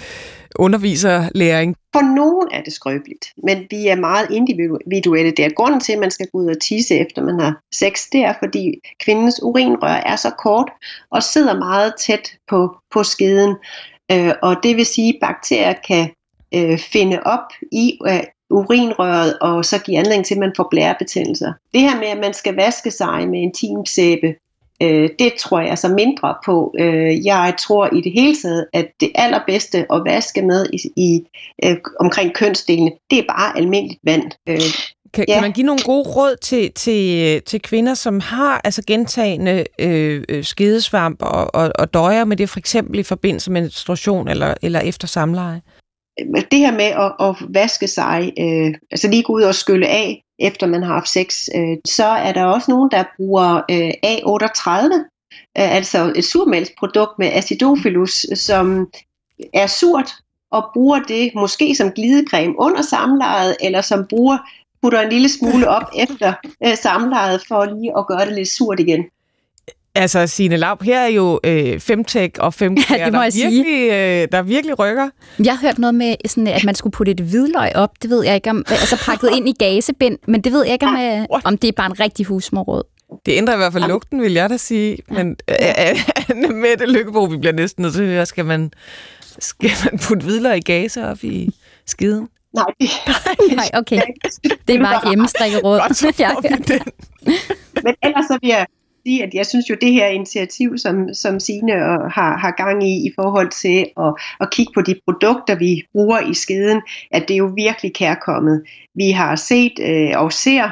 underviserlæring? 0.59 1.76
For 1.92 2.14
nogen 2.14 2.48
er 2.53 2.62
det 2.62 2.72
skrøbeligt, 2.72 3.24
men 3.44 3.66
vi 3.70 3.86
er 3.86 3.96
meget 3.96 4.30
individuelle 4.30 5.44
er 5.44 5.55
Grunden 5.55 5.80
til, 5.80 5.92
at 5.92 5.98
man 5.98 6.11
skal 6.11 6.26
gå 6.32 6.38
ud 6.38 6.46
og 6.46 6.61
tisse 6.61 6.94
efter 6.98 7.22
man 7.22 7.40
har 7.40 7.61
sex, 7.74 8.03
det 8.12 8.20
er, 8.20 8.34
fordi 8.42 8.74
kvindens 9.05 9.42
urinrør 9.42 10.03
er 10.07 10.16
så 10.16 10.30
kort 10.30 10.70
og 11.11 11.22
sidder 11.22 11.59
meget 11.59 11.94
tæt 12.01 12.32
på, 12.48 12.76
på 12.92 13.03
skeden. 13.03 13.57
Øh, 14.12 14.32
og 14.42 14.57
det 14.62 14.76
vil 14.76 14.86
sige, 14.86 15.14
at 15.14 15.20
bakterier 15.28 15.74
kan 15.88 16.11
øh, 16.55 16.78
finde 16.78 17.20
op 17.22 17.46
i, 17.72 17.98
øh, 18.07 18.22
urinrøret, 18.51 19.38
og 19.38 19.64
så 19.64 19.78
give 19.78 19.98
anledning 19.98 20.26
til, 20.26 20.34
at 20.34 20.40
man 20.40 20.53
får 20.57 20.68
blærebetændelser. 20.70 21.53
Det 21.74 21.80
her 21.80 21.96
med, 21.96 22.07
at 22.07 22.18
man 22.18 22.34
skal 22.34 22.57
vaske 22.57 22.90
sig 22.90 23.28
med 23.28 23.40
intimsæbe, 23.40 24.34
øh, 24.82 25.11
det 25.18 25.32
tror 25.38 25.61
jeg 25.61 25.78
så 25.78 25.88
mindre 25.88 26.34
på. 26.44 26.74
Øh, 26.78 27.26
jeg 27.26 27.55
tror 27.61 27.94
i 27.94 28.01
det 28.01 28.12
hele 28.12 28.36
taget, 28.42 28.66
at 28.72 28.86
det 29.01 29.11
allerbedste 29.14 29.86
at 29.92 30.03
vaske 30.07 30.42
med 30.42 30.66
i, 30.72 30.78
i 30.96 31.22
øh, 31.64 31.76
omkring 32.01 32.34
kønsdelene, 32.34 32.90
det 33.11 33.18
er 33.18 33.24
bare 33.28 33.59
almindeligt 33.59 34.01
vand. 34.05 34.30
Øh, 34.48 34.61
kan, 35.14 35.24
ja. 35.28 35.34
kan 35.34 35.42
man 35.42 35.53
give 35.53 35.66
nogle 35.66 35.82
gode 35.84 36.09
råd 36.09 36.36
til, 36.36 36.72
til, 36.72 37.42
til 37.42 37.62
kvinder, 37.62 37.94
som 37.94 38.20
har 38.20 38.61
altså 38.64 38.82
gentagende 38.86 39.64
øh, 39.78 40.24
øh 40.28 40.44
skedesvamp 40.44 41.22
og, 41.22 41.55
og, 41.55 41.72
og 41.74 41.94
døjer 41.94 42.24
med 42.24 42.36
det, 42.36 42.48
for 42.48 42.59
eksempel 42.59 42.98
i 42.98 43.03
forbindelse 43.03 43.51
med 43.51 43.61
menstruation 43.61 44.28
eller, 44.28 44.55
eller 44.62 44.80
efter 44.80 45.09
samleje? 45.09 45.61
Det 46.51 46.59
her 46.59 46.73
med 46.73 46.85
at, 46.85 47.29
at 47.29 47.55
vaske 47.55 47.89
sig, 47.89 48.33
øh, 48.39 48.75
altså 48.91 49.09
lige 49.09 49.23
gå 49.23 49.33
ud 49.33 49.43
og 49.43 49.55
skylle 49.55 49.89
af, 49.89 50.25
efter 50.39 50.66
man 50.66 50.83
har 50.83 50.95
haft 50.95 51.09
sex, 51.09 51.49
øh, 51.57 51.77
så 51.87 52.05
er 52.05 52.33
der 52.33 52.45
også 52.45 52.71
nogen, 52.71 52.91
der 52.91 53.05
bruger 53.16 53.61
øh, 53.71 53.91
A38, 54.07 54.95
øh, 55.59 55.77
altså 55.77 56.12
et 56.16 56.25
surmælsprodukt 56.25 57.18
med 57.18 57.31
acidophilus, 57.33 58.27
som 58.35 58.91
er 59.55 59.66
surt, 59.66 60.11
og 60.51 60.71
bruger 60.75 60.99
det 60.99 61.31
måske 61.35 61.75
som 61.75 61.91
glidecreme 61.91 62.55
under 62.59 62.83
samlejet, 62.83 63.57
eller 63.61 63.81
som 63.81 64.07
bruger 64.07 64.39
putter 64.83 65.01
en 65.01 65.12
lille 65.12 65.29
smule 65.29 65.68
op 65.68 65.91
efter 66.09 66.33
øh, 66.66 66.77
samlejet, 66.77 67.43
for 67.49 67.64
lige 67.64 67.99
at 67.99 68.07
gøre 68.07 68.27
det 68.27 68.35
lidt 68.35 68.49
surt 68.49 68.81
igen. 68.81 69.05
Altså, 69.95 70.26
Signe 70.26 70.57
Laub, 70.57 70.82
her 70.82 71.01
er 71.01 71.07
jo 71.07 71.41
øh, 71.45 71.80
femtech 71.80 72.34
og 72.38 72.55
fem 72.55 72.76
ja, 72.91 73.05
det 73.05 73.12
må 73.12 73.18
der, 73.18 73.24
jeg 73.24 73.32
virkelig, 73.34 73.64
sige. 73.64 74.22
Øh, 74.22 74.28
der 74.32 74.43
virkelig 74.43 74.78
rykker. 74.78 75.09
Jeg 75.45 75.53
har 75.59 75.66
hørt 75.66 75.78
noget 75.78 75.95
med, 75.95 76.14
sådan, 76.26 76.47
at 76.47 76.64
man 76.64 76.74
skulle 76.74 76.93
putte 76.93 77.12
et 77.12 77.20
hvidløg 77.20 77.76
op. 77.76 77.91
Det 78.03 78.11
ved 78.11 78.24
jeg 78.24 78.34
ikke 78.34 78.51
om, 78.51 78.64
altså 78.68 79.03
pakket 79.05 79.30
ind 79.36 79.49
i 79.49 79.53
gasebind, 79.59 80.18
men 80.28 80.41
det 80.41 80.53
ved 80.53 80.64
jeg 80.64 80.72
ikke 80.72 80.86
om, 80.86 80.97
øh, 80.97 81.41
om 81.45 81.59
det 81.59 81.68
er 81.68 81.72
bare 81.72 81.86
en 81.86 82.01
rigtig 82.01 82.26
husmorråd. 82.26 82.82
Det 83.26 83.32
ændrer 83.36 83.55
i 83.55 83.57
hvert 83.57 83.72
fald 83.72 83.84
lugten, 83.84 84.22
vil 84.22 84.32
jeg 84.32 84.51
da 84.51 84.57
sige. 84.57 84.99
Men 85.09 85.36
øh, 85.49 85.57
øh, 86.30 86.55
med 86.55 86.76
det 86.76 86.88
lykkebo, 86.88 87.24
vi 87.24 87.36
bliver 87.36 87.53
næsten 87.53 87.82
nødt 87.82 87.95
til 87.95 88.03
at 88.03 88.09
høre, 88.09 88.26
skal 88.26 88.45
man, 88.45 88.72
skal 89.38 89.70
man 89.84 89.99
putte 89.99 90.24
hvidløg 90.24 90.57
i 90.57 90.61
gase 90.61 91.07
op 91.07 91.24
i 91.24 91.51
skiden? 91.86 92.28
Nej. 92.55 92.64
Nej, 93.55 93.70
okay. 93.74 94.01
Det 94.68 94.76
er 94.76 94.82
bare 94.82 95.09
hjemmestrikket 95.09 95.64
råd. 95.64 95.80
Godt, 95.80 95.97
så 95.97 96.12
får 96.16 96.41
vi 96.43 96.49
den. 96.49 96.80
Men 97.84 97.95
ellers 98.03 98.24
så 98.24 98.38
vil 98.43 98.49
jeg 98.49 98.66
sige, 99.11 99.22
at 99.22 99.34
jeg 99.34 99.46
synes 99.46 99.70
jo, 99.70 99.76
det 99.80 99.92
her 99.92 100.06
initiativ, 100.06 100.78
som, 100.78 101.14
som 101.14 101.40
Signe 101.40 101.72
har, 102.16 102.38
har 102.38 102.50
gang 102.50 102.88
i, 102.88 102.94
i 103.08 103.11
forhold 103.14 103.50
til 103.50 103.78
at, 104.06 104.12
at 104.40 104.50
kigge 104.50 104.72
på 104.74 104.82
de 104.82 104.94
produkter, 105.04 105.54
vi 105.58 105.82
bruger 105.92 106.20
i 106.20 106.34
skeden, 106.34 106.80
at 107.11 107.22
det 107.28 107.34
er 107.34 107.38
jo 107.38 107.52
virkelig 107.56 107.94
kærkommet. 107.94 108.62
Vi 108.94 109.11
har 109.11 109.36
set 109.36 109.72
øh, 109.82 110.12
og 110.22 110.32
ser 110.32 110.64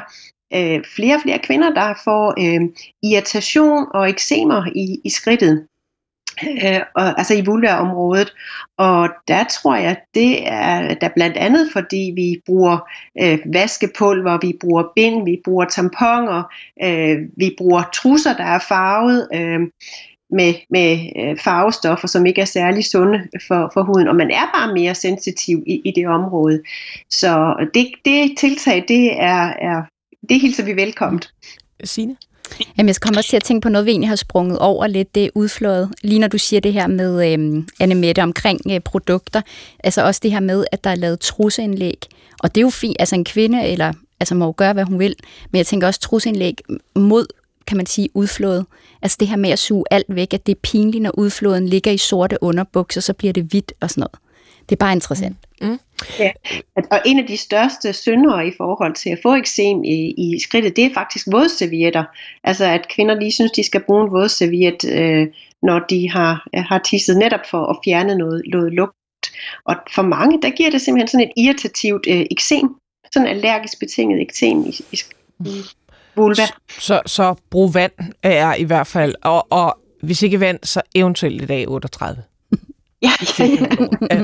øh, 0.53 0.79
flere 0.95 1.15
og 1.15 1.21
flere 1.21 1.39
kvinder, 1.39 1.69
der 1.73 1.93
får 2.03 2.25
øh, 2.43 2.61
irritation 3.03 3.85
og 3.93 4.09
eksemer 4.09 4.61
i, 4.75 4.85
i 5.05 5.09
skridtet 5.09 5.67
øh, 6.65 6.79
og, 6.95 7.19
altså 7.19 7.33
i 7.33 7.45
vulvaområdet. 7.45 8.33
Og 8.77 9.09
der 9.27 9.43
tror 9.43 9.75
jeg, 9.75 9.97
det 10.13 10.47
er 10.47 10.93
der 10.93 11.09
blandt 11.15 11.37
andet, 11.37 11.69
fordi 11.73 12.11
vi 12.15 12.41
bruger 12.45 12.77
øh, 13.21 13.39
vaskepulver, 13.53 14.37
vi 14.41 14.57
bruger 14.61 14.83
bind, 14.95 15.25
vi 15.25 15.41
bruger 15.43 15.65
tamponer, 15.65 16.43
øh, 16.83 17.17
vi 17.37 17.55
bruger 17.57 17.83
trusser, 17.93 18.37
der 18.37 18.45
er 18.45 18.59
farvet. 18.59 19.27
Øh, 19.33 19.59
med, 20.31 20.53
med 20.69 20.99
øh, 21.19 21.37
farvestoffer, 21.37 22.07
som 22.07 22.25
ikke 22.25 22.41
er 22.41 22.45
særlig 22.45 22.85
sunde 22.85 23.19
for, 23.47 23.71
for 23.73 23.83
huden, 23.83 24.07
og 24.07 24.15
man 24.15 24.31
er 24.31 24.45
bare 24.53 24.73
mere 24.73 24.95
sensitiv 24.95 25.63
i, 25.67 25.81
i 25.85 25.91
det 25.95 26.07
område. 26.07 26.63
Så 27.09 27.55
det, 27.73 27.87
det 28.05 28.37
tiltag, 28.37 28.85
det 28.87 29.21
er, 29.21 29.53
er 29.61 29.81
det 30.29 30.41
hilser 30.41 30.65
vi 30.65 30.75
velkomment. 30.75 31.33
Signe? 31.83 32.15
Jamen, 32.77 32.87
jeg 32.87 32.95
kommer 32.95 33.17
også 33.17 33.29
til 33.29 33.37
at 33.37 33.43
tænke 33.43 33.63
på 33.63 33.69
noget, 33.69 33.85
vi 33.85 33.91
egentlig 33.91 34.09
har 34.09 34.15
sprunget 34.15 34.59
over 34.59 34.87
lidt, 34.87 35.15
det 35.15 35.25
er 35.25 35.29
udflået. 35.35 35.89
Lige 36.01 36.19
når 36.19 36.27
du 36.27 36.37
siger 36.37 36.59
det 36.59 36.73
her 36.73 36.87
med 36.87 37.33
øhm, 37.33 37.67
Anne 37.79 37.95
Mette 37.95 38.23
omkring 38.23 38.61
øh, 38.71 38.79
produkter, 38.79 39.41
altså 39.83 40.05
også 40.05 40.19
det 40.23 40.31
her 40.31 40.39
med, 40.39 40.65
at 40.71 40.83
der 40.83 40.89
er 40.89 40.95
lavet 40.95 41.19
trusseindlæg. 41.19 42.05
Og 42.39 42.55
det 42.55 42.61
er 42.61 42.65
jo 42.65 42.69
fint, 42.69 42.95
altså 42.99 43.15
en 43.15 43.25
kvinde 43.25 43.63
eller, 43.63 43.93
altså 44.19 44.35
må 44.35 44.45
jo 44.45 44.53
gøre, 44.57 44.73
hvad 44.73 44.83
hun 44.83 44.99
vil, 44.99 45.15
men 45.51 45.57
jeg 45.57 45.65
tænker 45.65 45.87
også 45.87 45.99
trusseindlæg 45.99 46.57
mod 46.95 47.25
kan 47.67 47.77
man 47.77 47.85
sige, 47.85 48.09
udflået. 48.13 48.65
Altså 49.01 49.17
det 49.19 49.27
her 49.27 49.35
med 49.35 49.49
at 49.49 49.59
suge 49.59 49.85
alt 49.91 50.05
væk, 50.09 50.33
at 50.33 50.45
det 50.45 50.51
er 50.51 50.59
pinligt, 50.63 51.01
når 51.01 51.19
udflåden 51.19 51.67
ligger 51.67 51.91
i 51.91 51.97
sorte 51.97 52.43
underbukser, 52.43 53.01
så 53.01 53.13
bliver 53.13 53.33
det 53.33 53.43
hvidt 53.43 53.73
og 53.79 53.89
sådan 53.89 54.01
noget. 54.01 54.28
Det 54.69 54.75
er 54.75 54.85
bare 54.85 54.93
interessant. 54.93 55.37
Mm. 55.61 55.79
Ja. 56.19 56.31
Og 56.91 57.01
en 57.05 57.19
af 57.19 57.27
de 57.27 57.37
største 57.37 57.93
syndere 57.93 58.47
i 58.47 58.51
forhold 58.57 58.95
til 58.95 59.09
at 59.09 59.19
få 59.23 59.35
eksem 59.35 59.83
i, 59.83 60.13
i 60.17 60.39
skridtet, 60.39 60.75
det 60.75 60.85
er 60.85 60.93
faktisk 60.93 61.27
vådservietter. 61.31 62.03
Altså 62.43 62.65
at 62.65 62.87
kvinder 62.95 63.19
lige 63.19 63.31
synes, 63.31 63.51
de 63.51 63.63
skal 63.63 63.83
bruge 63.83 64.03
en 64.03 64.11
vådserviet, 64.11 64.85
øh, 64.85 65.27
når 65.61 65.79
de 65.79 66.09
har, 66.11 66.47
har 66.53 66.79
tisset 66.79 67.17
netop 67.17 67.45
for 67.51 67.65
at 67.65 67.77
fjerne 67.85 68.15
noget, 68.15 68.41
noget 68.47 68.73
lugt. 68.73 68.95
Og 69.65 69.75
for 69.95 70.01
mange, 70.01 70.41
der 70.41 70.49
giver 70.49 70.69
det 70.71 70.81
simpelthen 70.81 71.07
sådan 71.07 71.27
et 71.27 71.43
irritativt 71.43 72.05
øh, 72.09 72.25
eksem. 72.31 72.75
Sådan 73.13 73.27
en 73.27 73.35
allergisk 73.35 73.79
betinget 73.79 74.21
eksem 74.21 74.65
i, 74.65 74.75
i, 74.91 74.99
i 75.45 75.51
vulva. 76.15 76.43
Så, 76.79 77.01
så 77.05 77.35
brug 77.49 77.73
vand 77.73 77.91
er 78.23 78.55
i 78.55 78.63
hvert 78.63 78.87
fald, 78.87 79.15
og, 79.21 79.51
og 79.51 79.77
hvis 80.01 80.23
ikke 80.23 80.39
vand, 80.39 80.59
så 80.63 80.81
eventuelt 80.95 81.41
i 81.41 81.45
dag 81.45 81.69
38. 81.69 82.23
Ja, 83.01 83.11
ja, 83.39 83.45
ja. 83.45 84.21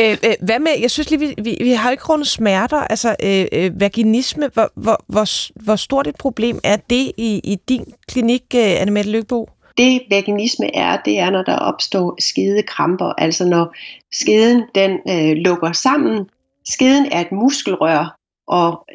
øh, 0.00 0.18
øh, 0.24 0.34
hvad 0.40 0.58
med, 0.58 0.72
jeg 0.80 0.90
synes 0.90 1.10
lige, 1.10 1.20
vi, 1.20 1.34
vi, 1.42 1.56
vi 1.60 1.70
har 1.70 1.90
ikke 1.90 2.04
rundet 2.04 2.28
smerter, 2.28 2.76
altså 2.76 3.16
øh, 3.22 3.46
øh, 3.52 3.80
vaginisme, 3.80 4.50
hvor, 4.54 4.72
hvor, 4.74 5.04
hvor, 5.06 5.58
hvor 5.64 5.76
stort 5.76 6.06
et 6.06 6.16
problem 6.16 6.60
er 6.64 6.76
det 6.76 7.12
i, 7.16 7.40
i 7.44 7.56
din 7.68 7.84
klinik, 8.08 8.42
øh, 8.54 8.80
Annemette 8.80 9.10
Løgbo? 9.10 9.48
det 9.80 10.02
vaginisme 10.10 10.76
er, 10.76 10.96
det 11.04 11.18
er, 11.18 11.30
når 11.30 11.42
der 11.42 11.56
opstår 11.56 12.16
skedekramper, 12.18 13.12
altså 13.18 13.44
når 13.44 13.74
skeden 14.12 14.62
den 14.74 14.90
øh, 15.08 15.36
lukker 15.36 15.72
sammen. 15.72 16.28
Skeden 16.64 17.06
er 17.12 17.20
et 17.20 17.32
muskelrør, 17.32 18.16
og 18.46 18.86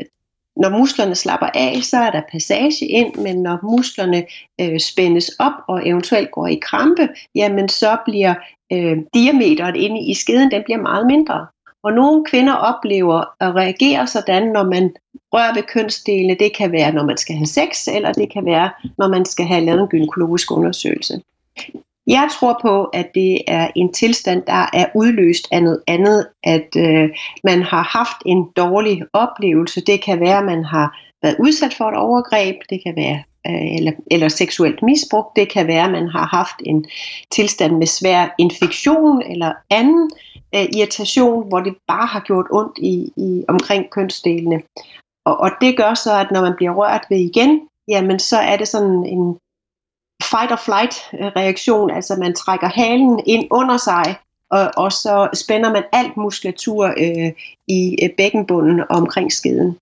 når 0.58 0.70
musklerne 0.70 1.16
slapper 1.16 1.48
af, 1.54 1.80
så 1.84 1.98
er 1.98 2.12
der 2.12 2.22
passage 2.32 2.86
ind, 2.86 3.16
men 3.16 3.42
når 3.44 3.60
musklerne 3.64 4.26
øh, 4.62 4.80
spændes 4.80 5.30
op 5.40 5.54
og 5.68 5.88
eventuelt 5.88 6.32
går 6.32 6.48
i 6.48 6.60
krampe, 6.62 7.10
jamen 7.36 7.70
så 7.70 7.98
bliver 8.06 8.34
øh, 8.72 8.98
diameteret 9.14 9.76
inde 9.76 10.02
i 10.02 10.14
skeden, 10.14 10.52
den 10.52 10.64
bliver 10.66 10.82
meget 10.82 11.08
mindre. 11.08 11.48
Og 11.84 11.94
nogle 11.94 12.26
kvinder 12.26 12.54
oplever 12.54 13.24
at 13.40 13.56
reagere 13.56 14.08
sådan, 14.08 14.48
når 14.48 14.64
man 14.64 14.96
rører 15.34 15.54
ved 15.54 15.64
kønsdelene. 15.64 16.36
Det 16.40 16.56
kan 16.56 16.72
være, 16.72 16.92
når 16.92 17.06
man 17.06 17.18
skal 17.18 17.36
have 17.36 17.46
sex, 17.46 17.88
eller 17.96 18.12
det 18.14 18.34
kan 18.34 18.46
være, 18.46 18.70
når 18.98 19.08
man 19.08 19.26
skal 19.26 19.46
have 19.46 19.66
lavet 19.66 19.82
en 19.82 19.88
gynækologisk 19.88 20.52
undersøgelse. 20.52 21.22
Jeg 22.08 22.30
tror 22.40 22.60
på, 22.62 22.84
at 22.84 23.12
det 23.16 23.42
er 23.48 23.68
en 23.76 23.94
tilstand, 23.94 24.42
der 24.48 24.70
er 24.74 24.86
udløst 24.96 25.48
af 25.52 25.64
noget 25.64 25.82
andet, 25.88 26.28
at 26.44 26.76
øh, 26.78 27.10
man 27.44 27.62
har 27.62 27.84
haft 27.84 28.18
en 28.26 28.46
dårlig 28.58 29.02
oplevelse. 29.14 29.82
Det 29.82 30.02
kan 30.04 30.20
være, 30.20 30.38
at 30.38 30.46
man 30.46 30.66
har 30.66 31.00
været 31.22 31.36
udsat 31.40 31.74
for 31.74 31.86
et 31.86 31.98
overgreb, 31.98 32.56
det 32.70 32.82
kan 32.86 32.96
være 32.96 33.24
øh, 33.48 33.76
eller, 33.76 33.92
eller 34.12 34.28
seksuelt 34.28 34.82
misbrug, 34.82 35.26
det 35.36 35.50
kan 35.50 35.68
være, 35.68 35.86
at 35.86 35.92
man 35.92 36.08
har 36.08 36.26
haft 36.26 36.56
en 36.66 36.86
tilstand 37.32 37.78
med 37.78 37.88
svær 37.88 38.36
infektion 38.40 39.22
eller 39.32 39.54
anden 39.70 40.12
øh, 40.56 40.66
irritation, 40.78 41.48
hvor 41.48 41.60
det 41.60 41.76
bare 41.88 42.08
har 42.08 42.20
gjort 42.20 42.46
ondt 42.52 42.78
i, 42.78 43.12
i 43.18 43.46
omkring 43.48 43.90
kønsdelene. 43.90 44.62
Og, 45.26 45.38
og 45.38 45.50
det 45.62 45.78
gør 45.78 45.94
så, 45.94 46.20
at 46.20 46.32
når 46.32 46.42
man 46.42 46.54
bliver 46.58 46.72
rørt 46.72 47.06
ved 47.10 47.18
igen, 47.18 47.62
jamen 47.88 48.20
så 48.20 48.38
er 48.38 48.58
det 48.58 48.68
sådan 48.68 49.06
en 49.06 49.38
fight 50.24 50.52
or 50.52 50.62
flight 50.66 50.96
øh, 51.14 51.28
reaktion, 51.36 51.92
altså 51.92 52.16
man 52.16 52.36
trækker 52.36 52.68
halen 52.68 53.20
ind 53.26 53.48
under 53.52 53.78
sig, 53.78 54.16
og, 54.52 54.72
og 54.78 54.92
så 54.92 55.30
spænder 55.34 55.72
man 55.72 55.84
alt 55.94 56.18
muskulatur 56.18 56.86
øh, 56.86 57.32
i 57.68 57.98
øh, 58.04 58.10
bækkenbunden 58.18 58.80
og 58.80 58.98
omkring 58.98 59.32
skeden. 59.34 59.78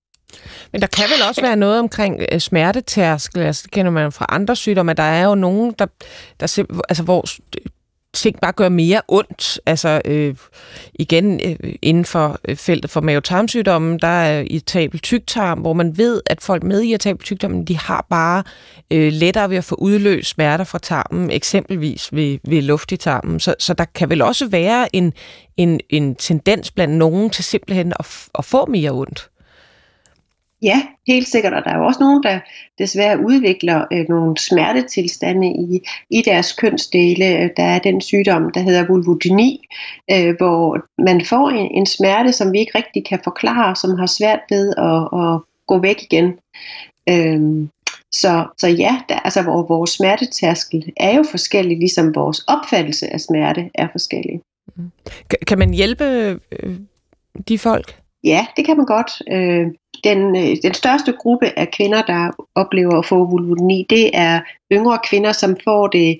Men 0.71 0.81
der 0.81 0.87
kan 0.87 1.03
vel 1.03 1.27
også 1.29 1.41
være 1.41 1.55
noget 1.55 1.79
omkring 1.79 2.21
øh, 2.31 2.39
smertetærskel, 2.39 3.41
altså 3.41 3.63
det 3.63 3.71
kender 3.71 3.91
man 3.91 4.11
fra 4.11 4.25
andre 4.29 4.55
sygdomme, 4.55 4.93
der 4.93 5.03
er 5.03 5.25
jo 5.25 5.35
nogen, 5.35 5.75
der, 5.79 5.85
der 6.39 6.63
altså, 6.89 7.03
hvor 7.03 7.25
ting 8.13 8.39
bare 8.41 8.51
gør 8.51 8.69
mere 8.69 9.01
ondt. 9.07 9.59
Altså 9.65 10.01
øh, 10.05 10.35
igen 10.93 11.39
øh, 11.45 11.75
inden 11.81 12.05
for 12.05 12.39
øh, 12.47 12.55
feltet 12.55 12.91
for 12.91 13.01
mavetarmsygdommen, 13.01 13.99
der 13.99 14.07
er 14.07 14.41
irritabel 14.41 14.99
tyktarm, 14.99 15.59
hvor 15.59 15.73
man 15.73 15.97
ved, 15.97 16.21
at 16.25 16.41
folk 16.41 16.63
med 16.63 16.81
irritabel 16.81 17.25
tyktarm, 17.25 17.65
de 17.65 17.77
har 17.77 18.05
bare 18.09 18.43
øh, 18.91 19.11
lettere 19.11 19.49
ved 19.49 19.57
at 19.57 19.63
få 19.63 19.75
udløst 19.75 20.29
smerter 20.29 20.63
fra 20.63 20.79
tarmen, 20.79 21.31
eksempelvis 21.31 22.09
ved, 22.11 22.37
ved 22.43 22.61
luft 22.61 22.91
i 22.91 22.97
tarmen. 22.97 23.39
Så, 23.39 23.55
så 23.59 23.73
der 23.73 23.85
kan 23.85 24.09
vel 24.09 24.21
også 24.21 24.47
være 24.47 24.95
en, 24.95 25.13
en, 25.57 25.79
en 25.89 26.15
tendens 26.15 26.71
blandt 26.71 26.93
nogen 26.93 27.29
til 27.29 27.43
simpelthen 27.43 27.93
at, 27.99 28.27
at 28.37 28.45
få 28.45 28.65
mere 28.65 28.91
ondt. 28.91 29.29
Ja, 30.63 30.81
helt 31.07 31.27
sikkert, 31.27 31.53
og 31.53 31.63
der 31.63 31.71
er 31.71 31.77
jo 31.77 31.85
også 31.85 31.99
nogen, 31.99 32.23
der 32.23 32.39
desværre 32.77 33.19
udvikler 33.25 33.85
øh, 33.93 34.05
nogle 34.09 34.37
smertetilstande 34.37 35.47
i, 35.47 35.81
i 36.09 36.21
deres 36.21 36.51
kønsdele. 36.51 37.51
Der 37.57 37.63
er 37.63 37.79
den 37.79 38.01
sygdom, 38.01 38.51
der 38.51 38.59
hedder 38.59 38.87
vulvodyni, 38.87 39.67
øh, 40.11 40.35
hvor 40.37 40.77
man 41.01 41.25
får 41.25 41.49
en, 41.49 41.71
en 41.71 41.85
smerte, 41.85 42.31
som 42.31 42.51
vi 42.51 42.59
ikke 42.59 42.77
rigtig 42.77 43.05
kan 43.05 43.19
forklare, 43.23 43.75
som 43.75 43.99
har 43.99 44.05
svært 44.05 44.39
ved 44.49 44.73
at, 44.77 45.19
at 45.21 45.41
gå 45.67 45.79
væk 45.79 46.03
igen. 46.03 46.33
Øh, 47.09 47.67
så, 48.11 48.45
så 48.57 48.67
ja, 48.67 49.01
der, 49.09 49.19
altså, 49.19 49.41
hvor 49.41 49.67
vores 49.67 49.89
smertetærskel 49.89 50.91
er 50.97 51.15
jo 51.15 51.23
forskellig, 51.31 51.77
ligesom 51.77 52.15
vores 52.15 52.39
opfattelse 52.39 53.13
af 53.13 53.21
smerte 53.21 53.69
er 53.75 53.87
forskellig. 53.91 54.41
Kan 55.47 55.59
man 55.59 55.73
hjælpe 55.73 56.03
øh, 56.51 56.75
de 57.47 57.57
folk? 57.57 57.99
Ja, 58.23 58.47
det 58.57 58.65
kan 58.65 58.77
man 58.77 58.85
godt. 58.85 59.11
Øh, 59.31 59.67
den, 60.03 60.35
øh, 60.35 60.57
den 60.63 60.73
største 60.73 61.11
gruppe 61.11 61.59
af 61.59 61.71
kvinder, 61.71 62.01
der 62.01 62.31
oplever 62.55 62.99
at 62.99 63.05
få 63.05 63.25
vulvodyni, 63.25 63.85
det 63.89 64.11
er 64.13 64.41
yngre 64.71 64.99
kvinder, 65.09 65.31
som 65.31 65.57
får 65.63 65.87
det 65.87 66.19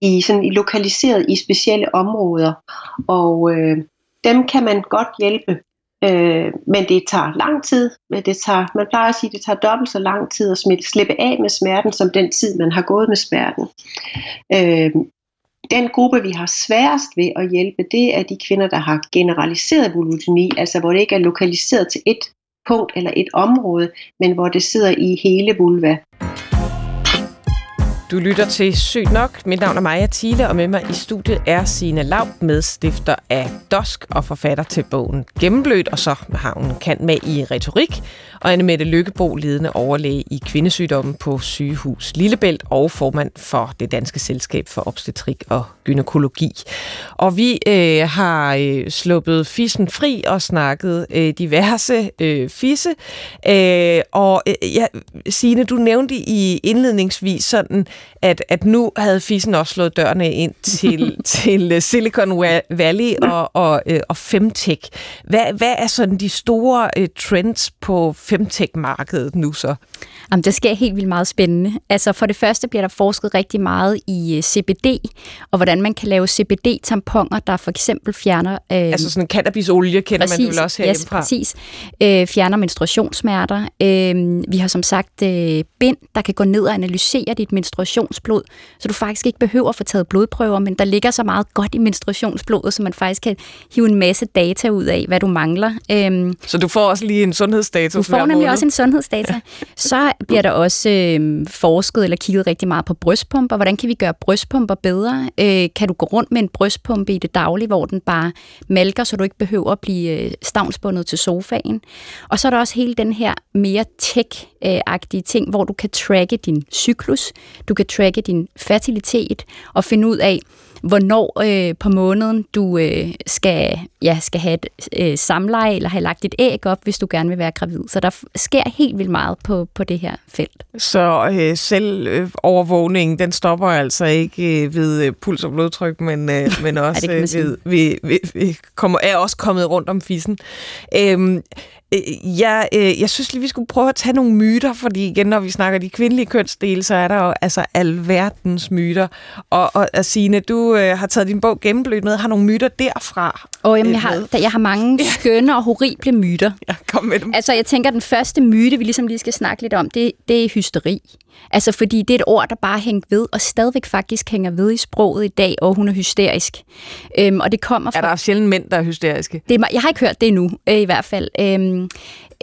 i, 0.00 0.20
sådan, 0.20 0.44
i 0.44 0.50
lokaliseret 0.50 1.26
i 1.28 1.36
specielle 1.36 1.94
områder. 1.94 2.52
Og 3.08 3.52
øh, 3.54 3.76
dem 4.24 4.46
kan 4.46 4.64
man 4.64 4.82
godt 4.82 5.08
hjælpe. 5.18 5.60
Øh, 6.04 6.52
men 6.66 6.88
det 6.88 7.02
tager 7.08 7.36
lang 7.36 7.64
tid. 7.64 7.90
Men 8.10 8.22
det 8.22 8.36
tager, 8.36 8.66
man 8.74 8.86
plejer 8.90 9.08
at 9.08 9.14
sige, 9.14 9.28
at 9.28 9.32
det 9.32 9.42
tager 9.42 9.58
dobbelt 9.58 9.90
så 9.90 9.98
lang 9.98 10.30
tid 10.30 10.50
at 10.50 10.58
slippe 10.84 11.20
af 11.20 11.38
med 11.40 11.48
smerten, 11.48 11.92
som 11.92 12.10
den 12.14 12.30
tid, 12.30 12.58
man 12.58 12.72
har 12.72 12.82
gået 12.82 13.08
med 13.08 13.16
smerten. 13.16 13.66
Øh, 14.54 14.90
den 15.70 15.88
gruppe, 15.88 16.22
vi 16.22 16.30
har 16.30 16.46
sværest 16.46 17.16
ved 17.16 17.30
at 17.36 17.50
hjælpe, 17.50 17.82
det 17.90 18.16
er 18.18 18.22
de 18.22 18.38
kvinder, 18.46 18.68
der 18.68 18.76
har 18.76 19.00
generaliseret 19.12 19.94
vulvodyni, 19.94 20.50
altså 20.56 20.80
hvor 20.80 20.92
det 20.92 21.00
ikke 21.00 21.14
er 21.14 21.18
lokaliseret 21.18 21.88
til 21.92 22.02
et 22.06 22.18
punkt 22.68 22.92
eller 22.96 23.12
et 23.16 23.28
område, 23.32 23.90
men 24.20 24.32
hvor 24.32 24.48
det 24.48 24.62
sidder 24.62 24.94
i 24.98 25.20
hele 25.22 25.56
vulva. 25.58 25.98
Du 28.12 28.18
lytter 28.18 28.48
til 28.48 28.76
Sygt 28.76 29.12
Nok. 29.12 29.46
Mit 29.46 29.60
navn 29.60 29.76
er 29.76 29.80
Maja 29.80 30.06
Thiele, 30.12 30.48
og 30.48 30.56
med 30.56 30.68
mig 30.68 30.86
i 30.90 30.92
studiet 30.92 31.42
er 31.46 31.64
Signe 31.64 32.02
Lav, 32.02 32.26
medstifter 32.40 33.14
af 33.30 33.50
DOSK 33.70 34.06
og 34.10 34.24
forfatter 34.24 34.64
til 34.64 34.84
bogen 34.90 35.24
Gennemblødt, 35.40 35.88
og 35.88 35.98
så 35.98 36.14
har 36.34 36.52
hun 36.56 36.72
kant 36.80 37.00
med 37.00 37.16
i 37.22 37.44
retorik, 37.44 38.02
og 38.40 38.52
Anne 38.52 38.64
Mette 38.64 38.84
Lykkebo, 38.84 39.34
ledende 39.34 39.72
overlæge 39.72 40.20
i 40.20 40.40
kvindesygdommen 40.46 41.14
på 41.14 41.38
sygehus 41.38 42.12
Lillebælt 42.16 42.62
og 42.70 42.90
formand 42.90 43.30
for 43.36 43.72
det 43.80 43.92
danske 43.92 44.18
selskab 44.18 44.68
for 44.68 44.88
obstetrik 44.88 45.44
og 45.48 45.64
gynækologi. 45.84 46.52
Og 47.12 47.36
vi 47.36 47.58
øh, 47.66 48.08
har 48.08 48.54
øh, 48.54 48.90
sluppet 48.90 49.46
fissen 49.46 49.88
fri 49.88 50.24
og 50.26 50.42
snakket 50.42 51.06
øh, 51.10 51.34
diverse 51.38 52.10
øh, 52.20 52.48
fisse. 52.48 52.90
Øh, 53.48 54.00
og 54.12 54.42
øh, 54.46 54.74
ja, 54.74 54.86
Signe, 55.28 55.64
du 55.64 55.74
nævnte 55.74 56.14
i 56.14 56.56
indledningsvis 56.56 57.44
sådan, 57.44 57.86
at, 58.22 58.42
at 58.48 58.64
nu 58.64 58.92
havde 58.96 59.20
fissen 59.20 59.54
også 59.54 59.74
slået 59.74 59.96
dørene 59.96 60.32
ind 60.32 60.54
til, 60.62 61.16
til 61.24 61.72
øh, 61.72 61.82
Silicon 61.82 62.44
Valley 62.70 63.14
og, 63.22 63.56
og, 63.56 63.82
øh, 63.86 64.00
og 64.08 64.16
Femtech. 64.16 64.90
Hvad, 65.24 65.52
hvad 65.52 65.74
er 65.78 65.86
sådan 65.86 66.16
de 66.16 66.28
store 66.28 66.90
øh, 66.96 67.08
trends 67.18 67.70
på 67.70 68.12
femtech-markedet 68.12 69.34
nu 69.34 69.52
så? 69.52 69.74
Jamen, 70.30 70.44
det 70.44 70.54
sker 70.54 70.74
helt 70.74 70.96
vildt 70.96 71.08
meget 71.08 71.26
spændende. 71.26 71.72
Altså 71.88 72.12
for 72.12 72.26
det 72.26 72.36
første 72.36 72.68
bliver 72.68 72.80
der 72.80 72.88
forsket 72.88 73.34
rigtig 73.34 73.60
meget 73.60 74.00
i 74.06 74.40
CBD, 74.44 74.98
og 75.50 75.58
hvordan 75.58 75.82
man 75.82 75.94
kan 75.94 76.08
lave 76.08 76.26
CBD-tamponer, 76.26 77.38
der 77.46 77.56
for 77.56 77.70
eksempel 77.70 78.14
fjerner... 78.14 78.52
Øh, 78.52 78.58
altså 78.70 79.10
sådan 79.10 79.26
cannabisolie 79.26 80.02
kender 80.02 80.26
præcis, 80.26 80.38
man 80.38 80.48
vel 80.48 80.58
også 80.58 80.82
herhjemmefra? 80.82 81.18
Yes, 81.18 81.24
præcis. 81.24 81.54
Øh, 82.02 82.26
fjerner 82.26 82.56
menstruationssmerter. 82.56 83.66
Øh, 83.82 84.42
vi 84.48 84.58
har 84.58 84.68
som 84.68 84.82
sagt 84.82 85.22
øh, 85.22 85.64
bind, 85.80 85.96
der 86.14 86.22
kan 86.22 86.34
gå 86.34 86.44
ned 86.44 86.62
og 86.62 86.74
analysere 86.74 87.34
dit 87.38 87.52
menstruationsblod, 87.82 88.42
så 88.78 88.88
du 88.88 88.94
faktisk 88.94 89.26
ikke 89.26 89.38
behøver 89.38 89.68
at 89.68 89.74
få 89.74 89.84
taget 89.84 90.08
blodprøver, 90.08 90.58
men 90.58 90.74
der 90.74 90.84
ligger 90.84 91.10
så 91.10 91.22
meget 91.22 91.54
godt 91.54 91.74
i 91.74 91.78
menstruationsblodet, 91.78 92.74
så 92.74 92.82
man 92.82 92.92
faktisk 92.92 93.22
kan 93.22 93.36
hive 93.74 93.88
en 93.88 93.94
masse 93.94 94.26
data 94.26 94.68
ud 94.68 94.84
af, 94.84 95.04
hvad 95.08 95.20
du 95.20 95.26
mangler. 95.26 95.72
Øh, 95.90 96.34
så 96.46 96.58
du 96.58 96.68
får 96.68 96.88
også 96.88 97.04
lige 97.04 97.22
en 97.22 97.32
sundhedsstatus 97.32 98.06
Du 98.06 98.10
får 98.12 98.18
nemlig 98.18 98.36
måned. 98.36 98.50
også 98.50 98.64
en 98.64 98.70
sundhedsdata. 98.70 99.40
Så 99.76 100.12
bliver 100.28 100.42
der 100.42 100.50
også 100.50 100.90
øh, 100.90 101.46
forsket 101.48 102.04
eller 102.04 102.16
kigget 102.16 102.46
rigtig 102.46 102.68
meget 102.68 102.84
på 102.84 102.94
brystpumper. 102.94 103.56
Hvordan 103.56 103.76
kan 103.76 103.88
vi 103.88 103.94
gøre 103.94 104.14
brystpumper 104.20 104.74
bedre? 104.74 105.30
Øh, 105.40 105.68
kan 105.76 105.88
du 105.88 105.94
gå 105.94 106.06
rundt 106.06 106.32
med 106.32 106.42
en 106.42 106.48
brystpumpe 106.48 107.12
i 107.12 107.18
det 107.18 107.34
daglige, 107.34 107.66
hvor 107.68 107.86
den 107.86 108.00
bare 108.00 108.32
malker, 108.68 109.04
så 109.04 109.16
du 109.16 109.24
ikke 109.24 109.38
behøver 109.38 109.72
at 109.72 109.78
blive 109.80 110.20
øh, 110.20 110.30
stavnsbundet 110.42 111.06
til 111.06 111.18
sofaen? 111.18 111.80
Og 112.28 112.38
så 112.38 112.48
er 112.48 112.50
der 112.50 112.58
også 112.58 112.74
hele 112.74 112.94
den 112.94 113.12
her 113.12 113.34
mere 113.54 113.84
tech-agtige 114.02 115.22
ting, 115.22 115.50
hvor 115.50 115.64
du 115.64 115.72
kan 115.72 115.90
tracke 115.90 116.36
din 116.36 116.62
cyklus, 116.72 117.32
du 117.68 117.71
du 117.72 117.74
kan 117.74 117.86
tracke 117.86 118.20
din 118.20 118.48
fertilitet 118.56 119.44
og 119.74 119.84
finde 119.84 120.08
ud 120.08 120.16
af, 120.16 120.40
hvornår 120.82 121.42
øh, 121.44 121.74
på 121.80 121.88
måneden 121.88 122.44
du 122.54 122.78
øh, 122.78 123.08
skal, 123.26 123.78
ja, 124.02 124.18
skal 124.20 124.40
have 124.40 124.54
et 124.54 124.66
øh, 124.98 125.18
samleje 125.18 125.76
eller 125.76 125.88
have 125.88 126.02
lagt 126.02 126.22
dit 126.22 126.34
æg 126.38 126.66
op, 126.66 126.78
hvis 126.84 126.98
du 126.98 127.06
gerne 127.10 127.28
vil 127.28 127.38
være 127.38 127.50
gravid. 127.50 127.80
Så 127.88 128.00
der 128.00 128.10
sker 128.36 128.62
helt 128.76 128.98
vildt 128.98 129.10
meget 129.10 129.38
på, 129.44 129.68
på 129.74 129.84
det 129.84 129.98
her 129.98 130.14
felt. 130.28 130.64
Så 130.78 131.30
øh, 131.32 131.56
selv 131.56 132.06
øh, 132.06 132.30
overvågningen, 132.42 133.18
den 133.18 133.32
stopper 133.32 133.66
altså 133.66 134.04
ikke 134.04 134.64
øh, 134.64 134.74
ved 134.74 135.04
øh, 135.04 135.12
puls 135.12 135.44
og 135.44 135.52
blodtryk, 135.52 136.00
men, 136.00 136.30
øh, 136.30 136.50
men 136.64 136.78
også 136.78 137.06
ja, 137.10 137.14
ved, 137.14 137.56
vi, 137.64 137.98
vi, 138.02 138.18
vi 138.34 138.56
kommer, 138.74 138.98
er 139.02 139.16
også 139.16 139.36
kommet 139.36 139.70
rundt 139.70 139.88
om 139.88 140.00
fissen. 140.00 140.38
Øhm, 140.96 141.42
Øh, 141.92 142.40
jeg, 142.40 142.68
øh, 142.74 143.00
jeg 143.00 143.10
synes 143.10 143.32
lige, 143.32 143.40
vi 143.42 143.48
skulle 143.48 143.66
prøve 143.66 143.88
at 143.88 143.94
tage 143.94 144.12
nogle 144.12 144.32
myter, 144.32 144.72
fordi 144.72 145.06
igen, 145.06 145.26
når 145.26 145.40
vi 145.40 145.50
snakker 145.50 145.78
de 145.78 145.90
kvindelige 145.90 146.26
kønsdele, 146.26 146.82
så 146.82 146.94
er 146.94 147.08
der 147.08 147.24
jo 147.24 147.34
altså 147.40 147.64
alverdens 147.74 148.70
myter. 148.70 149.08
Og, 149.50 149.70
og 149.74 150.04
Signe, 150.04 150.40
du, 150.40 150.71
du 150.72 150.76
øh, 150.76 150.98
har 150.98 151.06
taget 151.06 151.28
din 151.28 151.40
bog 151.40 151.60
Gennemblødt 151.60 152.04
med, 152.04 152.16
har 152.16 152.28
nogle 152.28 152.44
myter 152.44 152.68
derfra. 152.68 153.48
Og 153.62 153.78
jamen, 153.78 153.92
jeg, 153.92 154.00
har, 154.00 154.28
jeg 154.32 154.50
har 154.50 154.58
mange 154.58 155.04
skønne 155.18 155.56
og 155.56 155.62
horrible 155.62 156.12
myter. 156.12 156.50
Ja, 156.68 156.74
kom 156.86 157.04
med 157.04 157.18
dem. 157.18 157.32
Altså, 157.34 157.52
jeg 157.52 157.66
tænker, 157.66 157.90
den 157.90 158.00
første 158.00 158.40
myte, 158.40 158.76
vi 158.76 158.84
ligesom 158.84 159.06
lige 159.06 159.18
skal 159.18 159.32
snakke 159.32 159.62
lidt 159.62 159.74
om, 159.74 159.90
det, 159.90 160.12
det 160.28 160.44
er 160.44 160.48
hysteri. 160.48 161.00
Altså, 161.50 161.72
fordi 161.72 162.02
det 162.02 162.14
er 162.14 162.18
et 162.18 162.24
ord, 162.26 162.48
der 162.48 162.56
bare 162.62 162.78
hænger 162.78 163.00
ved, 163.10 163.26
og 163.32 163.40
stadigvæk 163.40 163.86
faktisk 163.86 164.30
hænger 164.30 164.50
ved 164.50 164.72
i 164.72 164.76
sproget 164.76 165.24
i 165.24 165.28
dag, 165.28 165.54
og 165.62 165.74
hun 165.74 165.88
er 165.88 165.92
hysterisk. 165.92 166.56
Øhm, 167.18 167.40
og 167.40 167.52
det 167.52 167.60
kommer 167.60 167.90
fra... 167.90 167.98
Er 167.98 168.02
der 168.02 168.16
sjældent 168.16 168.48
mænd, 168.48 168.70
der 168.70 168.76
er 168.76 168.82
hysteriske? 168.82 169.42
Det 169.48 169.60
er, 169.60 169.64
jeg 169.72 169.80
har 169.80 169.88
ikke 169.88 170.00
hørt 170.00 170.20
det 170.20 170.26
endnu, 170.26 170.50
øh, 170.68 170.76
i 170.76 170.84
hvert 170.84 171.04
fald. 171.04 171.28
Øhm, 171.40 171.88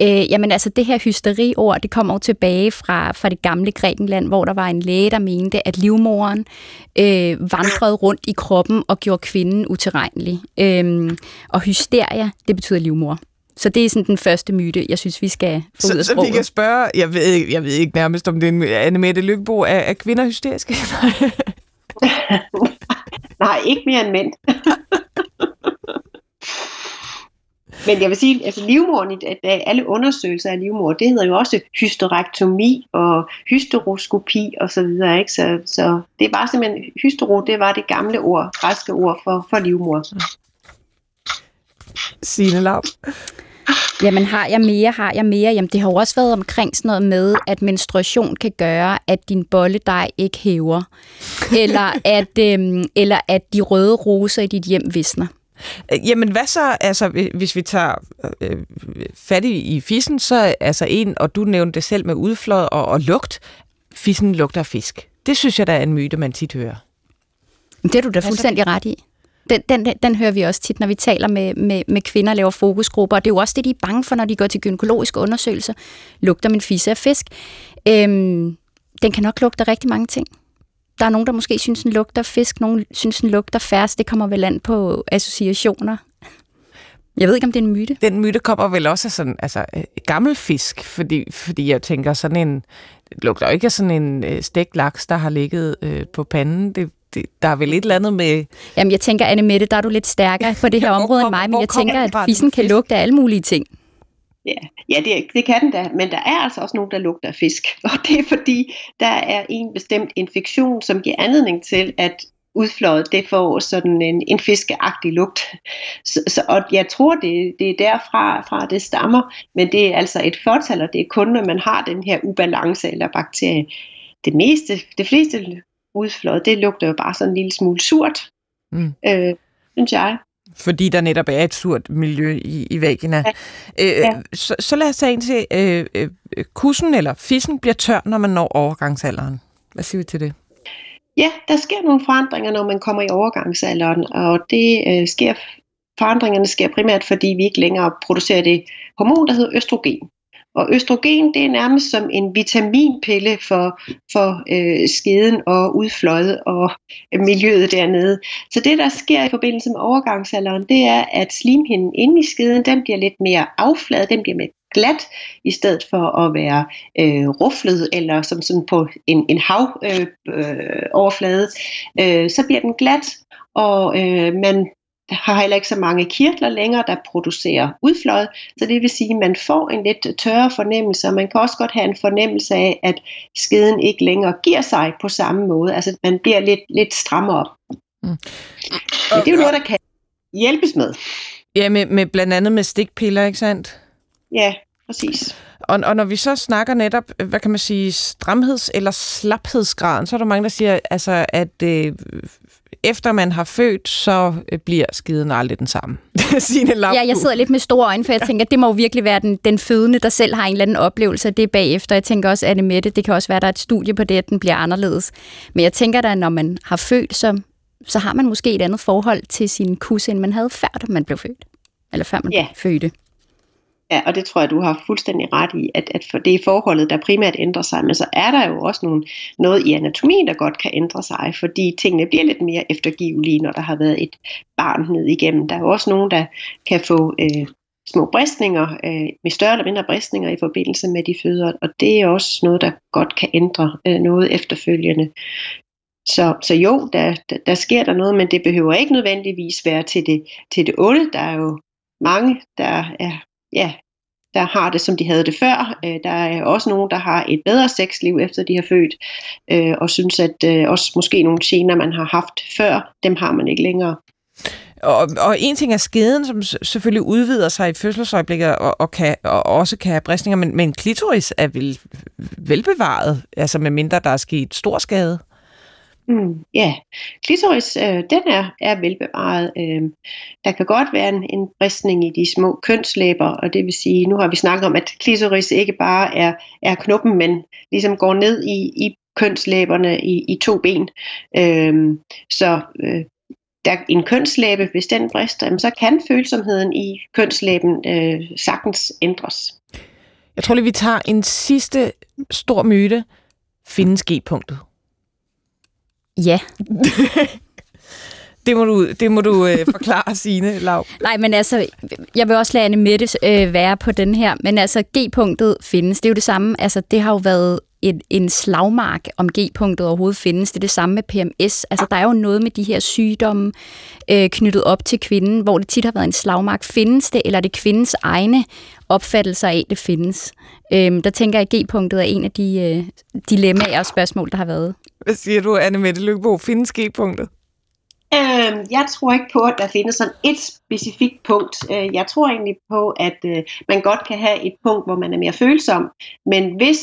øh, 0.01 0.31
jamen 0.31 0.51
altså, 0.51 0.69
det 0.69 0.85
her 0.85 0.97
hysteriord, 0.97 1.81
det 1.81 1.91
kommer 1.91 2.13
jo 2.13 2.17
tilbage 2.17 2.71
fra, 2.71 3.11
fra 3.11 3.29
det 3.29 3.41
gamle 3.41 3.71
Grækenland, 3.71 4.27
hvor 4.27 4.45
der 4.45 4.53
var 4.53 4.67
en 4.67 4.79
læge, 4.79 5.11
der 5.11 5.19
mente, 5.19 5.67
at 5.67 5.77
livmoren 5.77 6.45
øh, 6.99 7.51
vandrede 7.51 7.93
rundt 7.93 8.21
i 8.27 8.33
kroppen 8.37 8.83
og 8.87 8.99
gjorde 8.99 9.21
kvinden 9.21 9.67
utilregnelig. 9.67 10.39
Øhm, 10.59 11.17
og 11.49 11.61
hysteria, 11.61 12.29
det 12.47 12.55
betyder 12.55 12.79
livmor. 12.79 13.19
Så 13.57 13.69
det 13.69 13.85
er 13.85 13.89
sådan 13.89 14.05
den 14.05 14.17
første 14.17 14.53
myte, 14.53 14.85
jeg 14.89 14.99
synes, 14.99 15.21
vi 15.21 15.27
skal 15.27 15.63
få 15.81 15.87
så, 15.87 15.93
ud 15.93 15.97
af 15.97 16.05
sproget. 16.05 16.27
Så 16.27 16.31
vi 16.31 16.35
kan 16.35 16.43
spørge, 16.43 16.89
jeg 16.95 17.13
ved, 17.13 17.23
ikke, 17.23 17.53
jeg 17.53 17.63
ved 17.63 17.71
ikke 17.71 17.95
nærmest, 17.95 18.27
om 18.27 18.39
det 18.39 18.49
er 18.49 18.51
en 18.51 18.63
Annemette 18.63 19.21
Lykkebo, 19.21 19.59
er, 19.59 19.65
er 19.65 19.93
kvinder 19.93 20.25
hysteriske? 20.25 20.73
Nej, 23.39 23.59
ikke 23.65 23.81
mere 23.85 24.05
end 24.05 24.11
mænd. 24.11 24.33
Men 27.87 28.01
jeg 28.01 28.09
vil 28.09 28.17
sige, 28.17 28.45
altså 28.45 28.65
livmoren, 28.65 29.21
at 29.27 29.37
alle 29.43 29.87
undersøgelser 29.87 30.51
af 30.51 30.59
livmor, 30.59 30.93
det 30.93 31.09
hedder 31.09 31.25
jo 31.25 31.37
også 31.37 31.59
hysterektomi 31.79 32.87
og 32.93 33.29
hysteroskopi 33.49 34.53
og 34.61 34.71
så 34.71 34.83
videre, 34.83 35.19
ikke? 35.19 35.31
Så, 35.31 35.59
så 35.65 36.01
det 36.19 36.25
er 36.25 36.31
bare 36.31 36.47
simpelthen, 36.47 36.83
hystero, 37.01 37.41
det 37.41 37.59
var 37.59 37.73
det 37.73 37.87
gamle 37.87 38.19
ord, 38.19 38.49
græske 38.53 38.93
ord 38.93 39.21
for, 39.23 39.47
for 39.49 39.59
livmor. 39.59 40.03
Signe 42.23 42.61
Lav. 42.61 42.83
Jamen 44.03 44.25
har 44.25 44.47
jeg 44.47 44.61
mere, 44.61 44.91
har 44.91 45.11
jeg 45.15 45.25
mere. 45.25 45.51
Jamen 45.53 45.69
det 45.73 45.81
har 45.81 45.89
jo 45.89 45.95
også 45.95 46.15
været 46.15 46.33
omkring 46.33 46.77
sådan 46.77 46.87
noget 46.87 47.03
med, 47.03 47.35
at 47.47 47.61
menstruation 47.61 48.35
kan 48.35 48.51
gøre, 48.57 48.99
at 49.07 49.29
din 49.29 49.45
bolledej 49.45 50.07
ikke 50.17 50.37
hæver. 50.37 50.81
Eller 51.57 51.93
at, 52.05 52.39
øhm, 52.39 52.83
eller 52.95 53.19
at 53.27 53.53
de 53.53 53.61
røde 53.61 53.95
roser 53.95 54.41
i 54.41 54.47
dit 54.47 54.63
hjem 54.63 54.81
visner. 54.93 55.27
Jamen 55.91 56.31
hvad 56.31 56.47
så, 56.47 56.77
altså 56.81 57.27
hvis 57.33 57.55
vi 57.55 57.61
tager 57.61 57.95
øh, 58.41 58.57
fat 59.13 59.45
i, 59.45 59.57
i 59.75 59.81
fissen, 59.81 60.19
så 60.19 60.55
altså 60.59 60.85
en, 60.89 61.13
og 61.17 61.35
du 61.35 61.43
nævnte 61.43 61.75
det 61.75 61.83
selv 61.83 62.05
med 62.05 62.13
udflod 62.13 62.67
og, 62.71 62.85
og 62.85 62.99
lugt, 62.99 63.39
fissen 63.95 64.35
lugter 64.35 64.63
fisk. 64.63 65.09
Det 65.25 65.37
synes 65.37 65.59
jeg, 65.59 65.67
der 65.67 65.73
er 65.73 65.83
en 65.83 65.93
myte, 65.93 66.17
man 66.17 66.31
tit 66.31 66.53
hører. 66.53 66.75
Det 67.83 67.95
er 67.95 68.01
du 68.01 68.09
da 68.09 68.19
fuldstændig 68.19 68.67
ret 68.67 68.85
i. 68.85 69.03
Den, 69.49 69.61
den, 69.69 69.93
den 70.03 70.15
hører 70.15 70.31
vi 70.31 70.41
også 70.41 70.61
tit, 70.61 70.79
når 70.79 70.87
vi 70.87 70.95
taler 70.95 71.27
med, 71.27 71.53
med, 71.53 71.83
med 71.87 72.01
kvinder 72.01 72.31
og 72.31 72.35
laver 72.35 72.49
fokusgrupper. 72.49 73.17
Og 73.17 73.25
det 73.25 73.29
er 73.29 73.33
jo 73.33 73.37
også 73.37 73.53
det, 73.55 73.65
de 73.65 73.69
er 73.69 73.87
bange 73.87 74.03
for, 74.03 74.15
når 74.15 74.25
de 74.25 74.35
går 74.35 74.47
til 74.47 74.61
gynækologiske 74.61 75.19
undersøgelser. 75.19 75.73
Lugter 76.19 76.49
min 76.49 76.61
fisse 76.61 76.91
af 76.91 76.97
fisk? 76.97 77.27
Øhm, 77.87 78.57
den 79.01 79.11
kan 79.11 79.23
nok 79.23 79.41
lugte 79.41 79.63
rigtig 79.63 79.89
mange 79.89 80.07
ting. 80.07 80.27
Der 80.99 81.05
er 81.05 81.09
nogen, 81.09 81.27
der 81.27 81.33
måske 81.33 81.59
synes, 81.59 81.83
den 81.83 81.93
lugter 81.93 82.23
fisk, 82.23 82.61
nogen 82.61 82.85
synes, 82.91 83.17
den 83.17 83.29
lugter 83.29 83.59
færds. 83.59 83.95
Det 83.95 84.05
kommer 84.05 84.27
vel 84.27 84.43
an 84.43 84.59
på 84.59 85.03
associationer. 85.11 85.97
Jeg 87.17 87.27
ved 87.27 87.35
ikke, 87.35 87.45
om 87.45 87.51
det 87.51 87.59
er 87.59 87.63
en 87.63 87.73
myte. 87.73 87.97
Den 88.01 88.19
myte 88.19 88.39
kommer 88.39 88.67
vel 88.67 88.87
også 88.87 89.07
af 89.07 89.11
sådan, 89.11 89.35
altså, 89.39 89.65
øh, 89.75 89.83
gammel 90.05 90.35
fisk, 90.35 90.83
fordi, 90.83 91.31
fordi 91.31 91.69
jeg 91.69 91.81
tænker, 91.81 92.13
sådan 92.13 92.47
en, 92.47 92.63
det 93.09 93.23
lugter 93.23 93.47
jo 93.47 93.53
ikke 93.53 93.65
af 93.65 93.71
sådan 93.71 93.91
en 93.91 94.23
øh, 94.23 94.43
stegt 94.43 94.75
laks, 94.75 95.07
der 95.07 95.15
har 95.15 95.29
ligget 95.29 95.75
øh, 95.81 96.05
på 96.13 96.23
panden. 96.23 96.71
Det, 96.71 96.89
det, 97.13 97.25
der 97.41 97.47
er 97.47 97.55
vel 97.55 97.73
et 97.73 97.83
eller 97.83 97.95
andet 97.95 98.13
med... 98.13 98.45
Jamen, 98.77 98.91
jeg 98.91 99.01
tænker, 99.01 99.25
Anne 99.25 99.41
Mette, 99.41 99.65
der 99.65 99.77
er 99.77 99.81
du 99.81 99.89
lidt 99.89 100.07
stærkere 100.07 100.55
på 100.61 100.69
det 100.69 100.81
her 100.81 100.91
område 100.91 101.21
end 101.21 101.29
mig, 101.29 101.49
men 101.49 101.59
jeg 101.59 101.69
tænker, 101.69 102.03
at 102.03 102.15
fissen 102.25 102.51
kan 102.51 102.65
lugte 102.65 102.95
af 102.95 103.01
alle 103.01 103.15
mulige 103.15 103.41
ting. 103.41 103.65
Ja, 104.49 104.67
ja 104.95 105.01
det, 105.05 105.27
det 105.33 105.45
kan 105.45 105.61
den 105.61 105.71
da, 105.71 105.89
men 105.95 106.11
der 106.11 106.17
er 106.17 106.39
altså 106.39 106.61
også 106.61 106.77
nogen, 106.77 106.91
der 106.91 106.97
lugter 106.97 107.27
af 107.27 107.35
fisk. 107.35 107.63
Og 107.83 108.07
det 108.07 108.19
er 108.19 108.23
fordi, 108.23 108.73
der 108.99 109.05
er 109.05 109.45
en 109.49 109.73
bestemt 109.73 110.11
infektion, 110.15 110.81
som 110.81 111.01
giver 111.01 111.15
anledning 111.19 111.63
til, 111.63 111.93
at 111.97 112.25
udfløjet, 112.55 113.11
det 113.11 113.27
får 113.27 113.59
sådan 113.59 114.01
en, 114.01 114.23
en 114.27 114.39
fiskeagtig 114.39 115.13
lugt. 115.13 115.39
Så, 116.05 116.23
så, 116.27 116.43
og 116.49 116.61
jeg 116.71 116.87
tror, 116.87 117.15
det, 117.15 117.55
det 117.59 117.69
er 117.69 117.75
derfra, 117.79 118.41
fra 118.41 118.65
det 118.65 118.81
stammer, 118.81 119.33
men 119.55 119.71
det 119.71 119.93
er 119.93 119.97
altså 119.97 120.21
et 120.23 120.37
fortal, 120.43 120.81
og 120.81 120.89
det 120.93 121.01
er 121.01 121.05
kun, 121.09 121.27
når 121.27 121.45
man 121.45 121.59
har 121.59 121.83
den 121.83 122.03
her 122.03 122.19
ubalance 122.23 122.91
eller 122.91 123.07
bakterie. 123.07 123.65
Det 124.25 124.33
meste, 124.33 124.73
det 124.97 125.07
fleste 125.07 125.61
udfløjet, 125.95 126.45
det 126.45 126.57
lugter 126.57 126.87
jo 126.87 126.93
bare 126.97 127.13
sådan 127.13 127.31
en 127.31 127.37
lille 127.37 127.51
smule 127.51 127.79
surt, 127.79 128.19
mm. 128.71 128.93
øh, 129.07 129.35
synes 129.75 129.91
jeg. 129.91 130.17
Fordi 130.59 130.89
der 130.89 131.01
netop 131.01 131.29
er 131.29 131.43
et 131.43 131.53
surt 131.53 131.89
miljø 131.89 132.39
i, 132.45 132.67
i 132.71 132.81
vagina. 132.81 133.23
Ja. 133.79 133.85
Øh, 133.85 133.97
ja. 133.99 134.09
så, 134.33 134.55
så 134.59 134.75
lad 134.75 134.89
os 134.89 134.97
tage 134.97 135.13
ind 135.13 135.21
til, 135.21 135.45
øh, 135.53 135.85
øh, 135.95 136.45
kussen 136.53 136.93
eller 136.93 137.13
fissen 137.13 137.59
bliver 137.59 137.73
tør, 137.73 138.01
når 138.05 138.17
man 138.17 138.29
når 138.29 138.47
overgangsalderen. 138.47 139.41
Hvad 139.73 139.83
siger 139.83 139.99
vi 139.99 140.03
til 140.03 140.19
det? 140.19 140.33
Ja, 141.17 141.31
der 141.47 141.57
sker 141.57 141.81
nogle 141.83 142.01
forandringer, 142.05 142.51
når 142.51 142.65
man 142.65 142.79
kommer 142.79 143.01
i 143.01 143.07
overgangsalderen, 143.11 144.13
og 144.13 144.39
det 144.49 144.83
øh, 144.87 145.07
sker 145.07 145.33
forandringerne 145.99 146.47
sker 146.47 146.67
primært, 146.75 147.03
fordi 147.03 147.27
vi 147.27 147.43
ikke 147.43 147.59
længere 147.59 147.91
producerer 148.05 148.41
det 148.41 148.63
hormon, 148.97 149.27
der 149.27 149.33
hedder 149.33 149.55
østrogen. 149.55 150.09
Og 150.55 150.69
østrogen, 150.71 151.33
det 151.33 151.45
er 151.45 151.49
nærmest 151.49 151.91
som 151.91 152.09
en 152.13 152.35
vitaminpille 152.35 153.37
for, 153.47 153.79
for 154.11 154.43
øh, 154.51 154.89
skeden 154.89 155.41
og 155.47 155.75
udfløjet 155.75 156.39
og 156.45 156.71
øh, 157.13 157.19
miljøet 157.19 157.71
dernede. 157.71 158.19
Så 158.51 158.59
det, 158.59 158.77
der 158.77 158.89
sker 158.89 159.23
i 159.23 159.29
forbindelse 159.29 159.69
med 159.69 159.79
overgangsalderen, 159.79 160.63
det 160.69 160.81
er, 160.81 161.05
at 161.11 161.33
slimhinden 161.33 161.91
inde 161.95 162.19
i 162.19 162.23
skeden, 162.23 162.65
den 162.65 162.83
bliver 162.83 162.97
lidt 162.97 163.19
mere 163.19 163.45
affladet, 163.57 164.09
den 164.09 164.21
bliver 164.23 164.37
mere 164.37 164.49
glat, 164.73 165.07
i 165.43 165.51
stedet 165.51 165.85
for 165.89 166.17
at 166.17 166.33
være 166.33 166.65
øh, 166.99 167.29
ruflet 167.29 167.89
eller 167.93 168.21
som 168.21 168.41
sådan 168.41 168.65
på 168.65 168.87
en, 169.07 169.25
en 169.29 169.37
hav 169.37 169.79
øh, 169.83 170.07
øh, 170.27 170.83
overflade, 170.93 171.47
øh, 172.01 172.29
så 172.29 172.43
bliver 172.47 172.61
den 172.61 172.73
glat, 172.73 173.05
og 173.55 173.99
øh, 174.01 174.33
man 174.33 174.69
har 175.11 175.39
heller 175.41 175.55
ikke 175.55 175.67
så 175.67 175.75
mange 175.75 176.05
kirtler 176.05 176.49
længere, 176.49 176.83
der 176.87 176.95
producerer 177.11 177.69
udfløjet, 177.81 178.27
så 178.59 178.65
det 178.65 178.81
vil 178.81 178.89
sige, 178.89 179.13
at 179.13 179.19
man 179.19 179.35
får 179.47 179.69
en 179.69 179.83
lidt 179.83 180.17
tørre 180.17 180.51
fornemmelse, 180.55 181.07
og 181.07 181.13
man 181.13 181.27
kan 181.27 181.41
også 181.41 181.57
godt 181.57 181.71
have 181.71 181.85
en 181.85 181.97
fornemmelse 182.01 182.55
af, 182.55 182.79
at 182.83 182.95
skeden 183.37 183.79
ikke 183.79 184.05
længere 184.05 184.33
giver 184.43 184.61
sig 184.61 184.93
på 185.01 185.09
samme 185.09 185.47
måde, 185.47 185.75
altså 185.75 185.97
man 186.03 186.19
bliver 186.23 186.39
lidt, 186.39 186.59
lidt 186.69 186.93
strammere. 186.93 187.45
Mm. 188.03 188.17
det 189.09 189.27
er 189.27 189.31
jo 189.31 189.37
noget, 189.37 189.53
der 189.53 189.63
kan 189.63 189.77
hjælpes 190.33 190.75
med. 190.75 190.93
Ja, 191.55 191.69
med, 191.69 191.85
med 191.85 192.05
blandt 192.05 192.33
andet 192.33 192.51
med 192.51 192.63
stikpiller, 192.63 193.25
ikke 193.25 193.39
sandt? 193.39 193.79
Ja, 194.31 194.53
præcis. 194.85 195.35
Og, 195.69 195.79
og 195.83 195.95
når 195.95 196.03
vi 196.03 196.15
så 196.15 196.35
snakker 196.35 196.73
netop, 196.73 197.03
hvad 197.25 197.39
kan 197.39 197.51
man 197.51 197.59
sige, 197.59 197.91
stramheds- 197.91 198.69
eller 198.73 198.91
slaphedsgraden, 198.91 200.07
så 200.07 200.15
er 200.15 200.17
der 200.17 200.25
mange, 200.25 200.43
der 200.43 200.49
siger, 200.49 200.79
altså, 200.91 201.25
at 201.29 201.63
øh, 201.63 201.93
efter 202.83 203.11
man 203.11 203.31
har 203.31 203.43
født, 203.43 203.89
så 203.89 204.33
øh, 204.51 204.59
bliver 204.59 204.85
skiden 204.91 205.31
aldrig 205.31 205.59
den 205.59 205.67
samme. 205.67 205.97
Signe 206.39 206.73
Ja, 206.93 207.07
jeg 207.07 207.17
sidder 207.17 207.35
lidt 207.35 207.49
med 207.49 207.59
store 207.59 207.87
øjne, 207.87 208.03
for 208.03 208.13
jeg 208.13 208.21
tænker, 208.21 208.45
at 208.45 208.51
det 208.51 208.59
må 208.59 208.67
jo 208.67 208.71
virkelig 208.71 209.03
være 209.03 209.19
den, 209.19 209.39
den 209.45 209.59
fødende, 209.59 209.99
der 209.99 210.09
selv 210.09 210.35
har 210.35 210.45
en 210.45 210.51
eller 210.51 210.61
anden 210.61 210.75
oplevelse 210.75 211.27
af 211.27 211.33
det 211.33 211.51
bagefter. 211.51 211.95
Jeg 211.95 212.03
tænker 212.03 212.29
også, 212.29 212.47
at 212.47 212.55
det 212.55 212.63
med 212.63 212.81
det, 212.81 212.95
det 212.95 213.05
kan 213.05 213.13
også 213.13 213.27
være, 213.27 213.35
at 213.35 213.41
der 213.41 213.47
er 213.47 213.51
et 213.51 213.59
studie 213.59 213.93
på 213.93 214.03
det, 214.03 214.17
at 214.17 214.29
den 214.29 214.39
bliver 214.39 214.55
anderledes. 214.55 215.11
Men 215.53 215.63
jeg 215.63 215.73
tænker 215.73 216.01
da, 216.01 216.15
når 216.15 216.29
man 216.29 216.57
har 216.63 216.75
født, 216.75 217.15
så, 217.15 217.41
så 217.87 217.99
har 217.99 218.13
man 218.13 218.25
måske 218.25 218.55
et 218.55 218.61
andet 218.61 218.79
forhold 218.79 219.21
til 219.29 219.49
sin 219.49 219.75
kus, 219.75 220.09
end 220.09 220.19
man 220.19 220.33
havde 220.33 220.49
før, 220.49 220.81
man 220.89 221.05
blev 221.05 221.17
født. 221.17 221.45
Eller 221.93 222.03
før 222.03 222.19
man 222.23 222.33
ja. 222.33 222.47
fødte. 222.55 222.91
Ja, 223.91 224.01
og 224.05 224.15
det 224.15 224.25
tror 224.25 224.41
jeg, 224.41 224.49
du 224.49 224.61
har 224.61 224.83
fuldstændig 224.87 225.33
ret 225.33 225.49
i, 225.53 225.69
at, 225.73 225.91
at 225.95 226.07
for 226.11 226.17
det 226.17 226.35
er 226.35 226.39
forholdet, 226.43 226.89
der 226.89 226.97
primært 226.97 227.35
ændrer 227.39 227.61
sig, 227.61 227.85
men 227.85 227.95
så 227.95 228.05
er 228.13 228.31
der 228.31 228.47
jo 228.47 228.61
også 228.61 228.79
nogle, 228.83 229.03
noget 229.39 229.67
i 229.67 229.73
anatomien, 229.73 230.27
der 230.27 230.33
godt 230.33 230.57
kan 230.57 230.71
ændre 230.73 231.03
sig, 231.03 231.33
fordi 231.39 231.75
tingene 231.77 232.07
bliver 232.07 232.23
lidt 232.23 232.41
mere 232.41 232.71
eftergivelige, 232.71 233.39
når 233.39 233.51
der 233.51 233.61
har 233.61 233.75
været 233.75 234.03
et 234.03 234.15
barn 234.57 234.91
ned 234.91 235.05
igennem. 235.05 235.47
Der 235.47 235.55
er 235.55 235.59
jo 235.59 235.69
også 235.69 235.89
nogen, 235.89 236.11
der 236.11 236.25
kan 236.69 236.81
få 236.87 237.13
øh, 237.19 237.47
små 237.87 238.09
bristninger, 238.11 238.67
øh, 238.83 239.09
med 239.23 239.31
større 239.31 239.51
eller 239.51 239.65
mindre 239.65 239.83
bristninger 239.83 240.29
i 240.29 240.37
forbindelse 240.39 240.87
med 240.87 241.03
de 241.03 241.15
fødder, 241.23 241.53
og 241.61 241.69
det 241.79 242.01
er 242.01 242.07
også 242.07 242.39
noget, 242.43 242.61
der 242.61 242.71
godt 242.91 243.15
kan 243.15 243.29
ændre 243.33 243.77
øh, 243.87 243.99
noget 243.99 244.33
efterfølgende. 244.33 245.11
Så, 246.07 246.35
så 246.41 246.55
jo, 246.55 246.89
der, 246.93 247.15
der, 247.29 247.37
der 247.45 247.55
sker 247.55 247.83
der 247.83 247.93
noget, 247.93 248.15
men 248.15 248.27
det 248.27 248.41
behøver 248.43 248.73
ikke 248.73 248.93
nødvendigvis 248.93 249.65
være 249.65 249.83
til 249.83 250.05
det, 250.05 250.23
til 250.51 250.67
det 250.67 250.75
onde. 250.77 251.11
Der 251.13 251.19
er 251.19 251.35
jo 251.35 251.59
mange, 252.01 252.41
der 252.57 252.83
er 252.99 253.28
ja, 253.53 253.73
der 254.33 254.45
har 254.45 254.69
det, 254.69 254.81
som 254.81 254.97
de 254.97 255.07
havde 255.07 255.23
det 255.23 255.35
før. 255.39 255.79
Øh, 255.85 255.99
der 256.03 256.09
er 256.09 256.43
også 256.43 256.69
nogen, 256.69 256.89
der 256.91 256.97
har 256.97 257.25
et 257.29 257.41
bedre 257.45 257.69
sexliv, 257.69 258.17
efter 258.21 258.43
de 258.43 258.55
har 258.55 258.65
født, 258.69 258.95
øh, 259.51 259.75
og 259.81 259.89
synes, 259.89 260.19
at 260.19 260.43
øh, 260.45 260.69
også 260.69 260.91
måske 260.95 261.23
nogle 261.23 261.39
gener, 261.43 261.75
man 261.75 261.93
har 261.93 262.05
haft 262.05 262.55
før, 262.57 262.93
dem 263.03 263.15
har 263.15 263.31
man 263.31 263.47
ikke 263.47 263.63
længere. 263.63 263.95
Og, 264.83 265.07
og 265.19 265.35
en 265.39 265.55
ting 265.55 265.73
er 265.73 265.77
skeden, 265.77 266.25
som 266.25 266.41
selvfølgelig 266.41 267.01
udvider 267.01 267.49
sig 267.49 267.69
i 267.69 267.73
fødselsøjeblikket 267.73 268.55
og, 268.55 268.81
og, 268.81 268.91
kan, 268.91 269.15
og 269.23 269.45
også 269.45 269.77
kan 269.77 269.91
have 269.91 270.01
bristninger, 270.01 270.37
men, 270.37 270.55
men 270.55 270.73
klitoris 270.73 271.33
er 271.37 271.47
vel 271.47 271.79
velbevaret, 272.37 273.23
altså 273.37 273.59
med 273.59 273.71
mindre 273.71 273.99
der 274.03 274.09
er 274.09 274.17
sket 274.17 274.53
stor 274.53 274.77
skade. 274.77 275.19
Mm, 276.09 276.45
ja, 276.53 276.59
yeah. 276.59 276.73
klitoris, 277.25 277.77
øh, 277.77 278.03
den 278.09 278.21
er, 278.27 278.55
er 278.61 278.79
velbevaret. 278.79 279.51
Øh, 279.57 279.81
der 280.43 280.51
kan 280.51 280.65
godt 280.65 280.87
være 280.93 281.09
en, 281.09 281.23
en 281.29 281.49
bristning 281.59 282.05
i 282.05 282.21
de 282.21 282.31
små 282.35 282.59
kønslæber, 282.63 283.27
og 283.27 283.53
det 283.53 283.65
vil 283.65 283.73
sige, 283.73 284.05
nu 284.05 284.17
har 284.17 284.27
vi 284.27 284.35
snakket 284.35 284.65
om, 284.65 284.75
at 284.75 284.91
klitoris 284.99 285.51
ikke 285.51 285.73
bare 285.73 286.17
er, 286.17 286.33
er 286.61 286.75
knuppen, 286.75 287.17
men 287.17 287.43
ligesom 287.71 287.97
går 287.97 288.13
ned 288.13 288.43
i, 288.43 288.85
i 288.85 288.95
kønslæberne 289.15 289.99
i, 289.99 290.25
i 290.27 290.37
to 290.41 290.57
ben. 290.57 290.89
Øh, 291.37 291.97
så 292.29 292.61
øh, 292.83 293.05
der 293.65 293.77
en 293.89 294.03
kønslæbe, 294.03 294.69
hvis 294.71 294.87
den 294.87 295.09
brister, 295.09 295.57
så 295.57 295.71
kan 295.79 296.01
følsomheden 296.07 296.73
i 296.73 297.01
kønslæben 297.13 297.83
øh, 297.87 298.21
sagtens 298.37 298.93
ændres. 299.01 299.53
Jeg 300.35 300.43
tror 300.43 300.55
lige, 300.55 300.65
vi 300.65 300.71
tager 300.71 300.99
en 301.05 301.23
sidste 301.23 301.91
stor 302.31 302.63
myte. 302.63 303.03
Findes 303.67 304.03
G-punktet? 304.03 304.57
Ja. 306.19 306.39
det 308.49 308.57
må 308.57 308.65
du, 308.65 308.91
det 308.91 309.11
må 309.11 309.21
du 309.21 309.47
øh, 309.47 309.65
forklare, 309.71 310.15
Signe 310.15 310.59
Lav. 310.59 310.85
Nej, 311.01 311.17
men 311.17 311.33
altså, 311.33 311.67
jeg 312.15 312.27
vil 312.27 312.35
også 312.35 312.51
lade 312.53 312.65
Anne 312.65 312.77
Mette 312.77 313.07
øh, 313.23 313.53
være 313.53 313.77
på 313.77 313.91
den 313.91 314.15
her, 314.15 314.35
men 314.43 314.57
altså, 314.57 314.83
G-punktet 314.97 315.57
findes. 315.61 316.01
Det 316.01 316.05
er 316.05 316.09
jo 316.09 316.13
det 316.13 316.23
samme, 316.23 316.61
altså, 316.61 316.81
det 316.91 317.01
har 317.01 317.11
jo 317.11 317.17
været 317.17 317.59
en, 317.81 318.01
en 318.09 318.29
slagmark, 318.29 319.07
om 319.17 319.29
G-punktet 319.39 319.87
overhovedet 319.87 320.17
findes. 320.17 320.51
Det 320.51 320.57
er 320.57 320.59
det 320.59 320.71
samme 320.71 320.95
med 320.95 321.03
PMS. 321.03 321.63
Altså, 321.63 321.85
der 321.91 321.97
er 321.97 322.03
jo 322.03 322.13
noget 322.13 322.43
med 322.43 322.51
de 322.51 322.63
her 322.63 322.79
sygdomme 322.79 323.51
øh, 324.11 324.29
knyttet 324.29 324.63
op 324.63 324.85
til 324.85 324.99
kvinden, 324.99 325.41
hvor 325.41 325.57
det 325.57 325.67
tit 325.67 325.85
har 325.85 325.91
været 325.91 326.05
en 326.05 326.11
slagmark. 326.11 326.63
Findes 326.63 327.11
det, 327.11 327.21
eller 327.25 327.37
er 327.37 327.41
det 327.41 327.51
kvindens 327.51 327.95
egne 328.01 328.45
opfattelser 328.89 329.47
af, 329.47 329.63
det 329.69 329.77
findes? 329.77 330.31
Øhm, 330.73 331.01
der 331.01 331.09
tænker 331.09 331.39
jeg, 331.39 331.47
at 331.53 331.59
G-punktet 331.59 331.99
er 331.99 332.03
en 332.03 332.25
af 332.25 332.31
de 332.31 332.59
øh, 332.59 332.83
dilemmaer 333.29 333.79
og 333.79 333.85
spørgsmål, 333.85 334.29
der 334.31 334.37
har 334.37 334.45
været. 334.45 334.75
Hvad 334.99 335.15
siger 335.15 335.41
du, 335.41 335.57
Anne 335.57 335.77
Mette 335.77 336.01
Lykkebo? 336.01 336.37
Findes 336.37 336.73
G-punktet? 336.79 337.27
Øh, 338.13 338.51
jeg 338.71 338.85
tror 338.89 339.13
ikke 339.13 339.29
på, 339.33 339.39
at 339.39 339.55
der 339.57 339.67
findes 339.67 339.95
sådan 339.95 340.13
et 340.23 340.39
specifikt 340.39 341.23
punkt. 341.23 341.55
Øh, 341.71 341.95
jeg 341.95 342.07
tror 342.07 342.27
egentlig 342.27 342.57
på, 342.69 342.89
at 342.89 343.17
øh, 343.25 343.43
man 343.67 343.81
godt 343.81 344.07
kan 344.07 344.17
have 344.19 344.41
et 344.43 344.53
punkt, 344.63 344.87
hvor 344.87 344.95
man 344.95 345.13
er 345.13 345.17
mere 345.17 345.33
følsom. 345.33 345.91
Men 346.25 346.55
hvis 346.55 346.81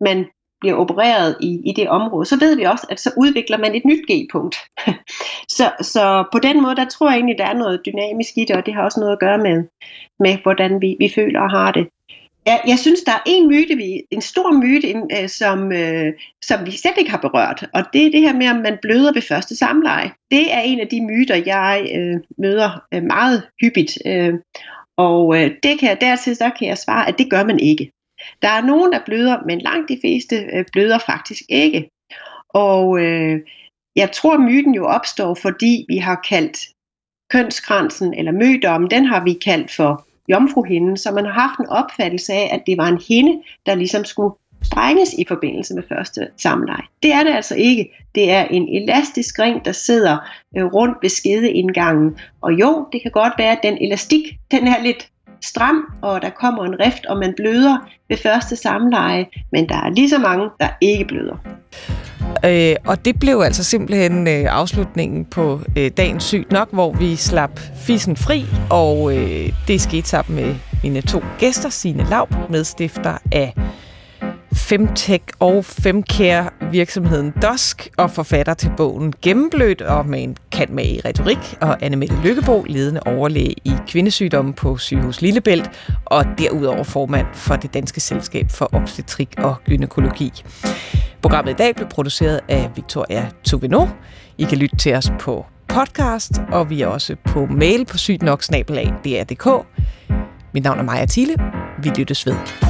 man 0.00 0.26
bliver 0.60 0.76
opereret 0.76 1.36
i, 1.40 1.60
i 1.64 1.72
det 1.72 1.88
område, 1.88 2.26
så 2.26 2.38
ved 2.38 2.56
vi 2.56 2.62
også, 2.62 2.86
at 2.90 3.00
så 3.00 3.10
udvikler 3.16 3.58
man 3.58 3.74
et 3.74 3.84
nyt 3.84 4.04
G-punkt. 4.10 4.56
så, 5.58 5.72
så 5.80 6.24
på 6.32 6.38
den 6.38 6.62
måde, 6.62 6.76
der 6.76 6.84
tror 6.84 7.08
jeg 7.10 7.16
egentlig, 7.16 7.38
der 7.38 7.46
er 7.46 7.54
noget 7.54 7.80
dynamisk 7.86 8.32
i 8.36 8.44
det, 8.44 8.56
og 8.56 8.66
det 8.66 8.74
har 8.74 8.82
også 8.82 9.00
noget 9.00 9.12
at 9.12 9.20
gøre 9.20 9.38
med, 9.38 9.64
med 10.18 10.38
hvordan 10.42 10.80
vi, 10.80 10.96
vi 10.98 11.12
føler 11.14 11.40
og 11.40 11.50
har 11.50 11.72
det. 11.72 11.88
Jeg, 12.46 12.60
jeg 12.66 12.78
synes, 12.78 13.00
der 13.00 13.12
er 13.12 13.22
en 13.26 13.48
myte, 13.48 13.76
vi, 13.76 14.02
en 14.10 14.20
stor 14.20 14.52
myte, 14.52 14.88
en, 14.90 15.10
øh, 15.22 15.28
som, 15.28 15.72
øh, 15.72 16.12
som 16.42 16.66
vi 16.66 16.70
slet 16.70 16.94
ikke 16.98 17.10
har 17.10 17.18
berørt, 17.18 17.68
og 17.74 17.82
det 17.92 18.06
er 18.06 18.10
det 18.10 18.20
her 18.20 18.34
med, 18.34 18.48
om 18.48 18.56
man 18.56 18.78
bløder 18.82 19.12
ved 19.12 19.22
første 19.22 19.56
samleje. 19.56 20.10
Det 20.30 20.54
er 20.54 20.60
en 20.60 20.80
af 20.80 20.88
de 20.88 21.00
myter, 21.00 21.34
jeg 21.46 21.90
øh, 21.94 22.20
møder 22.38 22.84
øh, 22.94 23.02
meget 23.02 23.42
hyppigt, 23.60 23.98
øh, 24.06 24.34
og 24.96 25.36
øh, 25.36 25.50
det 25.62 25.78
kan, 25.78 25.96
dertil 26.00 26.36
så 26.36 26.50
kan 26.58 26.68
jeg 26.68 26.78
svare, 26.78 27.08
at 27.08 27.18
det 27.18 27.30
gør 27.30 27.44
man 27.44 27.58
ikke. 27.58 27.92
Der 28.42 28.48
er 28.48 28.62
nogen, 28.62 28.92
der 28.92 29.04
bløder, 29.04 29.38
men 29.46 29.58
langt 29.58 29.88
de 29.88 29.98
fleste 30.00 30.36
øh, 30.36 30.64
bløder 30.72 30.98
faktisk 30.98 31.42
ikke. 31.48 31.88
Og 32.48 33.00
øh, 33.00 33.40
jeg 33.96 34.12
tror, 34.12 34.38
myten 34.38 34.74
jo 34.74 34.86
opstår, 34.86 35.34
fordi 35.34 35.84
vi 35.88 35.96
har 35.96 36.24
kaldt 36.28 36.58
kønskransen 37.30 38.14
eller 38.14 38.32
mødommen, 38.32 38.90
den 38.90 39.04
har 39.04 39.24
vi 39.24 39.32
kaldt 39.32 39.70
for 39.70 40.06
jomfruhinden, 40.30 40.96
så 40.96 41.12
man 41.12 41.24
har 41.24 41.32
haft 41.32 41.58
en 41.60 41.68
opfattelse 41.68 42.32
af, 42.32 42.50
at 42.52 42.62
det 42.66 42.78
var 42.78 42.88
en 42.88 43.02
hende, 43.08 43.42
der 43.66 43.74
ligesom 43.74 44.04
skulle 44.04 44.34
sprænges 44.62 45.14
i 45.18 45.24
forbindelse 45.28 45.74
med 45.74 45.82
første 45.88 46.28
samleje. 46.36 46.82
Det 47.02 47.12
er 47.12 47.22
det 47.22 47.30
altså 47.30 47.54
ikke. 47.54 47.90
Det 48.14 48.30
er 48.30 48.44
en 48.44 48.82
elastisk 48.82 49.38
ring, 49.38 49.64
der 49.64 49.72
sidder 49.72 50.16
øh, 50.56 50.64
rundt 50.64 50.98
ved 51.02 51.10
skedeindgangen. 51.10 52.18
Og 52.40 52.52
jo, 52.52 52.86
det 52.92 53.02
kan 53.02 53.10
godt 53.10 53.32
være, 53.38 53.52
at 53.52 53.62
den 53.62 53.78
elastik, 53.80 54.22
den 54.50 54.66
er 54.66 54.82
lidt 54.82 55.08
stram, 55.42 55.84
og 56.02 56.22
der 56.22 56.30
kommer 56.30 56.64
en 56.64 56.80
rift, 56.80 57.06
og 57.06 57.18
man 57.18 57.34
bløder 57.36 57.76
ved 58.08 58.16
første 58.16 58.56
samleje, 58.56 59.26
men 59.52 59.68
der 59.68 59.76
er 59.76 59.90
lige 59.90 60.10
så 60.10 60.18
mange, 60.18 60.48
der 60.60 60.68
ikke 60.80 61.04
bløder. 61.04 61.36
Øh, 62.44 62.76
og 62.86 63.04
det 63.04 63.20
blev 63.20 63.40
altså 63.44 63.64
simpelthen 63.64 64.28
øh, 64.28 64.44
afslutningen 64.48 65.24
på 65.24 65.60
øh, 65.78 65.90
dagens 65.96 66.24
sygt 66.24 66.52
nok, 66.52 66.72
hvor 66.72 66.92
vi 66.92 67.16
slap 67.16 67.60
fisen 67.86 68.16
fri, 68.16 68.44
og 68.70 69.16
øh, 69.16 69.52
det 69.68 69.80
skete 69.80 70.08
sammen 70.08 70.44
med 70.44 70.54
mine 70.82 71.00
to 71.00 71.22
gæster, 71.38 71.68
Signe 71.68 72.06
Laub, 72.10 72.34
medstifter 72.50 73.18
af 73.32 73.54
Femtech 74.60 75.24
og 75.38 75.64
Femcare 75.64 76.50
virksomheden 76.72 77.32
Dusk 77.42 77.88
og 77.96 78.10
forfatter 78.10 78.54
til 78.54 78.70
bogen 78.76 79.12
Gennemblødt 79.22 79.82
og 79.82 80.06
med 80.06 80.22
en 80.22 80.36
kant 80.52 80.70
med 80.70 80.84
i 80.84 81.00
retorik 81.04 81.56
og 81.60 81.76
Annemette 81.82 82.16
Lykkebo, 82.24 82.64
ledende 82.68 83.00
overlæge 83.06 83.54
i 83.64 83.72
kvindesygdomme 83.88 84.52
på 84.52 84.76
Sygehus 84.76 85.20
Lillebælt 85.20 85.70
og 86.04 86.24
derudover 86.38 86.82
formand 86.82 87.26
for 87.32 87.56
det 87.56 87.74
danske 87.74 88.00
selskab 88.00 88.50
for 88.50 88.68
obstetrik 88.72 89.34
og 89.38 89.54
gynækologi. 89.64 90.32
Programmet 91.22 91.52
i 91.52 91.56
dag 91.56 91.74
blev 91.74 91.88
produceret 91.88 92.40
af 92.48 92.70
Victoria 92.76 93.30
Tuvino. 93.44 93.86
I 94.38 94.44
kan 94.44 94.58
lytte 94.58 94.76
til 94.76 94.94
os 94.94 95.12
på 95.20 95.46
podcast, 95.68 96.32
og 96.52 96.70
vi 96.70 96.82
er 96.82 96.86
også 96.86 97.16
på 97.24 97.46
mail 97.46 97.84
på 97.84 97.98
sygtnok.dr.dk. 97.98 99.66
Mit 100.54 100.64
navn 100.64 100.78
er 100.78 100.82
Maja 100.82 101.06
Thiele. 101.06 101.34
Vi 101.82 101.88
lyttes 101.88 102.26
ved. 102.26 102.69